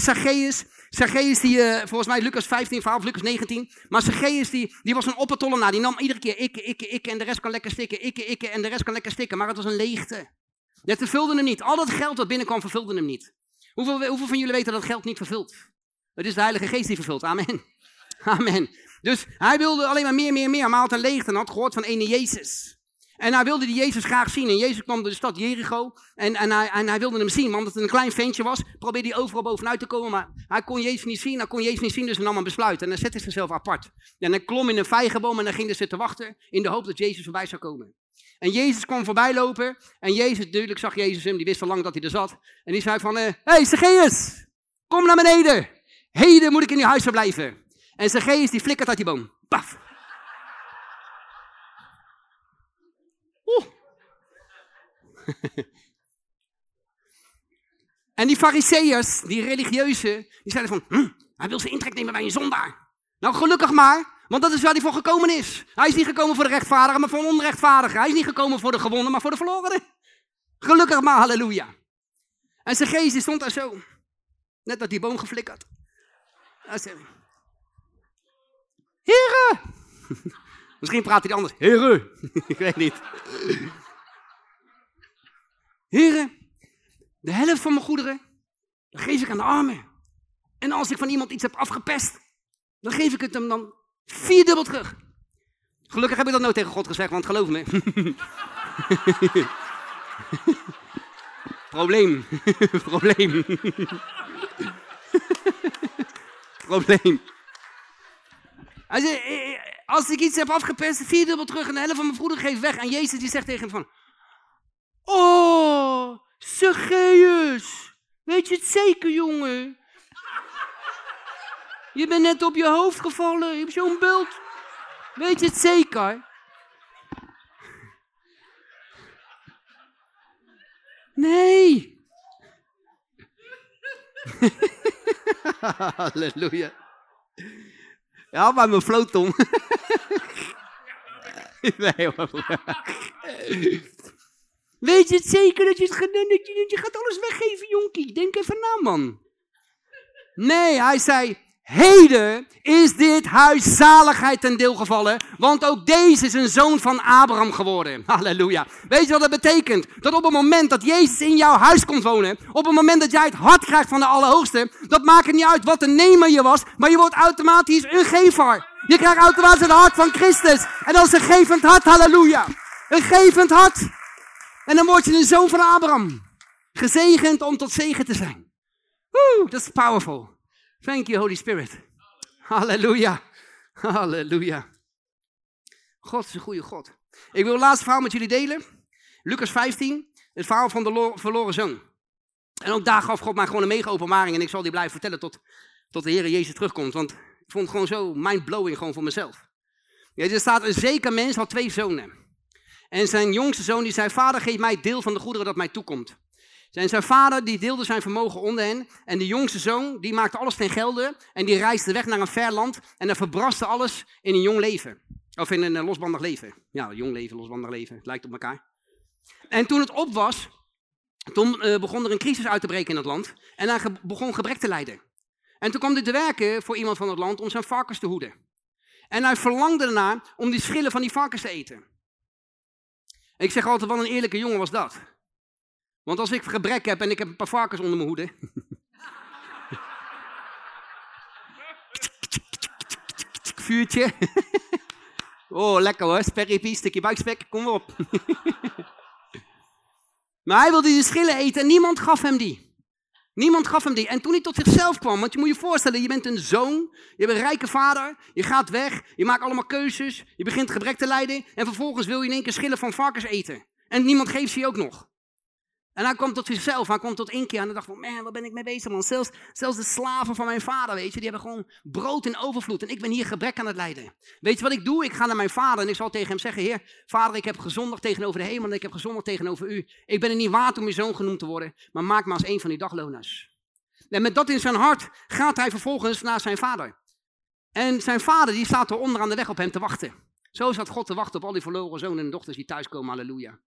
Zacchaeus, 0.90 1.40
die, 1.40 1.58
uh, 1.58 1.78
volgens 1.78 2.08
mij 2.08 2.22
Lucas 2.22 2.46
15, 2.46 2.82
verhaal 2.82 3.04
Lucas 3.04 3.22
19. 3.22 3.72
Maar 3.90 4.02
Zacchaeus 4.02 4.50
die, 4.50 4.76
die 4.82 4.94
was 4.94 5.06
een 5.06 5.18
oppertollenaar. 5.18 5.72
Die 5.72 5.80
nam 5.80 5.96
iedere 6.00 6.20
keer 6.20 6.38
ikke, 6.38 6.62
ikke, 6.62 6.88
ikke 6.88 7.12
en 7.12 7.18
de 7.18 7.24
rest 7.24 7.40
kan 7.40 7.52
lekker 7.52 7.72
stikken. 7.72 8.02
Ikke, 8.02 8.26
ikke 8.26 8.50
en 8.50 8.62
de 8.62 8.68
rest 8.68 8.84
kan 8.84 8.94
lekker 8.94 9.12
stikken. 9.12 9.38
Maar 9.38 9.48
het 9.48 9.58
was 9.58 9.66
een 9.66 9.76
leegte. 9.76 10.30
Het 10.82 10.98
vervulde 10.98 11.36
hem 11.36 11.44
niet. 11.44 11.62
Al 11.62 11.76
dat 11.76 11.90
geld 11.90 12.18
dat 12.18 12.28
binnenkwam 12.28 12.62
vervulde 12.62 12.96
hem 12.96 13.06
niet. 13.06 13.34
Hoeveel, 13.74 14.08
hoeveel 14.08 14.28
van 14.28 14.40
jullie 14.40 14.54
weten 14.54 14.74
dat 14.74 14.86
geld 14.86 15.04
niet 15.04 15.18
vervult? 15.18 15.56
Het 16.14 16.26
is 16.26 16.34
de 16.34 16.42
Heilige 16.42 16.68
Geest 16.68 16.88
die 16.88 16.96
vervult. 16.96 17.24
Amen. 17.24 17.64
Amen. 18.24 18.70
Dus 19.02 19.26
hij 19.28 19.58
wilde 19.58 19.86
alleen 19.86 20.04
maar 20.04 20.14
meer, 20.14 20.34
meer, 20.34 20.50
meer. 20.50 20.70
Maar 20.70 20.80
had 20.80 20.92
een 20.92 21.00
leegte 21.00 21.30
en 21.30 21.36
had 21.36 21.50
gehoord 21.50 21.74
van 21.74 21.84
ene 21.84 22.08
Jezus. 22.08 22.78
En 23.18 23.34
hij 23.34 23.44
wilde 23.44 23.66
die 23.66 23.76
Jezus 23.76 24.04
graag 24.04 24.30
zien. 24.30 24.50
En 24.50 24.58
Jezus 24.58 24.84
kwam 24.84 25.02
door 25.02 25.10
de 25.10 25.16
stad 25.16 25.38
Jericho. 25.38 25.94
En, 26.16 26.36
en, 26.36 26.52
hij, 26.52 26.70
en 26.70 26.88
hij 26.88 27.00
wilde 27.00 27.18
hem 27.18 27.30
zien, 27.30 27.52
want 27.52 27.66
het 27.66 27.76
een 27.76 27.88
klein 27.88 28.12
ventje 28.12 28.44
was. 28.44 28.62
Probeerde 28.80 29.08
hij 29.08 29.18
overal 29.18 29.44
bovenuit 29.44 29.80
te 29.80 29.86
komen, 29.86 30.12
maar 30.12 30.30
hij 30.48 30.62
kon 30.62 30.82
Jezus 30.82 31.04
niet 31.04 31.20
zien. 31.20 31.38
Hij 31.38 31.48
kon 31.48 31.62
Jezus 31.62 31.80
niet 31.80 31.94
zien, 31.94 32.06
dus 32.06 32.16
hij 32.16 32.26
nam 32.26 32.38
een 32.38 32.44
besluit. 32.44 32.82
En 32.82 32.88
hij 32.88 32.98
zette 32.98 33.20
zichzelf 33.20 33.52
apart. 33.52 33.90
En 34.20 34.32
hij 34.32 34.44
klom 34.44 34.70
in 34.70 34.78
een 34.78 34.86
vijgenboom 34.86 35.40
en 35.40 35.46
dan 35.46 35.54
ging 35.54 35.68
hij 35.68 35.76
zitten 35.76 35.98
wachten. 35.98 36.38
In 36.50 36.64
de 36.64 36.70
hoop 36.70 36.86
dat 36.86 36.98
Jezus 36.98 37.24
voorbij 37.24 37.46
zou 37.46 37.62
komen. 37.62 37.94
En 38.40 38.50
Jezus 38.50 38.86
kwam 38.86 39.06
voorbij 39.06 39.34
lopen. 39.34 39.78
En 40.00 40.14
Jezus, 40.14 40.50
duidelijk 40.52 40.80
zag 40.80 40.96
Jezus 40.96 41.24
hem, 41.24 41.36
die 41.38 41.46
wist 41.46 41.62
al 41.62 41.68
lang 41.68 41.84
dat 41.84 41.94
hij 41.94 42.04
er 42.04 42.10
zat. 42.10 42.38
En 42.64 42.74
die 42.74 42.82
zei 42.82 43.00
van, 43.00 43.16
hé, 43.16 43.28
uh, 43.28 43.34
hey, 43.44 43.66
Zacchaeus, 43.66 44.46
kom 44.88 45.06
naar 45.06 45.16
beneden. 45.16 45.70
Heden 46.12 46.52
moet 46.52 46.64
ik 46.64 46.72
in 46.72 46.78
je 46.78 46.86
huis 46.86 47.04
verblijven. 47.04 47.58
En 47.96 48.10
Zacchaeus 48.10 48.50
die 48.50 48.62
flikkert 48.62 48.88
uit 48.88 48.98
die 48.98 49.06
boom. 49.06 49.32
Paf. 49.48 49.78
en 58.20 58.28
die 58.28 58.38
fariseeërs, 58.38 59.22
die 59.22 59.42
religieuzen, 59.42 60.28
die 60.44 60.52
zeiden 60.52 60.74
van, 60.74 60.98
hm, 60.98 61.10
hij 61.38 61.50
wil 61.50 61.60
zijn 61.60 61.74
intrek 61.74 61.94
nemen 61.94 62.14
bij 62.14 62.24
een 62.24 62.32
zondaar. 62.32 62.92
Nou, 63.20 63.36
gelukkig 63.36 63.72
maar, 63.72 64.26
want 64.28 64.42
dat 64.42 64.52
is 64.52 64.62
waar 64.62 64.72
hij 64.72 64.82
voor 64.82 64.94
gekomen 64.94 65.30
is. 65.30 65.66
Hij 65.76 65.88
is 65.88 65.96
niet 65.96 66.06
gekomen 66.06 66.36
voor 66.36 66.44
de 66.44 66.50
rechtvaardigen, 66.50 67.00
maar 67.00 67.10
voor 67.10 67.20
de 67.20 67.26
onrechtvaardigen. 67.26 68.00
Hij 68.00 68.08
is 68.08 68.14
niet 68.14 68.26
gekomen 68.26 68.60
voor 68.60 68.72
de 68.72 68.80
gewonnen, 68.80 69.12
maar 69.12 69.22
voor 69.22 69.32
de 69.32 69.38
verlorenen. 69.38 69.84
Gelukkig 70.60 71.02
maar, 71.02 71.18
halleluja. 71.18 71.68
En 72.64 72.76
zijn 72.76 72.90
geest 72.90 73.22
stond 73.22 73.40
daar 73.40 73.52
zo. 73.52 73.82
Net 74.64 74.80
dat 74.80 74.90
die 74.90 75.00
boom 75.00 75.18
geflikkerd. 75.18 75.66
Heren! 79.02 79.62
Misschien 80.80 81.04
praat 81.04 81.24
hij 81.24 81.34
anders. 81.34 81.54
Heren! 81.58 82.10
Ik 82.48 82.58
weet 82.58 82.76
niet. 82.76 82.94
Heren, 85.94 86.32
de 87.20 87.32
helft 87.32 87.62
van 87.62 87.74
mijn 87.74 87.86
goederen, 87.86 88.22
geef 88.90 89.22
ik 89.22 89.30
aan 89.30 89.38
de 89.38 89.44
armen. 89.44 89.86
En 90.60 90.72
als 90.72 90.92
ik 90.92 90.98
van 90.98 91.10
iemand 91.10 91.32
iets 91.32 91.44
heb 91.44 91.56
afgepest, 91.56 92.20
dan 92.80 92.92
geef 92.92 93.14
ik 93.14 93.22
het 93.22 93.34
hem 93.34 93.48
dan 93.48 93.74
vierdubbel 94.06 94.64
terug. 94.64 94.96
Gelukkig 95.82 96.18
heb 96.18 96.26
ik 96.26 96.32
dat 96.32 96.42
nooit 96.42 96.56
tegen 96.56 96.72
God 96.72 96.88
gezegd, 96.88 97.10
want 97.10 97.26
geloof 97.26 97.48
me. 97.48 97.64
Probleem. 101.70 102.26
Probleem. 102.90 103.46
Probleem. 106.68 107.22
Als, 109.86 110.10
ik 110.10 110.20
iets 110.20 110.36
heb 110.36 110.50
afgepest, 110.50 111.06
vierdubbel 111.06 111.46
terug 111.46 111.68
en 111.68 111.74
de 111.74 111.80
helft 111.80 111.96
van 111.96 112.06
mijn 112.06 112.18
goederen 112.18 112.44
geef 112.44 112.60
weg. 112.60 112.76
En 112.76 112.90
Jezus 112.90 113.20
die 113.20 113.30
zegt 113.30 113.46
tegen 113.46 113.62
hem 113.62 113.70
van, 113.70 113.88
Oh, 115.06 115.73
Zacchaeus. 116.46 117.96
Weet 118.24 118.48
je 118.48 118.56
het 118.56 118.66
zeker, 118.66 119.10
jongen? 119.10 119.78
Je 121.94 122.08
bent 122.08 122.22
net 122.22 122.42
op 122.42 122.56
je 122.56 122.68
hoofd 122.68 123.00
gevallen. 123.00 123.54
Je 123.54 123.60
hebt 123.60 123.74
zo'n 123.74 124.00
bult. 124.00 124.40
Weet 125.14 125.40
je 125.40 125.46
het 125.46 125.58
zeker? 125.58 126.26
Nee. 131.14 132.02
Halleluja. 135.96 136.74
Ja, 138.32 138.52
maar 138.52 138.70
mijn 138.70 138.82
floot, 138.82 139.12
Tom. 139.12 139.34
nee, 141.78 142.10
hoor. 142.16 142.30
Weet 144.84 145.10
je 145.10 145.16
het 145.16 145.26
zeker 145.26 145.66
dat 145.66 145.78
je 145.78 145.84
het 145.84 145.94
gedaan 145.94 146.26
je, 146.28 146.66
je 146.68 146.78
gaat 146.78 146.98
alles 146.98 147.20
weggeven, 147.20 147.68
jonkie? 147.70 148.14
Denk 148.14 148.36
even 148.36 148.58
na, 148.60 148.90
man. 148.92 149.20
Nee, 150.36 150.82
hij 150.82 150.98
zei, 150.98 151.38
heden 151.62 152.48
is 152.62 152.96
dit 152.96 153.26
huis 153.26 153.76
zaligheid 153.76 154.42
ten 154.42 154.58
deel 154.58 154.76
gevallen, 154.76 155.24
want 155.38 155.66
ook 155.66 155.86
deze 155.86 156.26
is 156.26 156.34
een 156.34 156.50
zoon 156.50 156.80
van 156.80 157.02
Abraham 157.02 157.52
geworden. 157.52 158.04
Halleluja. 158.16 158.66
Weet 158.90 159.06
je 159.06 159.12
wat 159.12 159.22
dat 159.22 159.30
betekent? 159.30 159.86
Dat 160.00 160.14
op 160.14 160.24
het 160.24 160.34
moment 160.34 160.70
dat 160.70 160.84
Jezus 160.84 161.22
in 161.22 161.38
jouw 161.38 161.58
huis 161.58 161.86
komt 161.86 162.04
wonen, 162.04 162.38
op 162.52 162.66
het 162.66 162.76
moment 162.76 163.02
dat 163.02 163.12
jij 163.12 163.26
het 163.26 163.34
hart 163.34 163.66
krijgt 163.66 163.90
van 163.90 164.00
de 164.00 164.06
Allerhoogste, 164.06 164.72
dat 164.88 165.04
maakt 165.04 165.26
het 165.26 165.36
niet 165.36 165.46
uit 165.46 165.64
wat 165.64 165.80
de 165.80 165.88
nemer 165.88 166.30
je 166.30 166.42
was, 166.42 166.62
maar 166.78 166.90
je 166.90 166.98
wordt 166.98 167.16
automatisch 167.16 167.84
een 167.84 168.06
gever. 168.06 168.68
Je 168.88 168.98
krijgt 168.98 169.18
automatisch 169.18 169.60
het 169.60 169.72
hart 169.72 169.94
van 169.94 170.10
Christus. 170.12 170.66
En 170.86 170.94
dat 170.94 171.06
is 171.06 171.14
een 171.14 171.20
gevend 171.20 171.62
hart, 171.62 171.84
halleluja. 171.84 172.46
Een 172.90 173.02
gevend 173.02 173.50
hart. 173.50 174.02
En 174.66 174.76
dan 174.76 174.86
word 174.86 175.06
je 175.06 175.14
een 175.14 175.24
zoon 175.24 175.50
van 175.50 175.60
Abraham. 175.60 176.22
Gezegend 176.74 177.42
om 177.42 177.58
tot 177.58 177.72
zegen 177.72 178.06
te 178.06 178.14
zijn. 178.14 178.52
Woe, 179.10 179.50
dat 179.50 179.62
is 179.62 179.70
powerful. 179.70 180.30
Thank 180.80 181.08
you, 181.08 181.20
Holy 181.20 181.36
Spirit. 181.36 181.80
Halleluja. 182.40 183.22
Halleluja. 183.74 184.68
God 186.00 186.26
is 186.26 186.34
een 186.34 186.40
goede 186.40 186.62
God. 186.62 186.92
Ik 187.32 187.44
wil 187.44 187.52
het 187.52 187.62
laatste 187.62 187.84
verhaal 187.84 188.02
met 188.02 188.12
jullie 188.12 188.28
delen. 188.28 188.64
Lucas 189.24 189.52
15, 189.52 190.08
het 190.34 190.46
verhaal 190.46 190.70
van 190.70 190.84
de 190.84 191.12
verloren 191.16 191.54
zoon. 191.54 191.82
En 192.64 192.72
ook 192.72 192.86
daar 192.86 193.02
gaf 193.02 193.20
God 193.20 193.36
mij 193.36 193.46
gewoon 193.46 193.62
een 193.62 193.68
mega 193.68 193.90
openbaring. 193.90 194.36
En 194.36 194.42
ik 194.42 194.50
zal 194.50 194.62
die 194.62 194.72
blijven 194.72 194.92
vertellen 194.92 195.20
tot, 195.20 195.40
tot 195.90 196.04
de 196.04 196.12
Heer 196.12 196.30
Jezus 196.30 196.54
terugkomt. 196.54 196.94
Want 196.94 197.12
ik 197.12 197.18
vond 197.48 197.64
het 197.64 197.72
gewoon 197.72 197.88
zo 197.88 198.14
mindblowing 198.14 198.78
gewoon 198.78 198.94
voor 198.94 199.04
mezelf. 199.04 199.48
Ja, 200.14 200.30
er 200.30 200.40
staat 200.40 200.64
een 200.64 200.74
zeker 200.74 201.14
mens 201.14 201.36
had 201.36 201.50
twee 201.50 201.70
zonen. 201.70 202.23
En 202.94 203.08
zijn 203.08 203.34
jongste 203.34 203.64
zoon 203.64 203.84
die 203.84 203.94
zei, 203.94 204.10
vader 204.10 204.42
geef 204.42 204.58
mij 204.58 204.82
deel 204.82 205.02
van 205.02 205.14
de 205.14 205.20
goederen 205.20 205.46
dat 205.46 205.56
mij 205.56 205.68
toekomt. 205.68 206.16
Zijn 206.70 207.04
vader 207.04 207.46
die 207.46 207.60
deelde 207.60 207.84
zijn 207.84 208.02
vermogen 208.02 208.42
onder 208.42 208.64
hen. 208.64 208.88
En 209.06 209.18
de 209.18 209.28
jongste 209.28 209.60
zoon 209.60 209.98
die 210.02 210.14
maakte 210.14 210.38
alles 210.38 210.56
ten 210.56 210.70
gelde. 210.70 211.16
En 211.34 211.46
die 211.46 211.58
reisde 211.58 211.94
weg 211.94 212.06
naar 212.06 212.20
een 212.20 212.28
ver 212.28 212.52
land. 212.52 212.80
En 212.98 213.08
hij 213.08 213.16
verbraste 213.16 213.66
alles 213.66 214.06
in 214.22 214.34
een 214.34 214.42
jong 214.42 214.60
leven. 214.60 215.02
Of 215.36 215.52
in 215.52 215.62
een 215.62 215.86
losbandig 215.86 216.22
leven. 216.22 216.54
Ja, 216.72 216.92
jong 216.92 217.12
leven, 217.12 217.38
losbandig 217.38 217.70
leven. 217.70 217.96
Het 217.96 218.06
lijkt 218.06 218.26
op 218.26 218.32
elkaar. 218.32 218.64
En 219.50 219.66
toen 219.66 219.80
het 219.80 219.92
op 219.92 220.14
was, 220.14 220.50
toen 221.34 221.60
uh, 221.62 221.80
begon 221.80 222.06
er 222.06 222.12
een 222.12 222.18
crisis 222.18 222.48
uit 222.48 222.62
te 222.62 222.68
breken 222.68 222.90
in 222.90 222.98
het 222.98 223.06
land. 223.06 223.34
En 223.56 223.70
hij 223.70 223.80
begon 224.02 224.34
gebrek 224.34 224.58
te 224.58 224.68
lijden. 224.68 225.02
En 225.60 225.72
toen 225.72 225.80
kwam 225.80 225.94
hij 225.94 226.04
te 226.04 226.12
werken 226.12 226.64
voor 226.64 226.78
iemand 226.78 226.98
van 226.98 227.10
het 227.10 227.20
land 227.20 227.42
om 227.42 227.50
zijn 227.50 227.64
varkens 227.64 228.00
te 228.00 228.08
hoeden. 228.08 228.34
En 229.08 229.24
hij 229.24 229.36
verlangde 229.36 229.86
ernaar 229.86 230.34
om 230.38 230.52
die 230.52 230.62
schillen 230.62 230.92
van 230.92 231.02
die 231.02 231.12
varkens 231.12 231.42
te 231.42 231.50
eten. 231.50 231.92
Ik 233.38 233.52
zeg 233.52 233.66
altijd, 233.66 233.90
wat 233.90 234.00
een 234.00 234.06
eerlijke 234.06 234.38
jongen 234.38 234.58
was 234.58 234.72
dat. 234.72 235.00
Want 236.04 236.20
als 236.20 236.32
ik 236.32 236.44
gebrek 236.44 236.86
heb 236.86 237.02
en 237.02 237.12
ik 237.12 237.18
heb 237.18 237.28
een 237.28 237.36
paar 237.36 237.48
varkens 237.48 237.82
onder 237.82 237.98
mijn 237.98 238.08
hoede. 238.08 238.30
Vuurtje. 243.64 244.14
oh, 245.50 245.82
lekker 245.82 246.06
hoor. 246.06 246.24
Sperriepie, 246.24 246.76
stukje 246.76 247.02
buikspek, 247.02 247.46
kom 247.50 247.68
op. 247.68 247.96
maar 250.48 250.62
hij 250.62 250.70
wilde 250.70 250.88
die 250.88 251.04
schillen 251.04 251.38
eten 251.38 251.62
en 251.62 251.68
niemand 251.68 252.00
gaf 252.00 252.22
hem 252.22 252.38
die. 252.38 252.63
Niemand 253.34 253.68
gaf 253.68 253.84
hem 253.84 253.94
die. 253.94 254.08
En 254.08 254.22
toen 254.22 254.32
hij 254.32 254.42
tot 254.42 254.56
zichzelf 254.56 254.98
kwam, 254.98 255.20
want 255.20 255.34
je 255.34 255.40
moet 255.40 255.48
je 255.48 255.56
voorstellen, 255.56 256.02
je 256.02 256.08
bent 256.08 256.26
een 256.26 256.38
zoon, 256.38 256.90
je 257.16 257.26
hebt 257.26 257.32
een 257.38 257.44
rijke 257.44 257.68
vader, 257.68 258.16
je 258.34 258.44
gaat 258.44 258.70
weg, 258.70 259.02
je 259.16 259.26
maakt 259.26 259.42
allemaal 259.42 259.66
keuzes, 259.66 260.24
je 260.36 260.44
begint 260.44 260.72
gebrek 260.72 260.98
te 260.98 261.08
lijden 261.08 261.46
en 261.56 261.66
vervolgens 261.66 262.08
wil 262.08 262.22
je 262.22 262.28
in 262.28 262.34
één 262.34 262.44
keer 262.44 262.54
schillen 262.54 262.78
van 262.78 262.94
varkens 262.94 263.26
eten. 263.26 263.66
En 263.88 264.06
niemand 264.06 264.30
geeft 264.30 264.52
ze 264.52 264.60
je 264.60 264.68
ook 264.68 264.78
nog. 264.78 265.08
En 265.94 266.06
hij 266.06 266.16
kwam 266.16 266.34
tot 266.34 266.46
zichzelf, 266.46 266.88
hij 266.88 267.00
kwam 267.00 267.16
tot 267.16 267.30
inkeer 267.30 267.60
en 267.60 267.66
hij 267.66 267.74
dacht 267.74 267.86
van, 267.86 268.00
man, 268.00 268.24
waar 268.24 268.32
ben 268.32 268.46
ik 268.46 268.52
mee 268.52 268.64
bezig 268.64 268.92
man? 268.92 269.04
Zelfs, 269.04 269.30
zelfs 269.52 269.78
de 269.78 269.84
slaven 269.84 270.36
van 270.36 270.46
mijn 270.46 270.62
vader, 270.62 270.96
weet 270.96 271.14
je, 271.14 271.20
die 271.20 271.30
hebben 271.30 271.42
gewoon 271.42 271.72
brood 271.84 272.26
in 272.26 272.38
overvloed 272.38 272.84
en 272.84 272.90
ik 272.90 273.02
ben 273.02 273.12
hier 273.12 273.26
gebrek 273.26 273.60
aan 273.60 273.66
het 273.66 273.76
lijden. 273.76 274.14
Weet 274.40 274.58
je 274.58 274.64
wat 274.64 274.72
ik 274.72 274.86
doe? 274.86 275.06
Ik 275.06 275.14
ga 275.14 275.26
naar 275.26 275.36
mijn 275.36 275.50
vader 275.50 275.84
en 275.84 275.90
ik 275.90 275.96
zal 275.96 276.10
tegen 276.10 276.28
hem 276.28 276.40
zeggen, 276.40 276.62
heer, 276.62 277.04
vader, 277.06 277.36
ik 277.36 277.44
heb 277.44 277.60
gezondigd 277.60 278.02
tegenover 278.02 278.40
de 278.40 278.46
hemel 278.46 278.70
en 278.70 278.76
ik 278.76 278.82
heb 278.82 278.92
gezondigd 278.92 279.26
tegenover 279.26 279.72
u. 279.72 279.88
Ik 280.06 280.20
ben 280.20 280.30
er 280.30 280.36
niet 280.36 280.50
waard 280.50 280.78
om 280.78 280.86
je 280.86 280.94
zoon 280.94 281.16
genoemd 281.16 281.40
te 281.40 281.46
worden, 281.46 281.74
maar 281.92 282.04
maak 282.04 282.26
me 282.26 282.34
als 282.34 282.48
een 282.48 282.60
van 282.60 282.70
die 282.70 282.80
dagloners. 282.80 283.52
En 284.10 284.22
met 284.22 284.36
dat 284.36 284.50
in 284.50 284.60
zijn 284.60 284.76
hart 284.76 285.10
gaat 285.28 285.58
hij 285.58 285.70
vervolgens 285.70 286.22
naar 286.22 286.40
zijn 286.40 286.58
vader. 286.58 287.02
En 287.72 288.02
zijn 288.02 288.20
vader 288.20 288.54
die 288.54 288.66
staat 288.66 288.92
er 288.92 288.98
onder 288.98 289.22
aan 289.22 289.30
de 289.30 289.36
weg 289.36 289.50
op 289.50 289.58
hem 289.58 289.72
te 289.72 289.80
wachten. 289.80 290.14
Zo 290.52 290.72
zat 290.72 290.90
God 290.90 291.06
te 291.06 291.14
wachten 291.14 291.40
op 291.40 291.46
al 291.46 291.52
die 291.52 291.62
verloren 291.62 292.00
zonen 292.00 292.26
en 292.26 292.32
dochters 292.32 292.56
die 292.56 292.66
thuiskomen, 292.66 293.10
halleluja. 293.10 293.60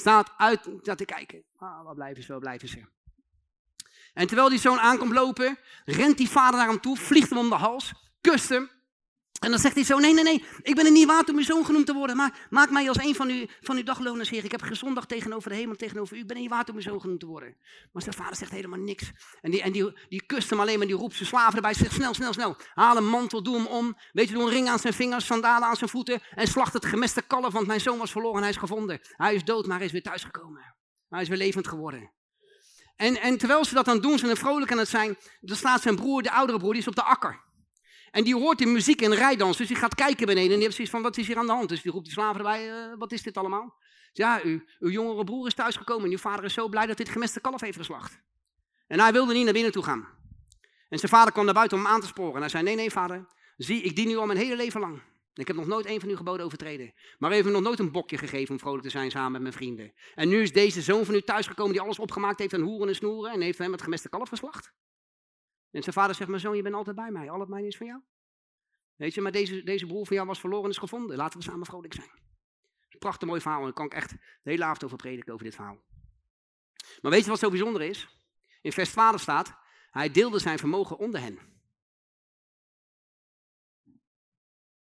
Staat 0.00 0.32
uit 0.36 0.84
dat 0.84 0.98
te 0.98 1.04
kijken. 1.04 1.44
Ah, 1.56 1.84
waar 1.84 1.94
blijven 1.94 2.22
ze, 2.22 2.32
waar 2.32 2.40
blijven 2.40 2.68
ze? 2.68 2.84
En 4.14 4.26
terwijl 4.26 4.48
die 4.48 4.58
zoon 4.58 4.78
aankomt 4.78 5.12
lopen, 5.12 5.58
rent 5.84 6.16
die 6.16 6.28
vader 6.28 6.58
naar 6.58 6.68
hem 6.68 6.80
toe, 6.80 6.96
vliegt 6.96 7.28
hem 7.28 7.38
om 7.38 7.48
de 7.48 7.54
hals, 7.54 7.92
kust 8.20 8.48
hem. 8.48 8.70
En 9.38 9.50
dan 9.50 9.58
zegt 9.58 9.74
hij 9.74 9.84
zo, 9.84 9.98
nee, 9.98 10.14
nee, 10.14 10.24
nee, 10.24 10.44
ik 10.62 10.74
ben 10.74 10.84
er 10.84 10.92
niet 10.92 11.06
waard 11.06 11.28
om 11.28 11.36
uw 11.36 11.42
zoon 11.42 11.64
genoemd 11.64 11.86
te 11.86 11.94
worden, 11.94 12.16
maar 12.16 12.46
maak 12.50 12.70
mij 12.70 12.88
als 12.88 12.98
een 12.98 13.14
van 13.14 13.28
uw, 13.28 13.46
van 13.60 13.76
uw 13.76 13.82
dagloners, 13.82 14.30
heer. 14.30 14.44
Ik 14.44 14.50
heb 14.50 14.62
gezondigd 14.62 15.08
tegenover 15.08 15.50
de 15.50 15.56
hemel, 15.56 15.76
tegenover 15.76 16.16
u, 16.16 16.20
ik 16.20 16.26
ben 16.26 16.36
er 16.36 16.42
niet 16.42 16.50
waard 16.50 16.68
om 16.68 16.74
uw 16.74 16.80
zoon 16.80 17.00
genoemd 17.00 17.20
te 17.20 17.26
worden. 17.26 17.56
Maar 17.92 18.02
zijn 18.02 18.14
vader 18.14 18.36
zegt 18.36 18.50
helemaal 18.50 18.78
niks. 18.78 19.10
En 19.40 19.50
die, 19.50 19.62
en 19.62 19.72
die, 20.08 20.26
kust 20.26 20.50
hem 20.50 20.60
alleen 20.60 20.78
maar, 20.78 20.86
die 20.86 20.96
roept 20.96 21.14
zijn 21.14 21.28
slaven 21.28 21.54
erbij, 21.54 21.74
zegt 21.74 21.92
snel, 21.92 22.14
snel, 22.14 22.32
snel, 22.32 22.56
haal 22.74 22.96
een 22.96 23.08
mantel, 23.08 23.42
doe 23.42 23.56
hem 23.56 23.66
om, 23.66 23.96
weet 24.12 24.28
je, 24.28 24.34
doe 24.34 24.42
een 24.42 24.50
ring 24.50 24.68
aan 24.68 24.78
zijn 24.78 24.92
vingers, 24.94 25.26
sandalen 25.26 25.68
aan 25.68 25.76
zijn 25.76 25.90
voeten 25.90 26.22
en 26.30 26.46
slacht 26.46 26.72
het 26.72 26.86
gemeste 26.86 27.22
kalf, 27.22 27.52
want 27.52 27.66
mijn 27.66 27.80
zoon 27.80 27.98
was 27.98 28.10
verloren 28.10 28.36
en 28.36 28.42
hij 28.42 28.50
is 28.50 28.56
gevonden. 28.56 29.00
Hij 29.16 29.34
is 29.34 29.44
dood, 29.44 29.66
maar 29.66 29.76
hij 29.76 29.86
is 29.86 29.92
weer 29.92 30.02
thuisgekomen. 30.02 30.74
Hij 31.08 31.22
is 31.22 31.28
weer 31.28 31.38
levend 31.38 31.68
geworden. 31.68 32.12
En, 32.96 33.20
en 33.20 33.38
terwijl 33.38 33.64
ze 33.64 33.74
dat 33.74 33.84
dan 33.84 34.00
doen, 34.00 34.18
ze 34.18 34.28
er 34.28 34.36
vrolijk 34.36 34.72
aan 34.72 34.78
het 34.78 34.88
zijn, 34.88 35.16
dan 35.40 35.56
staat 35.56 35.82
zijn 35.82 35.96
broer, 35.96 36.22
de 36.22 36.30
oudere 36.30 36.58
broer, 36.58 36.72
die 36.72 36.82
is 36.82 36.88
op 36.88 36.94
de 36.94 37.02
akker. 37.02 37.46
En 38.10 38.24
die 38.24 38.36
hoort 38.36 38.60
in 38.60 38.72
muziek 38.72 39.02
en 39.02 39.14
rijdans, 39.14 39.56
dus 39.56 39.66
die 39.66 39.76
gaat 39.76 39.94
kijken 39.94 40.26
beneden 40.26 40.50
en 40.50 40.54
die 40.54 40.62
heeft 40.62 40.74
zoiets 40.74 40.92
van, 40.92 41.02
wat 41.02 41.16
is 41.16 41.26
hier 41.26 41.36
aan 41.36 41.46
de 41.46 41.52
hand? 41.52 41.68
Dus 41.68 41.82
die 41.82 41.92
roept 41.92 42.04
die 42.04 42.12
slaven 42.12 42.36
erbij, 42.36 42.68
uh, 42.68 42.98
wat 42.98 43.12
is 43.12 43.22
dit 43.22 43.36
allemaal? 43.36 43.74
Ja, 44.12 44.40
uw, 44.42 44.60
uw 44.78 44.90
jongere 44.90 45.24
broer 45.24 45.46
is 45.46 45.54
thuisgekomen 45.54 46.04
en 46.04 46.10
uw 46.10 46.18
vader 46.18 46.44
is 46.44 46.54
zo 46.54 46.68
blij 46.68 46.86
dat 46.86 46.96
dit 46.96 47.08
gemeste 47.08 47.40
kalf 47.40 47.60
heeft 47.60 47.76
geslacht. 47.76 48.20
En 48.86 49.00
hij 49.00 49.12
wilde 49.12 49.32
niet 49.32 49.44
naar 49.44 49.52
binnen 49.52 49.72
toe 49.72 49.82
gaan. 49.82 50.08
En 50.88 50.98
zijn 50.98 51.12
vader 51.12 51.32
kwam 51.32 51.44
naar 51.44 51.54
buiten 51.54 51.78
om 51.78 51.84
hem 51.84 51.92
aan 51.92 52.00
te 52.00 52.06
sporen. 52.06 52.34
En 52.34 52.40
hij 52.40 52.48
zei, 52.48 52.62
nee, 52.62 52.74
nee 52.74 52.90
vader, 52.90 53.26
zie, 53.56 53.82
ik 53.82 53.96
dien 53.96 54.10
u 54.10 54.16
al 54.16 54.26
mijn 54.26 54.38
hele 54.38 54.56
leven 54.56 54.80
lang. 54.80 55.02
Ik 55.34 55.46
heb 55.46 55.56
nog 55.56 55.66
nooit 55.66 55.86
een 55.86 56.00
van 56.00 56.08
uw 56.08 56.16
geboden 56.16 56.44
overtreden. 56.44 56.92
Maar 57.18 57.30
even 57.30 57.52
nog 57.52 57.62
nooit 57.62 57.78
een 57.78 57.92
bokje 57.92 58.18
gegeven 58.18 58.50
om 58.50 58.60
vrolijk 58.60 58.82
te 58.82 58.90
zijn 58.90 59.10
samen 59.10 59.32
met 59.32 59.40
mijn 59.40 59.52
vrienden. 59.52 59.92
En 60.14 60.28
nu 60.28 60.42
is 60.42 60.52
deze 60.52 60.82
zoon 60.82 61.04
van 61.04 61.14
u 61.14 61.20
thuisgekomen 61.20 61.72
die 61.72 61.80
alles 61.80 61.98
opgemaakt 61.98 62.38
heeft 62.38 62.54
aan 62.54 62.60
hoeren 62.60 62.88
en 62.88 62.94
snoeren 62.94 63.32
en 63.32 63.40
heeft 63.40 63.58
hem 63.58 63.72
het 63.72 63.82
gemeste 63.82 64.08
kalf 64.08 64.28
geslacht. 64.28 64.72
En 65.70 65.82
zijn 65.82 65.94
vader 65.94 66.14
zegt, 66.14 66.28
mijn 66.30 66.40
zoon, 66.40 66.56
je 66.56 66.62
bent 66.62 66.74
altijd 66.74 66.96
bij 66.96 67.10
mij. 67.10 67.30
Al 67.30 67.40
het 67.40 67.48
mijn 67.48 67.66
is 67.66 67.76
van 67.76 67.86
jou. 67.86 68.00
Weet 68.96 69.14
je, 69.14 69.20
maar 69.20 69.32
deze, 69.32 69.62
deze 69.62 69.86
broer 69.86 70.06
van 70.06 70.16
jou 70.16 70.28
was 70.28 70.40
verloren 70.40 70.64
en 70.64 70.70
is 70.70 70.78
gevonden. 70.78 71.16
Laten 71.16 71.38
we 71.38 71.44
samen 71.44 71.66
vrolijk 71.66 71.94
zijn. 71.94 72.10
Prachtig 72.98 73.28
mooi 73.28 73.40
verhaal. 73.40 73.58
En 73.58 73.64
daar 73.64 73.74
kan 73.74 73.86
ik 73.86 73.94
echt 73.94 74.10
de 74.10 74.50
hele 74.50 74.64
avond 74.64 74.84
over 74.84 74.96
prediken, 74.96 75.32
over 75.32 75.44
dit 75.44 75.54
verhaal. 75.54 75.78
Maar 77.00 77.10
weet 77.10 77.24
je 77.24 77.30
wat 77.30 77.38
zo 77.38 77.50
bijzonder 77.50 77.82
is? 77.82 78.08
In 78.60 78.72
vers 78.72 78.90
12 78.90 79.20
staat, 79.20 79.56
hij 79.90 80.10
deelde 80.10 80.38
zijn 80.38 80.58
vermogen 80.58 80.98
onder 80.98 81.20
hen. 81.20 81.38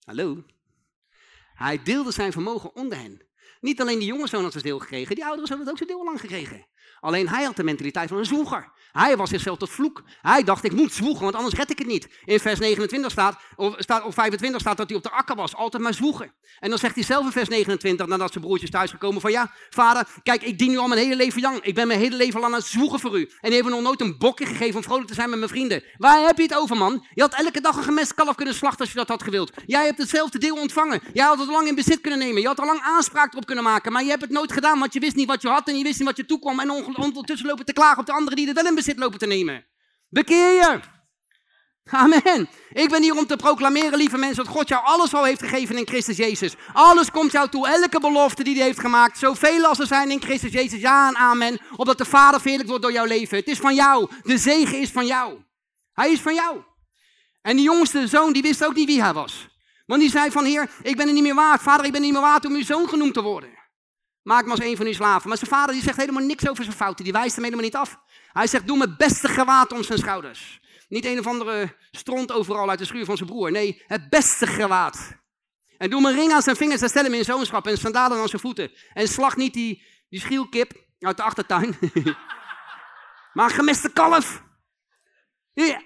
Hallo? 0.04 0.44
Hij 1.54 1.82
deelde 1.82 2.12
zijn 2.12 2.32
vermogen 2.32 2.74
onder 2.74 2.98
hen. 2.98 3.26
Niet 3.60 3.80
alleen 3.80 3.98
die 3.98 4.08
jonge 4.08 4.26
zoon 4.26 4.42
had 4.42 4.52
zijn 4.52 4.64
deel 4.64 4.78
gekregen, 4.78 5.14
die 5.14 5.24
oudere 5.24 5.46
zoon 5.46 5.58
had 5.58 5.68
ook 5.68 5.76
zijn 5.76 5.88
deel 5.88 6.04
lang 6.04 6.20
gekregen. 6.20 6.66
Alleen 7.00 7.28
hij 7.28 7.44
had 7.44 7.56
de 7.56 7.64
mentaliteit 7.64 8.08
van 8.08 8.18
een 8.18 8.24
zwoeger. 8.24 8.74
Hij 8.92 9.16
was 9.16 9.30
zichzelf 9.30 9.58
tot 9.58 9.70
vloek. 9.70 10.02
Hij 10.22 10.42
dacht, 10.42 10.64
ik 10.64 10.72
moet 10.72 10.92
zwoegen, 10.92 11.22
want 11.22 11.34
anders 11.34 11.54
red 11.54 11.70
ik 11.70 11.78
het 11.78 11.86
niet. 11.86 12.08
In 12.24 12.40
vers 12.40 12.58
29 12.58 13.10
staat, 13.10 13.38
of, 13.56 13.74
staat, 13.78 14.04
of 14.04 14.14
25 14.14 14.60
staat 14.60 14.76
dat 14.76 14.88
hij 14.88 14.96
op 14.96 15.02
de 15.02 15.10
akker 15.10 15.36
was. 15.36 15.54
Altijd 15.54 15.82
maar 15.82 15.94
zwoegen. 15.94 16.32
En 16.58 16.70
dan 16.70 16.78
zegt 16.78 16.94
hij 16.94 17.04
zelf 17.04 17.24
in 17.24 17.32
vers 17.32 17.48
29, 17.48 18.06
nadat 18.06 18.32
zijn 18.32 18.44
broertjes 18.44 18.70
thuisgekomen 18.70 19.20
van, 19.20 19.30
ja, 19.30 19.50
vader, 19.70 20.06
kijk, 20.22 20.42
ik 20.42 20.58
dien 20.58 20.72
u 20.72 20.76
al 20.76 20.88
mijn 20.88 21.00
hele 21.00 21.16
leven 21.16 21.40
lang. 21.40 21.60
Ik 21.62 21.74
ben 21.74 21.86
mijn 21.86 21.98
hele 21.98 22.16
leven 22.16 22.40
lang 22.40 22.52
aan 22.52 22.58
het 22.58 22.68
zwoegen 22.68 23.00
voor 23.00 23.18
u. 23.18 23.30
En 23.40 23.52
hebben 23.52 23.72
nog 23.72 23.82
nooit 23.82 24.00
een 24.00 24.18
bokje 24.18 24.46
gegeven 24.46 24.76
om 24.76 24.82
vrolijk 24.82 25.08
te 25.08 25.14
zijn 25.14 25.30
met 25.30 25.38
mijn 25.38 25.50
vrienden. 25.50 25.82
Waar 25.96 26.26
heb 26.26 26.36
je 26.36 26.42
het 26.42 26.54
over, 26.54 26.76
man? 26.76 27.06
Je 27.14 27.20
had 27.20 27.34
elke 27.34 27.60
dag 27.60 27.76
een 27.76 27.82
gemest 27.82 28.14
kalf 28.14 28.34
kunnen 28.34 28.54
slachten 28.54 28.80
als 28.80 28.90
je 28.90 28.98
dat 28.98 29.08
had 29.08 29.22
gewild. 29.22 29.52
Jij 29.66 29.84
hebt 29.84 29.98
hetzelfde 29.98 30.38
deel 30.38 30.56
ontvangen. 30.56 31.00
Jij 31.12 31.26
had 31.26 31.38
het 31.38 31.48
lang 31.48 31.68
in 31.68 31.74
bezit 31.74 32.00
kunnen 32.00 32.18
nemen. 32.18 32.40
Je 32.40 32.46
had 32.46 32.60
al 32.60 32.66
lang 32.66 32.80
aanspraak 32.80 33.32
erop 33.32 33.46
kunnen 33.46 33.64
maken. 33.64 33.92
Maar 33.92 34.02
je 34.02 34.10
hebt 34.10 34.22
het 34.22 34.30
nooit 34.30 34.52
gedaan, 34.52 34.78
want 34.78 34.92
je 34.92 35.00
wist 35.00 35.16
niet 35.16 35.28
wat 35.28 35.42
je 35.42 35.48
had 35.48 35.68
en 35.68 35.78
je 35.78 35.82
wist 35.82 35.98
niet 35.98 36.08
wat 36.08 36.16
je 36.16 36.26
toekwam. 36.26 36.60
Ondertussen 36.84 37.48
lopen 37.48 37.64
te 37.64 37.72
klagen 37.72 37.98
op 37.98 38.06
de 38.06 38.12
anderen 38.12 38.36
die 38.36 38.46
het 38.46 38.56
wel 38.56 38.66
in 38.66 38.74
bezit 38.74 38.98
lopen 38.98 39.18
te 39.18 39.26
nemen. 39.26 39.64
Bekeer 40.08 40.52
je. 40.52 40.80
Amen. 41.90 42.48
Ik 42.72 42.88
ben 42.88 43.02
hier 43.02 43.16
om 43.16 43.26
te 43.26 43.36
proclameren, 43.36 43.98
lieve 43.98 44.18
mensen, 44.18 44.44
dat 44.44 44.52
God 44.52 44.68
jou 44.68 44.84
alles 44.84 45.14
al 45.14 45.24
heeft 45.24 45.42
gegeven 45.42 45.78
in 45.78 45.86
Christus 45.86 46.16
Jezus. 46.16 46.54
Alles 46.72 47.10
komt 47.10 47.32
jou 47.32 47.48
toe, 47.48 47.68
elke 47.68 48.00
belofte 48.00 48.44
die 48.44 48.56
hij 48.56 48.64
heeft 48.64 48.80
gemaakt, 48.80 49.18
zoveel 49.18 49.64
als 49.64 49.78
er 49.78 49.86
zijn 49.86 50.10
in 50.10 50.22
Christus 50.22 50.52
Jezus, 50.52 50.80
ja 50.80 51.08
en 51.08 51.16
amen, 51.16 51.58
opdat 51.76 51.98
de 51.98 52.04
Vader 52.04 52.40
verheerlijk 52.40 52.68
wordt 52.68 52.84
door 52.84 52.92
jouw 52.92 53.04
leven. 53.04 53.38
Het 53.38 53.48
is 53.48 53.58
van 53.58 53.74
jou, 53.74 54.10
de 54.22 54.38
zegen 54.38 54.80
is 54.80 54.90
van 54.90 55.06
jou. 55.06 55.38
Hij 55.92 56.12
is 56.12 56.20
van 56.20 56.34
jou. 56.34 56.62
En 57.42 57.56
die 57.56 57.64
jongste 57.64 58.06
zoon, 58.06 58.32
die 58.32 58.42
wist 58.42 58.64
ook 58.64 58.74
niet 58.74 58.86
wie 58.86 59.02
hij 59.02 59.12
was. 59.12 59.48
Want 59.86 60.00
die 60.00 60.10
zei 60.10 60.30
van, 60.30 60.44
heer, 60.44 60.70
ik 60.82 60.96
ben 60.96 61.06
er 61.06 61.12
niet 61.12 61.22
meer 61.22 61.34
waard. 61.34 61.62
Vader, 61.62 61.86
ik 61.86 61.92
ben 61.92 62.00
er 62.00 62.06
niet 62.06 62.16
meer 62.16 62.26
waard 62.26 62.44
om 62.44 62.54
uw 62.54 62.64
zoon 62.64 62.88
genoemd 62.88 63.14
te 63.14 63.22
worden. 63.22 63.50
Maak 64.26 64.44
me 64.44 64.50
als 64.50 64.60
een 64.60 64.76
van 64.76 64.86
uw 64.86 64.92
slaven. 64.92 65.28
Maar 65.28 65.38
zijn 65.38 65.50
vader 65.50 65.74
die 65.74 65.82
zegt 65.82 65.96
helemaal 65.96 66.22
niks 66.22 66.48
over 66.48 66.64
zijn 66.64 66.76
fouten. 66.76 67.04
Die 67.04 67.12
wijst 67.12 67.34
hem 67.34 67.44
helemaal 67.44 67.64
niet 67.64 67.76
af. 67.76 67.98
Hij 68.32 68.46
zegt, 68.46 68.66
doe 68.66 68.78
mijn 68.78 68.94
beste 68.96 69.28
gewaad 69.28 69.72
om 69.72 69.82
zijn 69.82 69.98
schouders. 69.98 70.60
niet 70.88 71.04
een 71.04 71.18
of 71.18 71.26
andere 71.26 71.76
stront 71.90 72.32
overal 72.32 72.70
uit 72.70 72.78
de 72.78 72.84
schuur 72.84 73.04
van 73.04 73.16
zijn 73.16 73.28
broer. 73.28 73.50
Nee, 73.50 73.82
het 73.86 74.08
beste 74.08 74.46
gewaad. 74.46 75.16
En 75.78 75.90
doe 75.90 76.06
een 76.08 76.14
ring 76.14 76.32
aan 76.32 76.42
zijn 76.42 76.56
vingers 76.56 76.82
en 76.82 76.88
stel 76.88 77.02
hem 77.02 77.14
in 77.14 77.24
zoonschap 77.24 77.66
en 77.66 77.78
sandalen 77.78 78.18
aan 78.18 78.28
zijn 78.28 78.40
voeten. 78.40 78.70
En 78.92 79.08
slag 79.08 79.36
niet 79.36 79.54
die, 79.54 79.84
die 80.08 80.20
schielkip 80.20 80.72
uit 80.98 81.16
de 81.16 81.22
achtertuin. 81.22 81.78
maar 83.32 83.50
gemiste 83.50 83.92
kalf. 83.92 84.42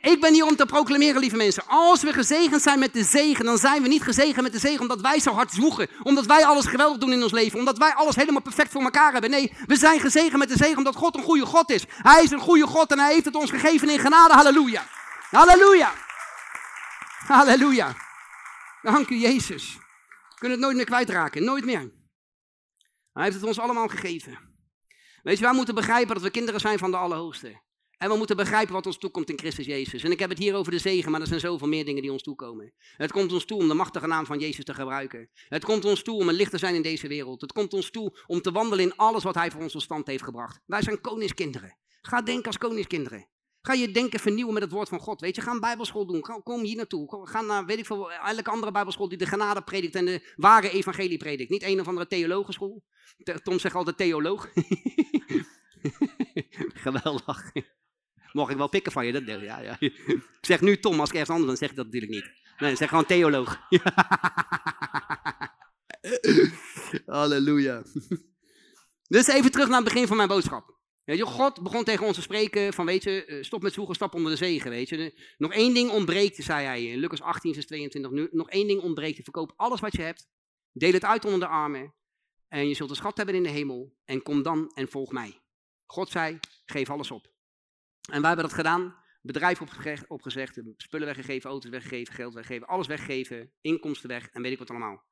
Ik 0.01 0.21
ben 0.21 0.33
hier 0.33 0.45
om 0.45 0.57
te 0.57 0.67
proclameren, 0.67 1.21
lieve 1.21 1.37
mensen. 1.37 1.63
Als 1.67 2.03
we 2.03 2.13
gezegend 2.13 2.63
zijn 2.63 2.79
met 2.79 2.93
de 2.93 3.05
zegen, 3.05 3.45
dan 3.45 3.59
zijn 3.59 3.83
we 3.83 3.89
niet 3.89 4.03
gezegend 4.03 4.43
met 4.43 4.53
de 4.53 4.59
zegen 4.59 4.81
omdat 4.81 5.01
wij 5.01 5.21
zo 5.21 5.33
hard 5.33 5.53
zwoegen. 5.53 5.89
Omdat 6.03 6.27
wij 6.27 6.45
alles 6.45 6.67
geweldig 6.67 6.99
doen 6.99 7.13
in 7.13 7.23
ons 7.23 7.33
leven. 7.33 7.59
Omdat 7.59 7.79
wij 7.79 7.95
alles 7.95 8.17
helemaal 8.17 8.43
perfect 8.43 8.71
voor 8.71 8.83
elkaar 8.83 9.13
hebben. 9.13 9.31
Nee, 9.31 9.53
we 9.67 9.77
zijn 9.77 10.01
gezegend 10.01 10.39
met 10.39 10.49
de 10.49 10.57
zegen 10.57 10.77
omdat 10.77 10.97
God 10.97 11.17
een 11.17 11.23
goede 11.23 11.47
God 11.47 11.71
is. 11.71 11.85
Hij 11.89 12.23
is 12.23 12.31
een 12.31 12.41
goede 12.41 12.67
God 12.67 12.91
en 12.91 12.99
hij 12.99 13.13
heeft 13.13 13.25
het 13.25 13.35
ons 13.35 13.51
gegeven 13.51 13.89
in 13.89 13.99
genade. 13.99 14.35
Halleluja. 14.35 14.87
Halleluja. 15.31 15.93
Halleluja. 17.27 17.97
Dank 18.83 19.09
u, 19.09 19.17
Jezus. 19.17 19.75
We 20.29 20.37
kunnen 20.39 20.57
het 20.57 20.67
nooit 20.67 20.77
meer 20.77 20.87
kwijtraken. 20.87 21.45
Nooit 21.45 21.65
meer. 21.65 21.93
Hij 23.13 23.23
heeft 23.23 23.37
het 23.37 23.45
ons 23.45 23.59
allemaal 23.59 23.89
gegeven. 23.89 24.39
Weet 25.23 25.39
je, 25.39 25.45
wij 25.45 25.55
moeten 25.55 25.75
begrijpen 25.75 26.15
dat 26.15 26.23
we 26.23 26.31
kinderen 26.31 26.61
zijn 26.61 26.79
van 26.79 26.91
de 26.91 26.97
Allerhoogste. 26.97 27.69
En 28.01 28.09
we 28.09 28.17
moeten 28.17 28.37
begrijpen 28.37 28.75
wat 28.75 28.87
ons 28.87 28.99
toekomt 28.99 29.31
in 29.31 29.39
Christus 29.39 29.67
Jezus. 29.67 30.03
En 30.03 30.11
ik 30.11 30.19
heb 30.19 30.29
het 30.29 30.39
hier 30.39 30.55
over 30.55 30.73
de 30.73 30.79
zegen, 30.79 31.11
maar 31.11 31.21
er 31.21 31.27
zijn 31.27 31.41
zoveel 31.41 31.69
meer 31.69 31.85
dingen 31.85 32.03
die 32.03 32.13
ons 32.13 32.23
toekomen. 32.23 32.73
Het 32.97 33.13
komt 33.13 33.33
ons 33.33 33.45
toe 33.45 33.59
om 33.59 33.69
de 33.69 33.75
machtige 33.75 34.07
naam 34.07 34.27
van 34.27 34.39
Jezus 34.39 34.65
te 34.65 34.75
gebruiken. 34.75 35.31
Het 35.49 35.65
komt 35.65 35.85
ons 35.85 36.03
toe 36.03 36.17
om 36.17 36.29
een 36.29 36.35
licht 36.35 36.51
te 36.51 36.59
zijn 36.59 36.75
in 36.75 36.83
deze 36.83 37.09
wereld. 37.09 37.41
Het 37.41 37.53
komt 37.53 37.73
ons 37.73 37.91
toe 37.91 38.19
om 38.27 38.41
te 38.41 38.53
wandelen 38.53 38.85
in 38.85 38.97
alles 38.97 39.23
wat 39.23 39.35
Hij 39.35 39.51
voor 39.51 39.63
ons 39.63 39.73
tot 39.73 39.83
stand 39.83 40.07
heeft 40.07 40.23
gebracht. 40.23 40.61
Wij 40.67 40.83
zijn 40.83 41.01
koningskinderen. 41.01 41.77
Ga 42.01 42.23
denken 42.23 42.47
als 42.47 42.59
koningskinderen. 42.59 43.29
Ga 43.63 43.73
je 43.73 43.91
denken 43.91 44.21
vernieuwen 44.21 44.55
met 44.55 44.63
het 44.63 44.73
woord 44.73 44.89
van 44.89 45.01
God. 45.01 45.21
Weet 45.21 45.37
je, 45.37 45.43
ga 45.43 45.51
een 45.51 45.61
bijbelschool 45.61 46.07
doen. 46.07 46.21
Kom 46.43 46.63
hier 46.63 46.77
naartoe. 46.77 47.29
Ga 47.29 47.41
naar, 47.41 47.67
weet 47.67 47.79
ik 47.79 47.87
veel, 47.87 48.13
elke 48.13 48.51
andere 48.51 48.73
bijbelschool 48.73 49.09
die 49.09 49.19
de 49.19 49.27
genade 49.27 49.63
predikt 49.63 49.95
en 49.95 50.05
de 50.05 50.33
ware 50.37 50.71
evangelie 50.71 51.19
predikt. 51.19 51.51
Niet 51.51 51.63
een 51.63 51.81
of 51.81 51.89
andere 51.89 52.07
theologenschool. 52.07 52.83
Tom 53.43 53.59
zegt 53.59 53.75
altijd 53.75 53.97
theoloog. 53.97 54.49
Geweldig. 56.85 57.53
Mocht 58.33 58.51
ik 58.51 58.57
wel 58.57 58.69
pikken 58.69 58.93
van 58.93 59.07
je? 59.07 59.13
Dat, 59.13 59.41
ja, 59.41 59.61
ja. 59.61 59.77
Ik 59.81 60.39
zeg 60.41 60.61
nu 60.61 60.81
Tom, 60.81 61.01
als 61.01 61.09
ik 61.09 61.15
ergens 61.15 61.31
anders 61.31 61.49
dan 61.49 61.57
zeg 61.57 61.71
ik 61.71 61.77
dat 61.77 61.85
natuurlijk 61.85 62.13
niet. 62.13 62.31
Nee, 62.59 62.77
zeg 62.77 62.89
gewoon 62.89 63.07
theoloog. 63.07 63.61
Halleluja. 67.07 67.83
Dus 69.09 69.27
even 69.27 69.51
terug 69.51 69.69
naar 69.69 69.81
het 69.81 69.89
begin 69.89 70.07
van 70.07 70.17
mijn 70.17 70.29
boodschap. 70.29 70.79
God 71.19 71.63
begon 71.63 71.85
tegen 71.85 72.07
ons 72.07 72.17
te 72.17 72.23
spreken 72.23 72.73
van, 72.73 72.87
weet 72.87 73.03
je, 73.03 73.25
eh, 73.25 73.43
stop 73.43 73.63
met 73.63 73.73
zoeken, 73.73 73.95
stap 73.95 74.15
onder 74.15 74.31
de 74.31 74.37
zegen, 74.37 74.71
weet 74.71 74.89
je. 74.89 75.33
Nog 75.39 75.53
één 75.53 75.75
ding 75.75 75.91
ontbreekt, 75.91 76.45
zei 76.45 76.67
hij 76.67 76.85
in 76.85 76.99
Lucas 76.99 77.23
18, 77.23 77.55
vers 77.55 77.67
22. 77.67 78.11
Nu, 78.11 78.29
nog 78.33 78.51
één 78.51 78.67
ding 78.67 78.81
ontbreekt, 78.81 79.23
verkoop 79.23 79.53
alles 79.57 79.81
wat 79.81 79.93
je 79.97 80.03
hebt, 80.03 80.29
deel 80.73 80.93
het 80.93 81.05
uit 81.05 81.25
onder 81.25 81.41
de 81.41 81.47
armen 81.47 81.95
en 82.49 82.69
je 82.69 82.75
zult 82.75 82.91
een 82.91 82.97
schat 82.97 83.17
hebben 83.17 83.35
in 83.35 83.43
de 83.43 83.49
hemel 83.49 83.97
en 84.05 84.23
kom 84.23 84.43
dan 84.43 84.71
en 84.75 84.89
volg 84.89 85.13
mij. 85.13 85.41
God 85.87 86.11
zei, 86.11 86.39
geef 86.65 86.91
alles 86.91 87.11
op. 87.11 87.33
En 88.11 88.21
wij 88.21 88.29
hebben 88.31 88.49
dat 88.49 88.57
gedaan. 88.57 88.95
Bedrijf 89.23 89.61
opgezegd, 90.09 90.61
spullen 90.77 91.07
weggegeven, 91.07 91.51
auto's 91.51 91.71
weggegeven, 91.71 92.15
geld 92.15 92.35
weggegeven, 92.35 92.67
alles 92.67 92.87
weggegeven, 92.87 93.53
inkomsten 93.61 94.09
weg 94.09 94.29
en 94.29 94.43
weet 94.43 94.53
ik 94.53 94.59
wat 94.59 94.71
allemaal. 94.71 95.03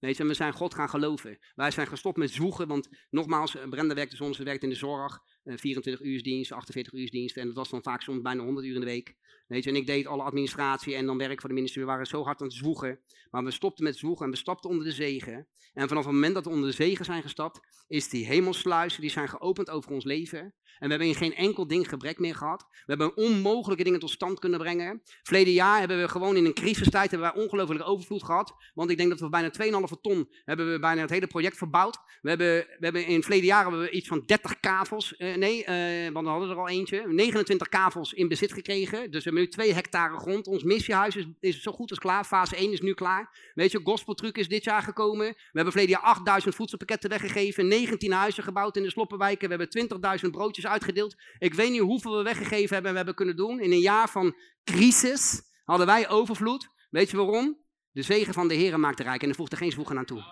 Weet 0.00 0.16
je, 0.16 0.26
we 0.26 0.34
zijn 0.34 0.52
God 0.52 0.74
gaan 0.74 0.88
geloven. 0.88 1.38
Wij 1.54 1.70
zijn 1.70 1.86
gestopt 1.86 2.16
met 2.16 2.30
zwoegen, 2.30 2.68
want 2.68 2.88
nogmaals, 3.10 3.56
Brenda 3.70 3.94
werkte 3.94 4.16
soms, 4.16 4.36
ze 4.36 4.44
werkt 4.44 4.62
in 4.62 4.68
de 4.68 4.74
zorg, 4.74 5.20
24 5.46 6.00
uur 6.00 6.22
dienst, 6.22 6.52
48 6.52 6.92
uur 6.92 7.10
dienst 7.10 7.36
en 7.36 7.46
dat 7.46 7.56
was 7.56 7.70
dan 7.70 7.82
vaak 7.82 8.02
soms 8.02 8.20
bijna 8.20 8.42
100 8.42 8.66
uur 8.66 8.74
in 8.74 8.80
de 8.80 8.86
week. 8.86 9.14
Weet 9.46 9.64
je, 9.64 9.70
en 9.70 9.76
ik 9.76 9.86
deed 9.86 10.06
alle 10.06 10.22
administratie 10.22 10.94
en 10.94 11.06
dan 11.06 11.18
werk 11.18 11.40
voor 11.40 11.48
de 11.48 11.54
ministerie. 11.54 11.86
We 11.86 11.92
waren 11.92 12.06
zo 12.06 12.24
hard 12.24 12.40
aan 12.40 12.46
het 12.46 12.56
zwoegen, 12.56 13.00
maar 13.30 13.44
we 13.44 13.50
stopten 13.50 13.84
met 13.84 13.96
zwoegen 13.96 14.24
en 14.24 14.30
we 14.30 14.36
stapten 14.36 14.70
onder 14.70 14.84
de 14.84 14.92
zegen. 14.92 15.46
En 15.74 15.88
vanaf 15.88 16.04
het 16.04 16.12
moment 16.12 16.34
dat 16.34 16.44
we 16.44 16.50
onder 16.50 16.68
de 16.68 16.74
zegen 16.74 17.04
zijn 17.04 17.22
gestapt, 17.22 17.60
is 17.88 18.08
die 18.08 18.26
hemelsluizen, 18.26 19.00
die 19.00 19.10
zijn 19.10 19.28
geopend 19.28 19.70
over 19.70 19.90
ons 19.90 20.04
leven. 20.04 20.54
En 20.78 20.88
we 20.88 20.88
hebben 20.88 21.08
in 21.08 21.14
geen 21.14 21.34
enkel 21.34 21.66
ding 21.66 21.88
gebrek 21.88 22.18
meer 22.18 22.34
gehad. 22.34 22.66
We 22.70 22.84
hebben 22.86 23.16
onmogelijke 23.16 23.84
dingen 23.84 24.00
tot 24.00 24.10
stand 24.10 24.38
kunnen 24.38 24.58
brengen. 24.58 25.02
Verleden 25.22 25.52
jaar 25.52 25.78
hebben 25.78 26.00
we 26.00 26.08
gewoon 26.08 26.36
in 26.36 26.44
een 26.44 26.54
crisistijd 26.54 27.10
hebben 27.10 27.32
wij 27.32 27.42
ongelooflijk 27.42 27.88
overvloed 27.88 28.24
gehad. 28.24 28.54
Want 28.74 28.90
ik 28.90 28.96
denk 28.96 29.10
dat 29.10 29.20
we 29.20 29.28
bijna 29.28 29.50
2,5 29.90 30.00
ton 30.00 30.28
hebben 30.44 30.72
we 30.72 30.78
bijna 30.78 31.00
het 31.00 31.10
hele 31.10 31.26
project 31.26 31.56
verbouwd. 31.56 31.98
We 32.20 32.28
hebben, 32.28 32.56
we 32.56 32.84
hebben 32.84 33.06
in 33.06 33.14
het 33.14 33.24
verleden 33.24 33.46
jaar 33.46 33.62
hebben 33.62 33.80
we 33.80 33.90
iets 33.90 34.08
van 34.08 34.22
30 34.26 34.60
kavels, 34.60 35.16
eh, 35.16 35.35
nee, 35.36 35.64
eh, 35.64 36.12
want 36.12 36.26
we 36.26 36.32
hadden 36.32 36.50
er 36.50 36.56
al 36.56 36.68
eentje. 36.68 37.04
29 37.08 37.68
kavels 37.68 38.12
in 38.12 38.28
bezit 38.28 38.52
gekregen. 38.52 39.10
Dus 39.10 39.24
we 39.24 39.30
hebben 39.30 39.42
nu 39.42 39.48
2 39.48 39.74
hectare 39.74 40.18
grond. 40.18 40.46
Ons 40.46 40.62
missiehuis 40.62 41.16
is, 41.16 41.26
is 41.40 41.62
zo 41.62 41.72
goed 41.72 41.90
als 41.90 41.98
klaar. 41.98 42.24
Fase 42.24 42.56
1 42.56 42.72
is 42.72 42.80
nu 42.80 42.94
klaar. 42.94 43.50
Weet 43.54 43.72
je, 43.72 43.80
gospeltruc 43.84 44.38
is 44.38 44.48
dit 44.48 44.64
jaar 44.64 44.82
gekomen. 44.82 45.26
We 45.26 45.50
hebben 45.52 45.72
verleden 45.72 45.96
jaar 45.96 46.10
8000 46.10 46.54
voedselpakketten 46.54 47.10
weggegeven. 47.10 47.68
19 47.68 48.12
huizen 48.12 48.42
gebouwd 48.42 48.76
in 48.76 48.82
de 48.82 48.90
sloppenwijken. 48.90 49.48
We 49.48 49.56
hebben 49.56 50.20
20.000 50.24 50.30
broodjes 50.30 50.66
uitgedeeld. 50.66 51.16
Ik 51.38 51.54
weet 51.54 51.70
niet 51.70 51.80
hoeveel 51.80 52.16
we 52.16 52.22
weggegeven 52.22 52.74
hebben 52.74 52.84
en 52.84 52.90
we 52.90 52.96
hebben 52.96 53.14
kunnen 53.14 53.36
doen. 53.36 53.60
In 53.60 53.72
een 53.72 53.80
jaar 53.80 54.08
van 54.08 54.36
crisis 54.64 55.42
hadden 55.64 55.86
wij 55.86 56.08
overvloed. 56.08 56.68
Weet 56.90 57.10
je 57.10 57.16
waarom? 57.16 57.64
De 57.90 58.02
zegen 58.02 58.34
van 58.34 58.48
de 58.48 58.54
Heer 58.54 58.80
maakt 58.80 59.00
rijk 59.00 59.22
en 59.22 59.28
er 59.28 59.34
voegt 59.34 59.52
er 59.52 59.58
geen 59.58 59.72
zwoegen 59.72 59.98
aan 59.98 60.04
toe. 60.04 60.22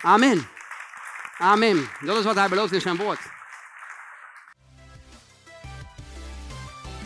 Amen. 0.00 0.48
Amen. 1.38 1.88
Dat 2.04 2.16
is 2.18 2.24
wat 2.24 2.34
hij 2.34 2.48
belooft 2.48 2.72
in 2.72 2.80
zijn 2.80 2.96
woord. 2.96 3.18